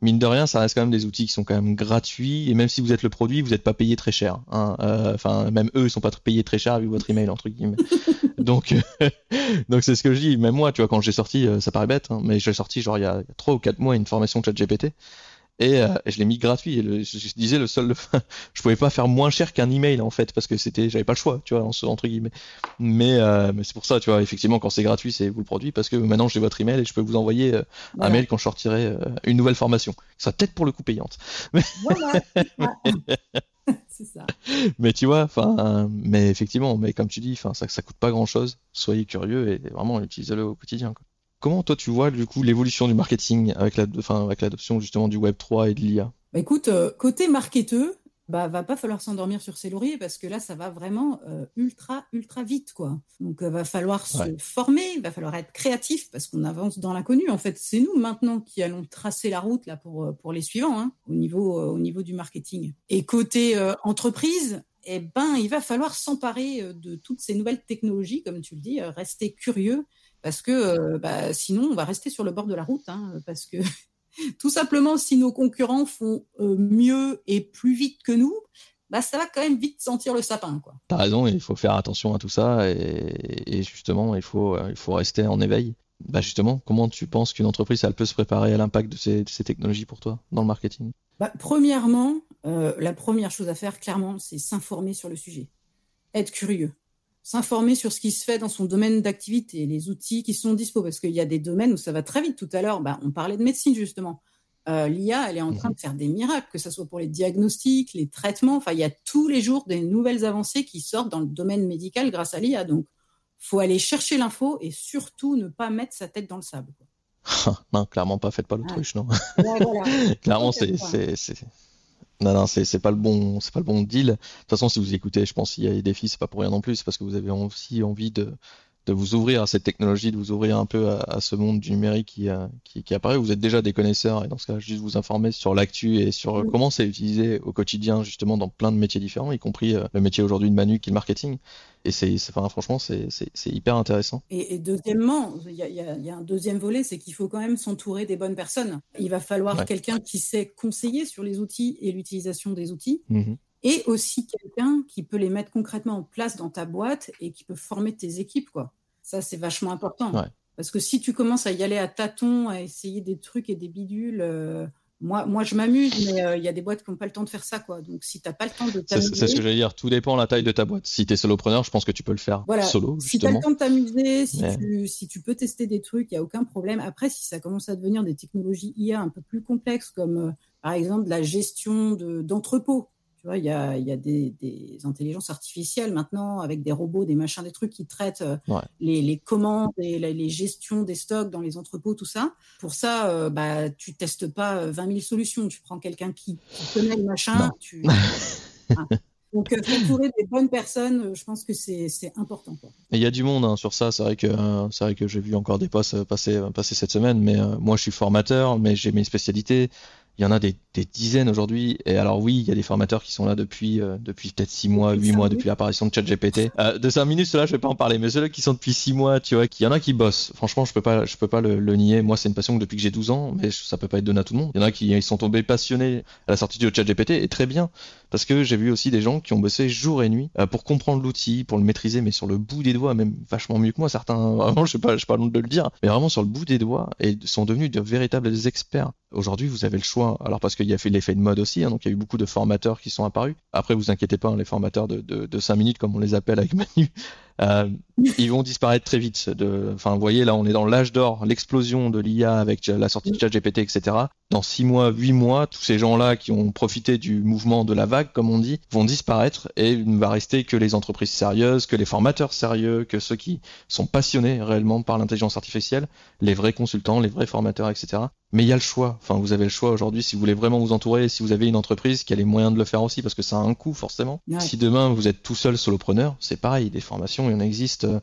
mine 0.00 0.18
de 0.18 0.26
rien, 0.26 0.46
ça 0.46 0.60
reste 0.60 0.74
quand 0.74 0.82
même 0.82 0.90
des 0.90 1.06
outils 1.06 1.26
qui 1.26 1.32
sont 1.32 1.44
quand 1.44 1.54
même 1.54 1.74
gratuits. 1.74 2.50
Et 2.50 2.54
même 2.54 2.68
si 2.68 2.80
vous 2.80 2.92
êtes 2.92 3.02
le 3.02 3.08
produit, 3.08 3.40
vous 3.40 3.50
n'êtes 3.50 3.64
pas 3.64 3.74
payé 3.74 3.96
très 3.96 4.12
cher. 4.12 4.40
Hein. 4.50 4.76
Euh, 4.80 5.14
enfin, 5.14 5.50
même 5.50 5.70
eux, 5.74 5.86
ils 5.86 5.90
sont 5.90 6.00
pas 6.00 6.10
payés 6.10 6.44
très 6.44 6.58
cher 6.58 6.74
avec 6.74 6.88
votre 6.88 7.08
email 7.10 7.28
entre 7.30 7.48
guillemets. 7.48 7.76
donc, 8.38 8.74
donc 9.68 9.82
c'est 9.82 9.96
ce 9.96 10.02
que 10.02 10.14
je 10.14 10.20
dis. 10.20 10.36
Même 10.36 10.54
moi, 10.54 10.72
tu 10.72 10.82
vois, 10.82 10.88
quand 10.88 11.00
j'ai 11.00 11.12
sorti, 11.12 11.46
euh, 11.46 11.60
ça 11.60 11.72
paraît 11.72 11.86
bête, 11.86 12.08
hein, 12.10 12.20
mais 12.22 12.38
j'ai 12.38 12.52
sorti 12.52 12.82
genre 12.82 12.98
il 12.98 13.02
y 13.02 13.06
a 13.06 13.22
trois 13.36 13.54
ou 13.54 13.58
quatre 13.58 13.78
mois 13.78 13.96
une 13.96 14.06
formation 14.06 14.42
ChatGPT 14.42 14.92
et, 15.58 15.80
euh, 15.82 15.88
je 16.06 16.18
l'ai 16.18 16.24
mis 16.24 16.38
gratuit. 16.38 16.78
Et 16.78 17.04
je, 17.04 17.34
disais 17.34 17.58
le 17.58 17.66
seul, 17.66 17.94
je 18.54 18.62
pouvais 18.62 18.76
pas 18.76 18.90
faire 18.90 19.08
moins 19.08 19.30
cher 19.30 19.52
qu'un 19.52 19.70
email 19.70 20.00
en 20.00 20.10
fait 20.10 20.32
parce 20.32 20.46
que 20.46 20.56
c'était, 20.56 20.88
j'avais 20.88 21.04
pas 21.04 21.12
le 21.12 21.18
choix, 21.18 21.40
tu 21.44 21.54
vois, 21.54 21.64
entre 21.64 22.06
guillemets. 22.06 22.30
Mais, 22.78 23.18
euh, 23.18 23.52
mais 23.54 23.64
c'est 23.64 23.74
pour 23.74 23.86
ça, 23.86 24.00
tu 24.00 24.10
vois, 24.10 24.22
effectivement, 24.22 24.58
quand 24.58 24.70
c'est 24.70 24.82
gratuit, 24.82 25.12
c'est 25.12 25.28
vous 25.28 25.40
le 25.40 25.44
produit 25.44 25.72
parce 25.72 25.88
que 25.88 25.96
maintenant 25.96 26.28
j'ai 26.28 26.40
votre 26.40 26.60
email 26.60 26.80
et 26.80 26.84
je 26.84 26.94
peux 26.94 27.00
vous 27.00 27.16
envoyer 27.16 27.54
euh, 27.54 27.62
un 28.00 28.08
mail 28.10 28.26
quand 28.26 28.36
je 28.36 28.44
sortirai 28.44 28.86
euh, 28.86 28.98
une 29.24 29.36
nouvelle 29.36 29.54
formation. 29.54 29.94
Ça 30.16 30.32
peut-être 30.32 30.54
pour 30.54 30.66
le 30.66 30.72
coup 30.72 30.82
payante. 30.82 31.18
Mais... 31.52 31.62
Voilà. 31.82 32.12
ça. 33.88 34.26
Mais 34.78 34.92
tu 34.92 35.06
vois, 35.06 35.22
enfin, 35.22 35.88
mais 35.90 36.30
effectivement, 36.30 36.78
mais 36.78 36.92
comme 36.92 37.08
tu 37.08 37.20
dis, 37.20 37.32
enfin, 37.32 37.52
ça, 37.52 37.66
ça 37.68 37.82
coûte 37.82 37.96
pas 37.96 38.10
grand 38.10 38.26
chose. 38.26 38.58
Soyez 38.72 39.04
curieux 39.04 39.52
et 39.52 39.58
vraiment 39.70 40.00
utilisez-le 40.00 40.44
au 40.44 40.54
quotidien. 40.54 40.94
Quoi. 40.94 41.04
Comment 41.40 41.62
toi 41.62 41.76
tu 41.76 41.90
vois 41.90 42.10
du 42.10 42.26
coup 42.26 42.42
l'évolution 42.42 42.88
du 42.88 42.94
marketing 42.94 43.52
avec 43.54 43.76
la, 43.76 43.86
enfin, 43.96 44.24
avec 44.24 44.40
l'adoption 44.40 44.80
justement 44.80 45.08
du 45.08 45.16
Web 45.16 45.36
3 45.38 45.70
et 45.70 45.74
de 45.74 45.80
l'IA 45.80 46.12
bah, 46.32 46.40
Écoute, 46.40 46.66
euh, 46.68 46.90
côté 46.98 47.28
marketeux, 47.28 47.94
bah 48.28 48.48
va 48.48 48.62
pas 48.62 48.76
falloir 48.76 49.00
s'endormir 49.00 49.40
sur 49.40 49.56
ses 49.56 49.70
lauriers 49.70 49.96
parce 49.96 50.18
que 50.18 50.26
là 50.26 50.38
ça 50.38 50.54
va 50.54 50.68
vraiment 50.68 51.20
euh, 51.26 51.46
ultra 51.56 52.04
ultra 52.12 52.42
vite 52.42 52.72
quoi. 52.74 53.00
Donc 53.20 53.40
euh, 53.40 53.48
va 53.48 53.64
falloir 53.64 54.06
se 54.06 54.36
former, 54.38 54.94
il 54.96 55.00
va 55.00 55.12
falloir 55.12 55.34
être 55.36 55.52
créatif 55.52 56.10
parce 56.10 56.26
qu'on 56.26 56.44
avance 56.44 56.78
dans 56.80 56.92
l'inconnu. 56.92 57.30
En 57.30 57.38
fait, 57.38 57.56
c'est 57.56 57.80
nous 57.80 57.96
maintenant 57.96 58.40
qui 58.40 58.62
allons 58.62 58.84
tracer 58.84 59.30
la 59.30 59.40
route 59.40 59.64
là 59.66 59.76
pour 59.76 60.14
pour 60.20 60.32
les 60.32 60.42
suivants 60.42 60.78
hein, 60.78 60.92
au 61.08 61.14
niveau 61.14 61.58
au 61.70 61.78
niveau 61.78 62.02
du 62.02 62.14
marketing. 62.14 62.74
Et 62.88 63.06
côté 63.06 63.56
entreprise, 63.84 64.62
eh 64.84 64.98
ben 64.98 65.36
il 65.36 65.48
va 65.48 65.60
falloir 65.60 65.94
s'emparer 65.94 66.74
de 66.74 66.96
toutes 66.96 67.20
ces 67.20 67.34
nouvelles 67.36 67.64
technologies 67.64 68.24
comme 68.24 68.40
tu 68.40 68.56
le 68.56 68.60
dis, 68.60 68.82
rester 68.82 69.32
curieux 69.32 69.86
parce 70.22 70.42
que 70.42 70.50
euh, 70.50 70.98
bah, 70.98 71.32
sinon 71.32 71.68
on 71.70 71.74
va 71.74 71.84
rester 71.84 72.10
sur 72.10 72.24
le 72.24 72.30
bord 72.30 72.46
de 72.46 72.54
la 72.54 72.64
route, 72.64 72.88
hein, 72.88 73.14
parce 73.26 73.46
que 73.46 73.58
tout 74.38 74.50
simplement 74.50 74.96
si 74.96 75.16
nos 75.16 75.32
concurrents 75.32 75.86
font 75.86 76.24
euh, 76.40 76.56
mieux 76.56 77.22
et 77.26 77.40
plus 77.40 77.74
vite 77.74 78.02
que 78.02 78.12
nous, 78.12 78.34
bah, 78.90 79.02
ça 79.02 79.18
va 79.18 79.26
quand 79.26 79.42
même 79.42 79.58
vite 79.58 79.80
sentir 79.80 80.14
le 80.14 80.22
sapin. 80.22 80.60
T'as 80.88 80.96
raison, 80.96 81.26
il 81.26 81.40
faut 81.40 81.56
faire 81.56 81.74
attention 81.74 82.14
à 82.14 82.18
tout 82.18 82.28
ça 82.28 82.68
et, 82.68 83.62
justement 83.62 84.14
il 84.14 84.22
faut, 84.22 84.56
euh, 84.56 84.68
il 84.70 84.76
faut 84.76 84.94
rester 84.94 85.26
en 85.26 85.40
éveil. 85.40 85.74
Bah 86.00 86.20
justement, 86.20 86.60
comment 86.64 86.88
tu 86.88 87.08
penses 87.08 87.32
qu'une 87.32 87.46
entreprise 87.46 87.82
elle 87.82 87.92
peut 87.92 88.06
se 88.06 88.14
préparer 88.14 88.54
à 88.54 88.56
l'impact 88.56 88.92
de 88.92 88.96
ces, 88.96 89.24
technologies 89.24 89.84
pour 89.84 89.98
toi 89.98 90.20
dans 90.30 90.42
le 90.42 90.46
marketing? 90.46 90.92
Bah, 91.18 91.32
Premièrement, 91.40 92.20
la 92.44 92.92
première 92.92 93.32
chose 93.32 93.48
à 93.48 93.56
faire 93.56 93.80
clairement, 93.80 94.20
c'est 94.20 94.38
s'informer 94.38 94.94
sur 94.94 95.08
le 95.08 95.16
sujet, 95.16 95.48
être 96.14 96.30
curieux 96.30 96.72
s'informer 97.28 97.74
sur 97.74 97.92
ce 97.92 98.00
qui 98.00 98.10
se 98.10 98.24
fait 98.24 98.38
dans 98.38 98.48
son 98.48 98.64
domaine 98.64 99.02
d'activité, 99.02 99.66
les 99.66 99.90
outils 99.90 100.22
qui 100.22 100.32
sont 100.32 100.54
dispo, 100.54 100.82
parce 100.82 100.98
qu'il 100.98 101.10
y 101.10 101.20
a 101.20 101.26
des 101.26 101.38
domaines 101.38 101.74
où 101.74 101.76
ça 101.76 101.92
va 101.92 102.02
très 102.02 102.22
vite. 102.22 102.36
Tout 102.36 102.48
à 102.54 102.62
l'heure, 102.62 102.80
bah, 102.80 102.98
on 103.02 103.10
parlait 103.10 103.36
de 103.36 103.42
médecine 103.42 103.74
justement. 103.74 104.22
Euh, 104.66 104.88
L'IA, 104.88 105.28
elle 105.28 105.36
est 105.36 105.42
en 105.42 105.52
train 105.52 105.68
de 105.68 105.78
faire 105.78 105.92
des 105.92 106.08
miracles, 106.08 106.48
que 106.50 106.58
ce 106.58 106.70
soit 106.70 106.86
pour 106.86 106.98
les 106.98 107.06
diagnostics, 107.06 107.92
les 107.92 108.08
traitements. 108.08 108.56
Enfin, 108.56 108.72
il 108.72 108.78
y 108.78 108.84
a 108.84 108.88
tous 108.88 109.28
les 109.28 109.42
jours 109.42 109.64
des 109.66 109.82
nouvelles 109.82 110.24
avancées 110.24 110.64
qui 110.64 110.80
sortent 110.80 111.10
dans 111.10 111.20
le 111.20 111.26
domaine 111.26 111.66
médical 111.66 112.10
grâce 112.10 112.32
à 112.32 112.40
l'IA. 112.40 112.64
Donc, 112.64 112.86
faut 113.38 113.58
aller 113.58 113.78
chercher 113.78 114.16
l'info 114.16 114.56
et 114.62 114.70
surtout 114.70 115.36
ne 115.36 115.48
pas 115.48 115.68
mettre 115.68 115.94
sa 115.94 116.08
tête 116.08 116.30
dans 116.30 116.36
le 116.36 116.42
sable. 116.42 116.72
non, 117.74 117.84
clairement 117.84 118.16
pas, 118.16 118.30
faites 118.30 118.46
pas 118.46 118.56
l'autruche, 118.56 118.94
non. 118.94 119.06
clairement, 120.22 120.50
c'est 120.50 120.72
non, 122.20 122.34
non, 122.34 122.46
c'est 122.46 122.80
pas 122.80 122.90
le 122.90 122.96
bon, 122.96 123.40
c'est 123.40 123.52
pas 123.52 123.60
le 123.60 123.64
bon 123.64 123.82
deal. 123.82 124.06
De 124.06 124.12
toute 124.12 124.50
façon, 124.50 124.68
si 124.68 124.80
vous 124.80 124.94
écoutez, 124.94 125.24
je 125.24 125.32
pense 125.32 125.54
qu'il 125.54 125.64
y 125.64 125.68
a 125.68 125.70
des 125.72 125.82
défis, 125.82 126.08
c'est 126.08 126.18
pas 126.18 126.26
pour 126.26 126.40
rien 126.40 126.50
non 126.50 126.60
plus, 126.60 126.76
c'est 126.76 126.84
parce 126.84 126.98
que 126.98 127.04
vous 127.04 127.14
avez 127.14 127.30
aussi 127.30 127.82
envie 127.82 128.10
de, 128.10 128.34
de 128.88 128.94
vous 128.94 129.14
ouvrir 129.14 129.42
à 129.42 129.46
cette 129.46 129.64
technologie, 129.64 130.10
de 130.10 130.16
vous 130.16 130.32
ouvrir 130.32 130.58
un 130.58 130.64
peu 130.64 130.88
à, 130.88 131.20
ce 131.20 131.36
monde 131.36 131.60
du 131.60 131.72
numérique 131.72 132.06
qui, 132.06 132.28
euh, 132.30 132.46
qui, 132.64 132.82
qui, 132.82 132.94
apparaît. 132.94 133.18
Vous 133.18 133.32
êtes 133.32 133.38
déjà 133.38 133.60
des 133.60 133.74
connaisseurs 133.74 134.24
et 134.24 134.28
dans 134.28 134.38
ce 134.38 134.46
cas, 134.46 134.58
juste 134.58 134.80
vous 134.80 134.96
informer 134.96 135.30
sur 135.30 135.54
l'actu 135.54 135.96
et 135.96 136.10
sur 136.10 136.44
comment 136.50 136.70
c'est 136.70 136.86
utilisé 136.86 137.38
au 137.40 137.52
quotidien, 137.52 138.02
justement, 138.02 138.38
dans 138.38 138.48
plein 138.48 138.72
de 138.72 138.78
métiers 138.78 139.00
différents, 139.00 139.30
y 139.30 139.38
compris 139.38 139.74
euh, 139.74 139.84
le 139.92 140.00
métier 140.00 140.24
aujourd'hui 140.24 140.48
de 140.48 140.54
Manu 140.54 140.80
qui 140.80 140.88
est 140.88 140.92
le 140.92 140.94
marketing. 140.94 141.36
Et 141.84 141.90
c'est, 141.90 142.14
enfin, 142.30 142.48
franchement, 142.48 142.78
c'est 142.78 143.28
hyper 143.46 143.76
intéressant. 143.76 144.22
Et, 144.30 144.58
deuxièmement, 144.58 145.34
il 145.46 145.54
y 145.54 145.62
a, 145.62 145.68
y 145.68 146.10
a, 146.10 146.16
un 146.16 146.22
deuxième 146.22 146.58
volet, 146.58 146.82
c'est 146.82 146.98
qu'il 146.98 147.14
faut 147.14 147.28
quand 147.28 147.38
même 147.38 147.56
s'entourer 147.56 148.06
des 148.06 148.16
bonnes 148.16 148.34
personnes. 148.34 148.80
Il 148.98 149.10
va 149.10 149.20
falloir 149.20 149.64
quelqu'un 149.64 149.98
qui 150.00 150.18
sait 150.18 150.52
conseiller 150.56 151.04
sur 151.04 151.22
les 151.22 151.38
outils 151.38 151.78
et 151.80 151.92
l'utilisation 151.92 152.52
des 152.52 152.72
outils. 152.72 153.02
Mmh 153.10 153.34
et 153.62 153.82
aussi 153.86 154.26
quelqu'un 154.26 154.82
qui 154.88 155.02
peut 155.02 155.16
les 155.16 155.30
mettre 155.30 155.50
concrètement 155.50 155.98
en 155.98 156.02
place 156.02 156.36
dans 156.36 156.50
ta 156.50 156.64
boîte 156.64 157.10
et 157.20 157.32
qui 157.32 157.44
peut 157.44 157.54
former 157.54 157.94
tes 157.94 158.20
équipes, 158.20 158.50
quoi. 158.50 158.72
Ça, 159.08 159.22
c'est 159.22 159.38
vachement 159.38 159.72
important. 159.72 160.12
Parce 160.56 160.70
que 160.70 160.78
si 160.78 161.00
tu 161.00 161.14
commences 161.14 161.46
à 161.46 161.52
y 161.52 161.62
aller 161.62 161.78
à 161.78 161.88
tâtons, 161.88 162.50
à 162.50 162.60
essayer 162.60 163.00
des 163.00 163.16
trucs 163.16 163.48
et 163.48 163.54
des 163.54 163.68
bidules, 163.68 164.20
euh, 164.20 164.66
moi, 165.00 165.24
moi, 165.24 165.44
je 165.44 165.54
m'amuse, 165.54 166.12
mais 166.12 166.22
euh, 166.22 166.36
il 166.36 166.44
y 166.44 166.48
a 166.48 166.52
des 166.52 166.60
boîtes 166.60 166.84
qui 166.84 166.90
n'ont 166.90 166.98
pas 166.98 167.06
le 167.06 167.12
temps 167.12 167.24
de 167.24 167.30
faire 167.30 167.42
ça, 167.42 167.58
quoi. 167.58 167.80
Donc, 167.80 168.04
si 168.04 168.20
tu 168.20 168.28
n'as 168.28 168.34
pas 168.34 168.44
le 168.44 168.50
temps 168.50 168.66
de 168.66 168.80
t'amuser. 168.80 169.14
C'est 169.14 169.28
ce 169.28 169.34
que 169.34 169.40
j'allais 169.40 169.54
dire. 169.54 169.72
Tout 169.72 169.88
dépend 169.88 170.12
de 170.12 170.20
la 170.20 170.26
taille 170.26 170.42
de 170.42 170.52
ta 170.52 170.66
boîte. 170.66 170.86
Si 170.86 171.06
tu 171.06 171.14
es 171.14 171.16
solopreneur, 171.16 171.64
je 171.64 171.70
pense 171.70 171.86
que 171.86 171.92
tu 171.92 172.02
peux 172.02 172.12
le 172.12 172.18
faire 172.18 172.44
solo. 172.64 172.98
Si 173.00 173.18
tu 173.18 173.26
as 173.26 173.30
le 173.30 173.40
temps 173.40 173.52
de 173.52 173.56
t'amuser, 173.56 174.26
si, 174.26 174.42
tu, 174.58 174.86
si 174.88 175.08
tu 175.08 175.22
peux 175.22 175.34
tester 175.34 175.66
des 175.66 175.80
trucs, 175.80 176.10
il 176.10 176.14
n'y 176.14 176.18
a 176.18 176.22
aucun 176.22 176.44
problème. 176.44 176.80
Après, 176.80 177.08
si 177.08 177.24
ça 177.24 177.40
commence 177.40 177.70
à 177.70 177.76
devenir 177.76 178.04
des 178.04 178.14
technologies 178.14 178.74
IA 178.76 179.00
un 179.00 179.08
peu 179.08 179.22
plus 179.22 179.40
complexes, 179.40 179.88
comme 179.88 180.18
euh, 180.18 180.32
par 180.60 180.72
exemple 180.72 181.08
la 181.08 181.22
gestion 181.22 181.92
d'entrepôts, 181.92 182.90
tu 183.20 183.26
vois, 183.26 183.36
il 183.36 183.44
y 183.44 183.50
a, 183.50 183.76
y 183.76 183.90
a 183.90 183.96
des, 183.96 184.32
des, 184.40 184.78
intelligences 184.84 185.28
artificielles 185.28 185.92
maintenant 185.92 186.40
avec 186.40 186.62
des 186.62 186.70
robots, 186.70 187.04
des 187.04 187.16
machins, 187.16 187.42
des 187.42 187.50
trucs 187.50 187.72
qui 187.72 187.84
traitent 187.84 188.22
euh, 188.22 188.36
les, 188.80 189.02
les, 189.02 189.18
commandes 189.18 189.72
et 189.76 189.98
les, 189.98 190.28
gestions 190.28 190.82
des 190.82 190.94
stocks 190.94 191.30
dans 191.30 191.40
les 191.40 191.56
entrepôts, 191.56 191.94
tout 191.94 192.04
ça. 192.04 192.34
Pour 192.60 192.74
ça, 192.74 193.10
euh, 193.10 193.28
bah, 193.28 193.70
tu 193.70 193.94
testes 193.94 194.28
pas 194.28 194.66
20 194.66 194.84
euh, 194.84 194.86
000 194.86 195.00
solutions. 195.00 195.48
Tu 195.48 195.60
prends 195.60 195.80
quelqu'un 195.80 196.12
qui, 196.12 196.38
connaît 196.74 196.96
le 196.96 197.02
machin. 197.02 197.50
Tu... 197.58 197.82
Donc, 199.34 199.52
euh, 199.52 199.60
s'entourer 199.62 200.10
des 200.16 200.24
bonnes 200.24 200.48
personnes, 200.48 201.14
je 201.14 201.24
pense 201.24 201.44
que 201.44 201.52
c'est 201.52 202.12
important. 202.16 202.56
Il 202.92 203.00
y 203.00 203.06
a 203.06 203.10
du 203.10 203.24
monde 203.24 203.44
hein, 203.44 203.56
sur 203.56 203.74
ça. 203.74 203.90
C'est 203.90 204.02
vrai 204.04 204.16
que 204.16 204.28
vrai 204.80 204.94
que 204.94 205.08
j'ai 205.08 205.20
vu 205.20 205.34
encore 205.34 205.58
des 205.58 205.68
postes 205.68 206.04
passer, 206.04 206.40
passer 206.54 206.74
cette 206.76 206.92
semaine. 206.92 207.20
Mais 207.20 207.36
moi, 207.58 207.76
je 207.76 207.82
suis 207.82 207.90
formateur, 207.90 208.58
mais 208.60 208.76
j'ai 208.76 208.92
mes 208.92 209.04
spécialités 209.04 209.70
il 210.18 210.22
y 210.22 210.24
en 210.26 210.30
a 210.32 210.38
des, 210.38 210.56
des 210.74 210.84
dizaines 210.84 211.28
aujourd'hui. 211.28 211.78
Et 211.86 211.96
alors 211.96 212.20
oui, 212.20 212.38
il 212.40 212.48
y 212.48 212.50
a 212.50 212.54
des 212.54 212.62
formateurs 212.62 213.02
qui 213.02 213.12
sont 213.12 213.24
là 213.24 213.34
depuis 213.34 213.80
euh, 213.80 213.96
depuis 214.00 214.30
peut-être 214.30 214.50
6 214.50 214.68
mois, 214.68 214.92
8 214.94 215.12
mois 215.12 215.28
depuis 215.28 215.46
l'apparition 215.46 215.86
de 215.86 215.94
ChatGPT. 215.94 216.50
Euh, 216.58 216.78
de 216.78 216.90
5 216.90 217.04
minutes, 217.04 217.32
là, 217.34 217.46
je 217.46 217.52
vais 217.52 217.58
pas 217.58 217.68
en 217.68 217.76
parler, 217.76 217.98
mais 217.98 218.10
ceux 218.10 218.26
qui 218.28 218.42
sont 218.42 218.52
depuis 218.52 218.72
6 218.72 218.94
mois, 218.94 219.20
tu 219.20 219.36
vois, 219.36 219.46
qu'il 219.46 219.64
y 219.64 219.66
en 219.66 219.72
a 219.72 219.78
qui 219.78 219.92
bossent. 219.92 220.32
Franchement, 220.34 220.64
je 220.64 220.72
peux 220.72 220.82
pas 220.82 221.04
je 221.04 221.16
peux 221.16 221.28
pas 221.28 221.40
le, 221.40 221.60
le 221.60 221.76
nier. 221.76 222.02
Moi, 222.02 222.16
c'est 222.16 222.28
une 222.28 222.34
passion 222.34 222.56
depuis 222.58 222.76
que 222.76 222.82
j'ai 222.82 222.90
12 222.90 223.10
ans, 223.10 223.32
mais 223.36 223.50
ça 223.50 223.76
peut 223.76 223.88
pas 223.88 223.98
être 223.98 224.04
donné 224.04 224.20
à 224.20 224.24
tout 224.24 224.34
le 224.34 224.40
monde. 224.40 224.50
Il 224.54 224.60
y 224.60 224.64
en 224.64 224.66
a 224.66 224.72
qui 224.72 224.88
ils 224.88 225.02
sont 225.02 225.18
tombés 225.18 225.42
passionnés 225.42 226.04
à 226.26 226.32
la 226.32 226.36
sortie 226.36 226.58
de 226.58 226.74
ChatGPT 226.74 227.10
et 227.10 227.28
très 227.28 227.46
bien 227.46 227.70
parce 228.10 228.24
que 228.24 228.42
j'ai 228.42 228.56
vu 228.56 228.70
aussi 228.70 228.90
des 228.90 229.02
gens 229.02 229.20
qui 229.20 229.32
ont 229.32 229.38
bossé 229.38 229.68
jour 229.68 230.02
et 230.02 230.08
nuit 230.08 230.30
euh, 230.38 230.46
pour 230.46 230.64
comprendre 230.64 231.02
l'outil, 231.02 231.44
pour 231.44 231.58
le 231.58 231.64
maîtriser, 231.64 232.00
mais 232.00 232.10
sur 232.10 232.26
le 232.26 232.38
bout 232.38 232.62
des 232.62 232.72
doigts, 232.72 232.94
même 232.94 233.14
vachement 233.28 233.58
mieux 233.58 233.72
que 233.72 233.80
moi. 233.80 233.88
Certains, 233.88 234.16
vraiment, 234.36 234.64
je 234.64 234.72
sais 234.72 234.78
pas, 234.78 234.96
je 234.96 235.00
sais 235.00 235.06
pas 235.06 235.16
de 235.16 235.38
le 235.38 235.48
dire, 235.48 235.70
mais 235.82 235.88
vraiment 235.88 236.08
sur 236.08 236.22
le 236.22 236.28
bout 236.28 236.44
des 236.44 236.58
doigts 236.58 236.90
et 237.00 237.18
sont 237.24 237.44
devenus 237.44 237.70
de 237.70 237.80
véritables 237.80 238.46
experts. 238.46 238.92
Aujourd'hui, 239.10 239.48
vous 239.48 239.64
avez 239.64 239.78
le 239.78 239.82
choix. 239.82 240.07
Alors 240.16 240.40
parce 240.40 240.56
qu'il 240.56 240.66
y 240.66 240.74
a 240.74 240.78
fait 240.78 240.90
l'effet 240.90 241.14
de 241.14 241.20
mode 241.20 241.38
aussi, 241.38 241.64
hein, 241.64 241.70
donc 241.70 241.84
il 241.84 241.88
y 241.88 241.90
a 241.90 241.92
eu 241.92 241.96
beaucoup 241.96 242.18
de 242.18 242.26
formateurs 242.26 242.80
qui 242.80 242.90
sont 242.90 243.04
apparus. 243.04 243.34
Après, 243.52 243.74
vous 243.74 243.90
inquiétez 243.90 244.18
pas, 244.18 244.28
hein, 244.28 244.36
les 244.36 244.44
formateurs 244.44 244.88
de, 244.88 245.00
de, 245.00 245.26
de 245.26 245.38
5 245.38 245.56
minutes, 245.56 245.78
comme 245.78 245.94
on 245.96 245.98
les 245.98 246.14
appelle 246.14 246.38
avec 246.38 246.54
Manu, 246.54 246.90
euh, 247.40 247.68
ils 248.18 248.30
vont 248.30 248.42
disparaître 248.42 248.84
très 248.84 248.98
vite. 248.98 249.30
De, 249.30 249.72
enfin, 249.74 249.94
vous 249.94 250.00
voyez, 250.00 250.24
là, 250.24 250.34
on 250.34 250.44
est 250.44 250.52
dans 250.52 250.66
l'âge 250.66 250.92
d'or, 250.92 251.24
l'explosion 251.26 251.90
de 251.90 251.98
l'IA 251.98 252.38
avec 252.38 252.66
la 252.66 252.88
sortie 252.88 253.10
de 253.10 253.18
ChatGPT, 253.18 253.58
etc. 253.58 253.96
Dans 254.30 254.42
6 254.42 254.64
mois, 254.64 254.90
8 254.90 255.12
mois, 255.12 255.46
tous 255.46 255.62
ces 255.62 255.78
gens-là 255.78 256.16
qui 256.16 256.32
ont 256.32 256.52
profité 256.52 256.98
du 256.98 257.20
mouvement 257.20 257.64
de 257.64 257.72
la 257.72 257.86
vague, 257.86 258.12
comme 258.12 258.30
on 258.30 258.38
dit, 258.38 258.60
vont 258.70 258.84
disparaître 258.84 259.50
et 259.56 259.72
il 259.72 259.90
ne 259.90 259.98
va 259.98 260.10
rester 260.10 260.44
que 260.44 260.56
les 260.56 260.74
entreprises 260.74 261.10
sérieuses, 261.10 261.66
que 261.66 261.76
les 261.76 261.84
formateurs 261.84 262.32
sérieux, 262.32 262.84
que 262.84 262.98
ceux 262.98 263.16
qui 263.16 263.40
sont 263.68 263.86
passionnés 263.86 264.42
réellement 264.42 264.82
par 264.82 264.98
l'intelligence 264.98 265.36
artificielle, 265.36 265.88
les 266.20 266.34
vrais 266.34 266.52
consultants, 266.52 267.00
les 267.00 267.08
vrais 267.08 267.26
formateurs, 267.26 267.70
etc. 267.70 268.02
Mais 268.32 268.42
il 268.42 268.46
y 268.46 268.52
a 268.52 268.56
le 268.56 268.60
choix. 268.60 268.98
Enfin, 269.02 269.18
vous 269.18 269.32
avez 269.32 269.44
le 269.44 269.50
choix 269.50 269.70
aujourd'hui 269.70 270.02
si 270.02 270.14
vous 270.14 270.20
voulez 270.20 270.34
vraiment 270.34 270.58
vous 270.58 270.72
entourer, 270.72 271.08
si 271.08 271.22
vous 271.22 271.32
avez 271.32 271.46
une 271.46 271.56
entreprise 271.56 272.04
qui 272.04 272.12
a 272.12 272.16
les 272.16 272.26
moyens 272.26 272.52
de 272.52 272.58
le 272.58 272.64
faire 272.64 272.82
aussi, 272.82 273.00
parce 273.00 273.14
que 273.14 273.22
ça 273.22 273.36
a 273.36 273.40
un 273.40 273.54
coût 273.54 273.72
forcément. 273.72 274.20
Si 274.40 274.56
demain 274.58 274.90
vous 274.90 275.08
êtes 275.08 275.22
tout 275.22 275.34
seul 275.34 275.56
solopreneur, 275.56 276.16
c'est 276.20 276.38
pareil. 276.38 276.68
Des 276.68 276.80
formations, 276.80 277.27
il 277.28 277.36
en 277.36 277.40
existe 277.40 277.84
euh, 277.84 278.00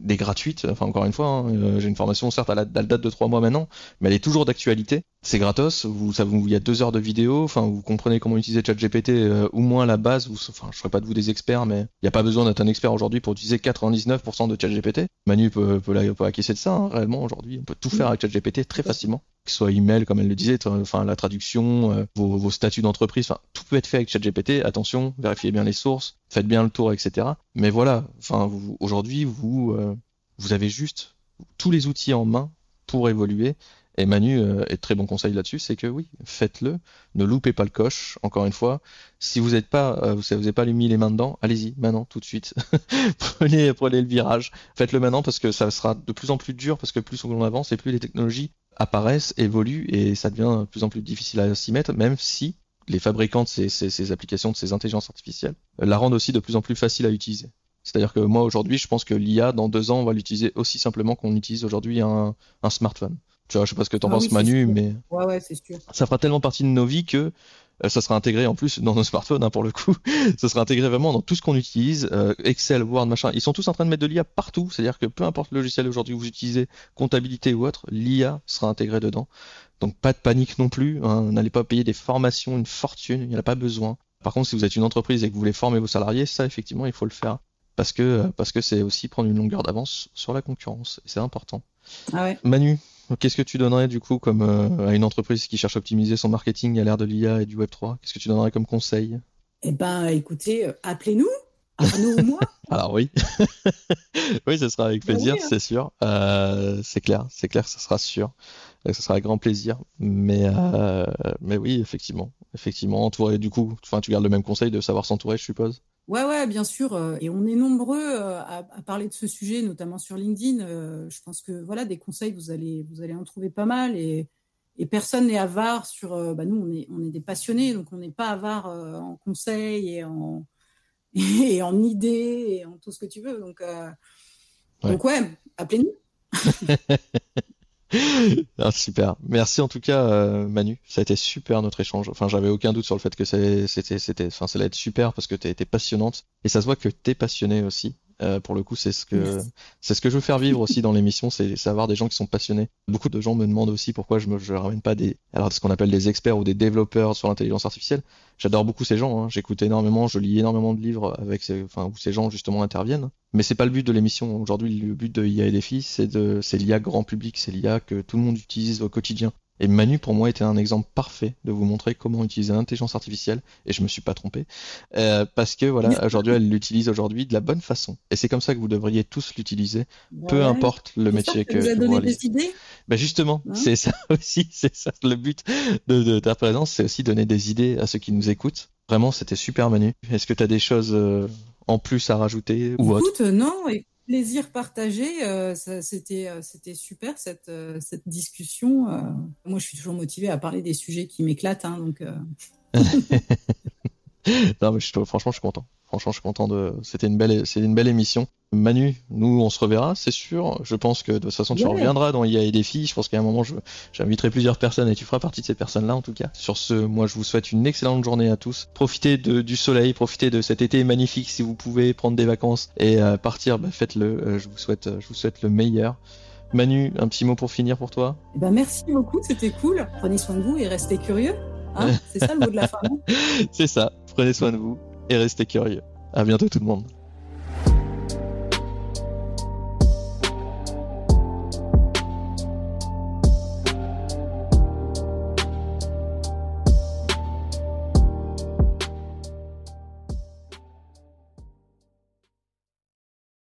des 0.00 0.16
gratuites. 0.16 0.66
Enfin, 0.70 0.86
encore 0.86 1.04
une 1.04 1.12
fois, 1.12 1.26
hein, 1.26 1.54
euh, 1.54 1.80
j'ai 1.80 1.88
une 1.88 1.96
formation 1.96 2.30
certes 2.30 2.50
à 2.50 2.54
la, 2.54 2.64
date 2.64 3.00
de 3.00 3.10
trois 3.10 3.28
mois 3.28 3.40
maintenant, 3.40 3.68
mais 4.00 4.08
elle 4.08 4.14
est 4.14 4.24
toujours 4.24 4.44
d'actualité. 4.44 5.02
c'est 5.22 5.38
gratos. 5.38 5.86
Vous, 5.86 6.12
il 6.46 6.50
y 6.50 6.54
a 6.54 6.60
deux 6.60 6.82
heures 6.82 6.92
de 6.92 6.98
vidéo. 6.98 7.44
Enfin, 7.44 7.62
vous 7.62 7.82
comprenez 7.82 8.20
comment 8.20 8.36
utiliser 8.36 8.62
ChatGPT, 8.64 9.10
euh, 9.10 9.48
ou 9.52 9.60
moins 9.60 9.86
la 9.86 9.96
base. 9.96 10.28
Enfin, 10.48 10.68
je 10.72 10.78
ferai 10.78 10.90
pas 10.90 11.00
de 11.00 11.06
vous 11.06 11.14
des 11.14 11.30
experts, 11.30 11.66
mais 11.66 11.80
il 11.80 12.04
n'y 12.04 12.08
a 12.08 12.12
pas 12.12 12.22
besoin 12.22 12.44
d'être 12.44 12.60
un 12.60 12.66
expert 12.66 12.92
aujourd'hui 12.92 13.20
pour 13.20 13.32
utiliser 13.32 13.56
99% 13.56 14.48
de 14.48 14.56
ChatGPT. 14.60 15.06
Manu 15.26 15.50
peut, 15.50 15.80
peut, 15.80 16.14
peut 16.14 16.24
acquiescer 16.24 16.52
de 16.52 16.58
ça. 16.58 16.72
Hein, 16.72 16.88
réellement, 16.88 17.22
aujourd'hui, 17.22 17.58
on 17.60 17.64
peut 17.64 17.76
tout 17.78 17.90
faire 17.90 18.08
avec 18.08 18.20
ChatGPT 18.20 18.66
très 18.68 18.82
facilement. 18.82 19.22
Que 19.44 19.50
ce 19.50 19.58
soit 19.58 19.72
email, 19.72 20.06
comme 20.06 20.20
elle 20.20 20.28
le 20.28 20.34
disait, 20.34 20.58
enfin 20.66 21.04
la 21.04 21.16
traduction, 21.16 21.92
euh, 21.92 22.04
vos, 22.16 22.38
vos, 22.38 22.50
statuts 22.50 22.80
d'entreprise, 22.80 23.26
enfin 23.30 23.40
tout 23.52 23.62
peut 23.64 23.76
être 23.76 23.86
fait 23.86 23.98
avec 23.98 24.08
ChatGPT. 24.08 24.64
Attention, 24.64 25.12
vérifiez 25.18 25.52
bien 25.52 25.64
les 25.64 25.74
sources, 25.74 26.16
faites 26.30 26.46
bien 26.46 26.62
le 26.62 26.70
tour, 26.70 26.94
etc. 26.94 27.26
Mais 27.54 27.68
voilà, 27.68 28.04
enfin 28.18 28.50
aujourd'hui, 28.80 29.24
vous, 29.24 29.73
euh, 29.76 29.94
vous 30.38 30.52
avez 30.52 30.68
juste 30.68 31.14
tous 31.58 31.70
les 31.70 31.86
outils 31.86 32.14
en 32.14 32.24
main 32.24 32.50
pour 32.86 33.08
évoluer 33.08 33.56
et 33.96 34.06
Manu 34.06 34.40
euh, 34.40 34.64
est 34.68 34.78
très 34.78 34.94
bon 34.94 35.06
conseil 35.06 35.32
là-dessus, 35.32 35.60
c'est 35.60 35.76
que 35.76 35.86
oui, 35.86 36.08
faites-le, 36.24 36.78
ne 37.14 37.24
loupez 37.24 37.52
pas 37.52 37.62
le 37.62 37.70
coche. 37.70 38.18
Encore 38.22 38.44
une 38.44 38.52
fois, 38.52 38.80
si 39.20 39.38
vous 39.38 39.50
n'êtes 39.50 39.68
pas, 39.68 39.98
euh, 40.02 40.14
vous 40.14 40.22
n'avez 40.34 40.52
pas 40.52 40.64
mis 40.64 40.88
les 40.88 40.96
mains 40.96 41.12
dedans, 41.12 41.38
allez-y 41.42 41.74
maintenant, 41.78 42.04
tout 42.04 42.18
de 42.18 42.24
suite. 42.24 42.54
prenez, 43.18 43.68
le 43.68 44.00
virage, 44.02 44.50
faites-le 44.74 44.98
maintenant 44.98 45.22
parce 45.22 45.38
que 45.38 45.52
ça 45.52 45.70
sera 45.70 45.94
de 45.94 46.12
plus 46.12 46.30
en 46.30 46.38
plus 46.38 46.54
dur 46.54 46.76
parce 46.76 46.90
que 46.90 47.00
plus 47.00 47.24
on 47.24 47.42
avance 47.44 47.70
et 47.70 47.76
plus 47.76 47.92
les 47.92 48.00
technologies 48.00 48.50
apparaissent, 48.76 49.32
évoluent 49.36 49.86
et 49.88 50.16
ça 50.16 50.30
devient 50.30 50.56
de 50.60 50.64
plus 50.64 50.82
en 50.82 50.88
plus 50.88 51.02
difficile 51.02 51.38
à 51.38 51.54
s'y 51.54 51.70
mettre, 51.70 51.92
même 51.92 52.16
si 52.18 52.56
les 52.88 52.98
fabricants 52.98 53.44
de 53.44 53.48
ces, 53.48 54.12
applications, 54.12 54.50
de 54.50 54.56
ces 54.56 54.72
intelligences 54.72 55.08
artificielles, 55.08 55.54
la 55.78 55.96
rendent 55.96 56.14
aussi 56.14 56.32
de 56.32 56.40
plus 56.40 56.56
en 56.56 56.62
plus 56.62 56.74
facile 56.74 57.06
à 57.06 57.10
utiliser. 57.10 57.48
C'est-à-dire 57.84 58.12
que 58.12 58.20
moi 58.20 58.42
aujourd'hui, 58.42 58.78
je 58.78 58.88
pense 58.88 59.04
que 59.04 59.14
l'IA 59.14 59.52
dans 59.52 59.68
deux 59.68 59.90
ans, 59.90 60.00
on 60.00 60.04
va 60.04 60.12
l'utiliser 60.12 60.52
aussi 60.54 60.78
simplement 60.78 61.14
qu'on 61.14 61.36
utilise 61.36 61.64
aujourd'hui 61.64 62.00
un, 62.00 62.34
un 62.62 62.70
smartphone. 62.70 63.16
Tu 63.48 63.58
vois, 63.58 63.66
je 63.66 63.70
sais 63.70 63.76
pas 63.76 63.84
ce 63.84 63.90
que 63.90 63.98
t'en 63.98 64.08
en 64.08 64.12
ah 64.12 64.14
penses, 64.14 64.30
Manu, 64.32 64.66
mais 64.66 64.94
ouais, 65.10 65.26
ouais, 65.26 65.40
c'est 65.40 65.54
sûr. 65.54 65.76
ça 65.92 66.06
fera 66.06 66.16
tellement 66.16 66.40
partie 66.40 66.62
de 66.62 66.68
nos 66.68 66.86
vies 66.86 67.04
que 67.04 67.30
euh, 67.84 67.88
ça 67.88 68.00
sera 68.00 68.14
intégré 68.14 68.46
en 68.46 68.54
plus 68.54 68.80
dans 68.80 68.94
nos 68.94 69.04
smartphones, 69.04 69.44
hein, 69.44 69.50
pour 69.50 69.62
le 69.62 69.70
coup. 69.70 69.94
ça 70.38 70.48
sera 70.48 70.62
intégré 70.62 70.88
vraiment 70.88 71.12
dans 71.12 71.20
tout 71.20 71.34
ce 71.34 71.42
qu'on 71.42 71.54
utilise, 71.54 72.08
euh, 72.12 72.34
Excel, 72.42 72.82
Word, 72.82 73.06
machin. 73.06 73.30
Ils 73.34 73.42
sont 73.42 73.52
tous 73.52 73.68
en 73.68 73.74
train 73.74 73.84
de 73.84 73.90
mettre 73.90 74.00
de 74.00 74.06
l'IA 74.06 74.24
partout, 74.24 74.70
c'est-à-dire 74.70 74.98
que 74.98 75.06
peu 75.06 75.24
importe 75.24 75.50
le 75.52 75.58
logiciel 75.58 75.86
aujourd'hui 75.86 76.14
que 76.14 76.20
vous 76.20 76.26
utilisez, 76.26 76.68
comptabilité 76.94 77.52
ou 77.52 77.66
autre, 77.66 77.84
l'IA 77.90 78.40
sera 78.46 78.68
intégré 78.68 78.98
dedans. 79.00 79.28
Donc 79.80 79.94
pas 79.96 80.12
de 80.14 80.18
panique 80.18 80.58
non 80.58 80.70
plus. 80.70 81.04
Hein. 81.04 81.32
N'allez 81.32 81.50
pas 81.50 81.64
payer 81.64 81.84
des 81.84 81.92
formations, 81.92 82.56
une 82.56 82.66
fortune, 82.66 83.22
il 83.22 83.28
n'y 83.28 83.36
en 83.36 83.40
a 83.40 83.42
pas 83.42 83.56
besoin. 83.56 83.98
Par 84.22 84.32
contre, 84.32 84.48
si 84.48 84.56
vous 84.56 84.64
êtes 84.64 84.76
une 84.76 84.84
entreprise 84.84 85.22
et 85.22 85.28
que 85.28 85.34
vous 85.34 85.40
voulez 85.40 85.52
former 85.52 85.80
vos 85.80 85.86
salariés, 85.86 86.24
ça 86.24 86.46
effectivement, 86.46 86.86
il 86.86 86.92
faut 86.92 87.04
le 87.04 87.10
faire 87.10 87.38
parce 87.76 87.92
que 87.92 88.26
parce 88.36 88.52
que 88.52 88.60
c'est 88.60 88.82
aussi 88.82 89.08
prendre 89.08 89.28
une 89.30 89.36
longueur 89.36 89.62
d'avance 89.62 90.08
sur 90.14 90.32
la 90.32 90.42
concurrence 90.42 91.00
et 91.04 91.08
c'est 91.08 91.20
important. 91.20 91.62
Ah 92.12 92.24
ouais. 92.24 92.38
Manu, 92.44 92.78
Qu'est-ce 93.18 93.36
que 93.36 93.42
tu 93.42 93.58
donnerais 93.58 93.88
du 93.88 94.00
coup 94.00 94.18
comme 94.18 94.42
euh, 94.42 94.88
à 94.88 94.94
une 94.94 95.04
entreprise 95.04 95.46
qui 95.46 95.58
cherche 95.58 95.76
à 95.76 95.78
optimiser 95.78 96.16
son 96.16 96.28
marketing 96.28 96.78
à 96.80 96.84
l'ère 96.84 96.96
de 96.96 97.04
l'IA 97.04 97.42
et 97.42 97.46
du 97.46 97.56
Web 97.56 97.70
3 97.70 97.98
Qu'est-ce 98.00 98.14
que 98.14 98.18
tu 98.18 98.28
donnerais 98.28 98.50
comme 98.50 98.66
conseil? 98.66 99.20
Eh 99.62 99.72
ben, 99.72 100.06
écoutez, 100.06 100.66
euh, 100.66 100.72
appelez-nous, 100.82 101.28
nous 101.98 102.16
ou 102.16 102.22
moi. 102.22 102.40
Alors 102.70 102.94
oui, 102.94 103.10
oui, 104.46 104.58
ce 104.58 104.68
sera 104.70 104.86
avec 104.86 105.04
bah 105.04 105.12
plaisir, 105.12 105.34
hein. 105.34 105.46
c'est 105.48 105.58
sûr. 105.58 105.92
Euh, 106.02 106.80
c'est 106.82 107.02
clair, 107.02 107.26
c'est 107.28 107.48
clair, 107.48 107.68
ce 107.68 107.78
sera 107.78 107.98
sûr. 107.98 108.32
Ce 108.86 108.94
sera 108.94 109.14
avec 109.14 109.24
grand 109.24 109.38
plaisir. 109.38 109.78
Mais 109.98 110.50
mais 111.40 111.58
oui, 111.58 111.80
effectivement, 111.80 112.32
effectivement, 112.54 113.04
entourer 113.04 113.38
du 113.38 113.50
coup, 113.50 113.76
enfin, 113.82 114.00
tu 114.00 114.10
gardes 114.10 114.24
le 114.24 114.30
même 114.30 114.42
conseil 114.42 114.70
de 114.70 114.80
savoir 114.80 115.04
s'entourer, 115.04 115.36
je 115.36 115.44
suppose? 115.44 115.82
Ouais, 116.06 116.22
ouais, 116.22 116.46
bien 116.46 116.64
sûr. 116.64 116.94
Euh, 116.94 117.16
et 117.20 117.30
on 117.30 117.46
est 117.46 117.54
nombreux 117.54 118.02
euh, 118.02 118.40
à, 118.42 118.62
parler 118.84 119.08
de 119.08 119.14
ce 119.14 119.26
sujet, 119.26 119.62
notamment 119.62 119.98
sur 119.98 120.16
LinkedIn. 120.16 120.60
Euh, 120.60 121.08
je 121.08 121.22
pense 121.22 121.40
que 121.40 121.52
voilà, 121.52 121.84
des 121.84 121.98
conseils, 121.98 122.32
vous 122.32 122.50
allez, 122.50 122.84
vous 122.90 123.02
allez 123.02 123.14
en 123.14 123.24
trouver 123.24 123.48
pas 123.50 123.64
mal. 123.64 123.96
Et, 123.96 124.28
et 124.76 124.86
personne 124.86 125.28
n'est 125.28 125.38
avare 125.38 125.86
sur. 125.86 126.34
bah 126.34 126.44
nous, 126.44 126.56
on 126.56 126.70
est, 126.72 126.86
on 126.90 127.02
est 127.04 127.10
des 127.10 127.20
passionnés, 127.20 127.72
donc 127.72 127.92
on 127.92 127.96
n'est 127.96 128.10
pas 128.10 128.28
avare 128.30 128.66
en 128.66 129.16
conseils 129.16 129.96
et 129.96 130.04
en, 130.04 130.46
et 131.14 131.62
en 131.62 131.82
idées 131.82 132.58
et 132.60 132.64
en 132.66 132.76
tout 132.78 132.92
ce 132.92 132.98
que 132.98 133.06
tu 133.06 133.20
veux. 133.22 133.38
Donc, 133.38 133.62
donc 134.82 135.04
ouais, 135.04 135.20
appelez-nous. 135.56 135.94
ah, 138.58 138.70
super. 138.70 139.16
Merci 139.28 139.60
en 139.60 139.68
tout 139.68 139.80
cas, 139.80 140.04
euh, 140.04 140.48
Manu. 140.48 140.78
Ça 140.86 141.00
a 141.00 141.02
été 141.02 141.16
super 141.16 141.62
notre 141.62 141.80
échange. 141.80 142.08
Enfin, 142.08 142.28
j'avais 142.28 142.48
aucun 142.48 142.72
doute 142.72 142.84
sur 142.84 142.94
le 142.94 143.00
fait 143.00 143.14
que 143.14 143.24
c'était, 143.24 143.98
c'était, 143.98 144.26
enfin, 144.26 144.46
ça 144.46 144.58
allait 144.58 144.66
être 144.66 144.74
super 144.74 145.12
parce 145.12 145.26
que 145.26 145.34
été 145.34 145.64
passionnante 145.64 146.24
et 146.44 146.48
ça 146.48 146.60
se 146.60 146.66
voit 146.66 146.76
que 146.76 146.88
tu 146.88 147.10
es 147.10 147.14
passionnée 147.14 147.62
aussi. 147.62 147.96
Euh, 148.22 148.40
pour 148.40 148.54
le 148.54 148.62
coup, 148.62 148.76
c'est 148.76 148.92
ce 148.92 149.06
que 149.06 149.38
c'est 149.80 149.94
ce 149.94 150.00
que 150.00 150.08
je 150.08 150.14
veux 150.14 150.20
faire 150.20 150.38
vivre 150.38 150.60
aussi 150.60 150.82
dans 150.82 150.92
l'émission, 150.92 151.30
c'est 151.30 151.56
savoir 151.56 151.88
des 151.88 151.96
gens 151.96 152.08
qui 152.08 152.16
sont 152.16 152.26
passionnés. 152.26 152.68
Beaucoup 152.88 153.08
de 153.08 153.20
gens 153.20 153.34
me 153.34 153.46
demandent 153.46 153.70
aussi 153.70 153.92
pourquoi 153.92 154.18
je 154.18 154.28
me 154.28 154.38
je 154.38 154.54
ramène 154.54 154.80
pas 154.80 154.94
des 154.94 155.16
alors 155.32 155.52
ce 155.52 155.60
qu'on 155.60 155.70
appelle 155.70 155.90
des 155.90 156.08
experts 156.08 156.38
ou 156.38 156.44
des 156.44 156.54
développeurs 156.54 157.16
sur 157.16 157.28
l'intelligence 157.28 157.66
artificielle. 157.66 158.02
J'adore 158.38 158.64
beaucoup 158.64 158.84
ces 158.84 158.96
gens. 158.96 159.24
Hein. 159.24 159.28
J'écoute 159.28 159.62
énormément, 159.62 160.06
je 160.06 160.18
lis 160.18 160.38
énormément 160.38 160.74
de 160.74 160.80
livres 160.80 161.16
avec 161.20 161.42
ces, 161.42 161.62
enfin 161.62 161.86
où 161.86 161.96
ces 161.96 162.12
gens 162.12 162.30
justement 162.30 162.62
interviennent. 162.62 163.10
Mais 163.32 163.42
c'est 163.42 163.56
pas 163.56 163.64
le 163.64 163.70
but 163.72 163.86
de 163.86 163.92
l'émission. 163.92 164.40
Aujourd'hui, 164.40 164.78
le 164.78 164.94
but 164.94 165.12
de 165.12 165.24
IA 165.24 165.46
et 165.46 165.50
défis, 165.50 165.82
c'est 165.82 166.06
de 166.06 166.40
c'est 166.40 166.58
l'IA 166.58 166.78
grand 166.78 167.02
public, 167.02 167.36
c'est 167.36 167.50
l'IA 167.50 167.80
que 167.80 168.00
tout 168.00 168.16
le 168.16 168.22
monde 168.22 168.38
utilise 168.38 168.80
au 168.82 168.88
quotidien. 168.88 169.32
Et 169.60 169.68
Manu, 169.68 169.98
pour 169.98 170.14
moi, 170.14 170.28
était 170.28 170.44
un 170.44 170.56
exemple 170.56 170.88
parfait 170.94 171.34
de 171.44 171.52
vous 171.52 171.64
montrer 171.64 171.94
comment 171.94 172.24
utiliser 172.24 172.52
l'intelligence 172.52 172.94
artificielle, 172.94 173.40
et 173.66 173.72
je 173.72 173.82
me 173.82 173.88
suis 173.88 174.02
pas 174.02 174.14
trompé, 174.14 174.46
euh, 174.96 175.24
parce 175.34 175.54
que 175.54 175.66
voilà, 175.66 176.04
aujourd'hui, 176.04 176.32
elle 176.32 176.48
l'utilise 176.48 176.88
aujourd'hui 176.88 177.24
de 177.24 177.32
la 177.32 177.40
bonne 177.40 177.60
façon. 177.60 177.96
Et 178.10 178.16
c'est 178.16 178.28
comme 178.28 178.40
ça 178.40 178.54
que 178.54 178.58
vous 178.58 178.68
devriez 178.68 179.04
tous 179.04 179.34
l'utiliser, 179.36 179.84
peu 180.28 180.44
importe 180.44 180.92
le 180.96 181.12
métier 181.12 181.44
que, 181.44 181.58
vous. 181.58 181.66
Avez 181.66 181.76
donné 181.76 182.00
des 182.00 182.26
idées 182.26 182.52
ben 182.88 182.96
justement, 182.96 183.42
hein 183.48 183.54
c'est 183.54 183.76
ça 183.76 183.92
aussi, 184.10 184.48
c'est 184.50 184.74
ça 184.74 184.92
le 185.02 185.14
but 185.14 185.42
de, 185.86 186.18
ta 186.18 186.34
présence, 186.34 186.72
c'est 186.72 186.84
aussi 186.84 187.02
donner 187.02 187.24
des 187.24 187.50
idées 187.50 187.78
à 187.78 187.86
ceux 187.86 187.98
qui 187.98 188.12
nous 188.12 188.28
écoutent. 188.30 188.70
Vraiment, 188.88 189.12
c'était 189.12 189.36
super 189.36 189.70
Manu. 189.70 189.94
Est-ce 190.10 190.26
que 190.26 190.34
tu 190.34 190.42
as 190.42 190.46
des 190.46 190.58
choses 190.58 190.92
euh, 190.92 191.26
en 191.66 191.78
plus 191.78 192.10
à 192.10 192.16
rajouter 192.16 192.74
ou 192.78 192.98
Écoute, 192.98 193.20
non, 193.20 193.54
plaisir 194.06 194.50
partagé. 194.50 195.24
Euh, 195.24 195.54
c'était, 195.54 196.28
euh, 196.28 196.42
c'était 196.42 196.74
super 196.74 197.18
cette, 197.18 197.48
euh, 197.48 197.78
cette 197.80 198.06
discussion. 198.06 198.86
moi, 199.44 199.58
je 199.58 199.66
suis 199.66 199.76
toujours 199.76 199.94
motivée 199.94 200.28
à 200.28 200.38
parler 200.38 200.62
des 200.62 200.74
sujets 200.74 201.06
qui 201.06 201.22
m'éclatent. 201.22 201.64
Hein, 201.64 201.78
donc, 201.78 202.02
non, 204.62 204.72
mais 204.72 204.80
franchement, 204.80 205.30
je 205.30 205.36
suis 205.36 205.40
content. 205.40 205.66
Franchement, 205.94 206.10
je 206.10 206.16
suis 206.16 206.22
content 206.22 206.48
de. 206.48 206.74
C'était 206.82 207.06
une 207.06 207.16
belle, 207.16 207.46
c'est 207.46 207.60
une 207.60 207.74
belle 207.74 207.86
émission. 207.86 208.26
Manu, 208.52 208.96
nous, 209.10 209.40
on 209.40 209.48
se 209.48 209.58
reverra, 209.58 209.94
c'est 209.94 210.10
sûr. 210.10 210.58
Je 210.64 210.74
pense 210.74 211.02
que 211.02 211.12
de 211.12 211.18
toute 211.18 211.34
façon, 211.34 211.54
tu 211.54 211.66
reviendras 211.66 212.10
dans 212.10 212.24
IA 212.24 212.42
et 212.42 212.50
des 212.52 212.62
filles. 212.62 212.86
Je 212.86 212.94
pense 212.94 213.08
qu'à 213.08 213.18
un 213.18 213.22
moment, 213.22 213.42
j'inviterai 213.92 214.30
plusieurs 214.30 214.58
personnes 214.58 214.88
et 214.88 214.94
tu 214.94 215.04
feras 215.04 215.18
partie 215.18 215.40
de 215.40 215.46
ces 215.46 215.54
personnes-là, 215.54 215.94
en 215.94 216.02
tout 216.02 216.12
cas. 216.12 216.30
Sur 216.32 216.56
ce, 216.56 216.74
moi, 216.74 217.06
je 217.06 217.14
vous 217.14 217.24
souhaite 217.24 217.52
une 217.52 217.66
excellente 217.66 218.02
journée 218.04 218.28
à 218.28 218.36
tous. 218.36 218.68
Profitez 218.74 219.18
de, 219.18 219.40
du 219.40 219.56
soleil, 219.56 219.92
profitez 219.92 220.30
de 220.30 220.40
cet 220.40 220.62
été 220.62 220.82
magnifique 220.84 221.30
si 221.30 221.42
vous 221.42 221.54
pouvez 221.54 221.94
prendre 221.94 222.16
des 222.16 222.26
vacances 222.26 222.70
et 222.76 223.00
euh, 223.00 223.16
partir, 223.16 223.58
bah, 223.58 223.68
faites-le. 223.70 224.06
Euh, 224.06 224.38
je 224.38 224.48
vous 224.48 224.58
souhaite, 224.58 224.88
je 225.00 225.06
vous 225.06 225.14
souhaite 225.14 225.42
le 225.42 225.50
meilleur. 225.50 225.96
Manu, 226.52 226.92
un 226.98 227.08
petit 227.08 227.24
mot 227.24 227.34
pour 227.34 227.50
finir 227.50 227.76
pour 227.76 227.90
toi? 227.90 228.16
Eh 228.36 228.38
ben, 228.38 228.52
merci 228.52 228.84
beaucoup, 228.86 229.20
c'était 229.22 229.50
cool. 229.50 229.86
Prenez 229.98 230.18
soin 230.18 230.36
de 230.36 230.42
vous 230.42 230.56
et 230.56 230.68
restez 230.68 230.98
curieux. 230.98 231.34
Hein 231.76 231.90
c'est 232.12 232.20
ça 232.20 232.34
le 232.34 232.40
mot 232.40 232.50
de 232.50 232.56
la 232.56 232.68
fin. 232.68 232.78
c'est 233.52 233.66
ça. 233.66 233.90
Prenez 234.14 234.32
soin 234.32 234.52
de 234.52 234.56
vous 234.56 234.78
et 235.08 235.16
restez 235.16 235.46
curieux. 235.46 235.82
À 236.12 236.24
bientôt 236.24 236.48
tout 236.48 236.60
le 236.60 236.66
monde. 236.66 236.84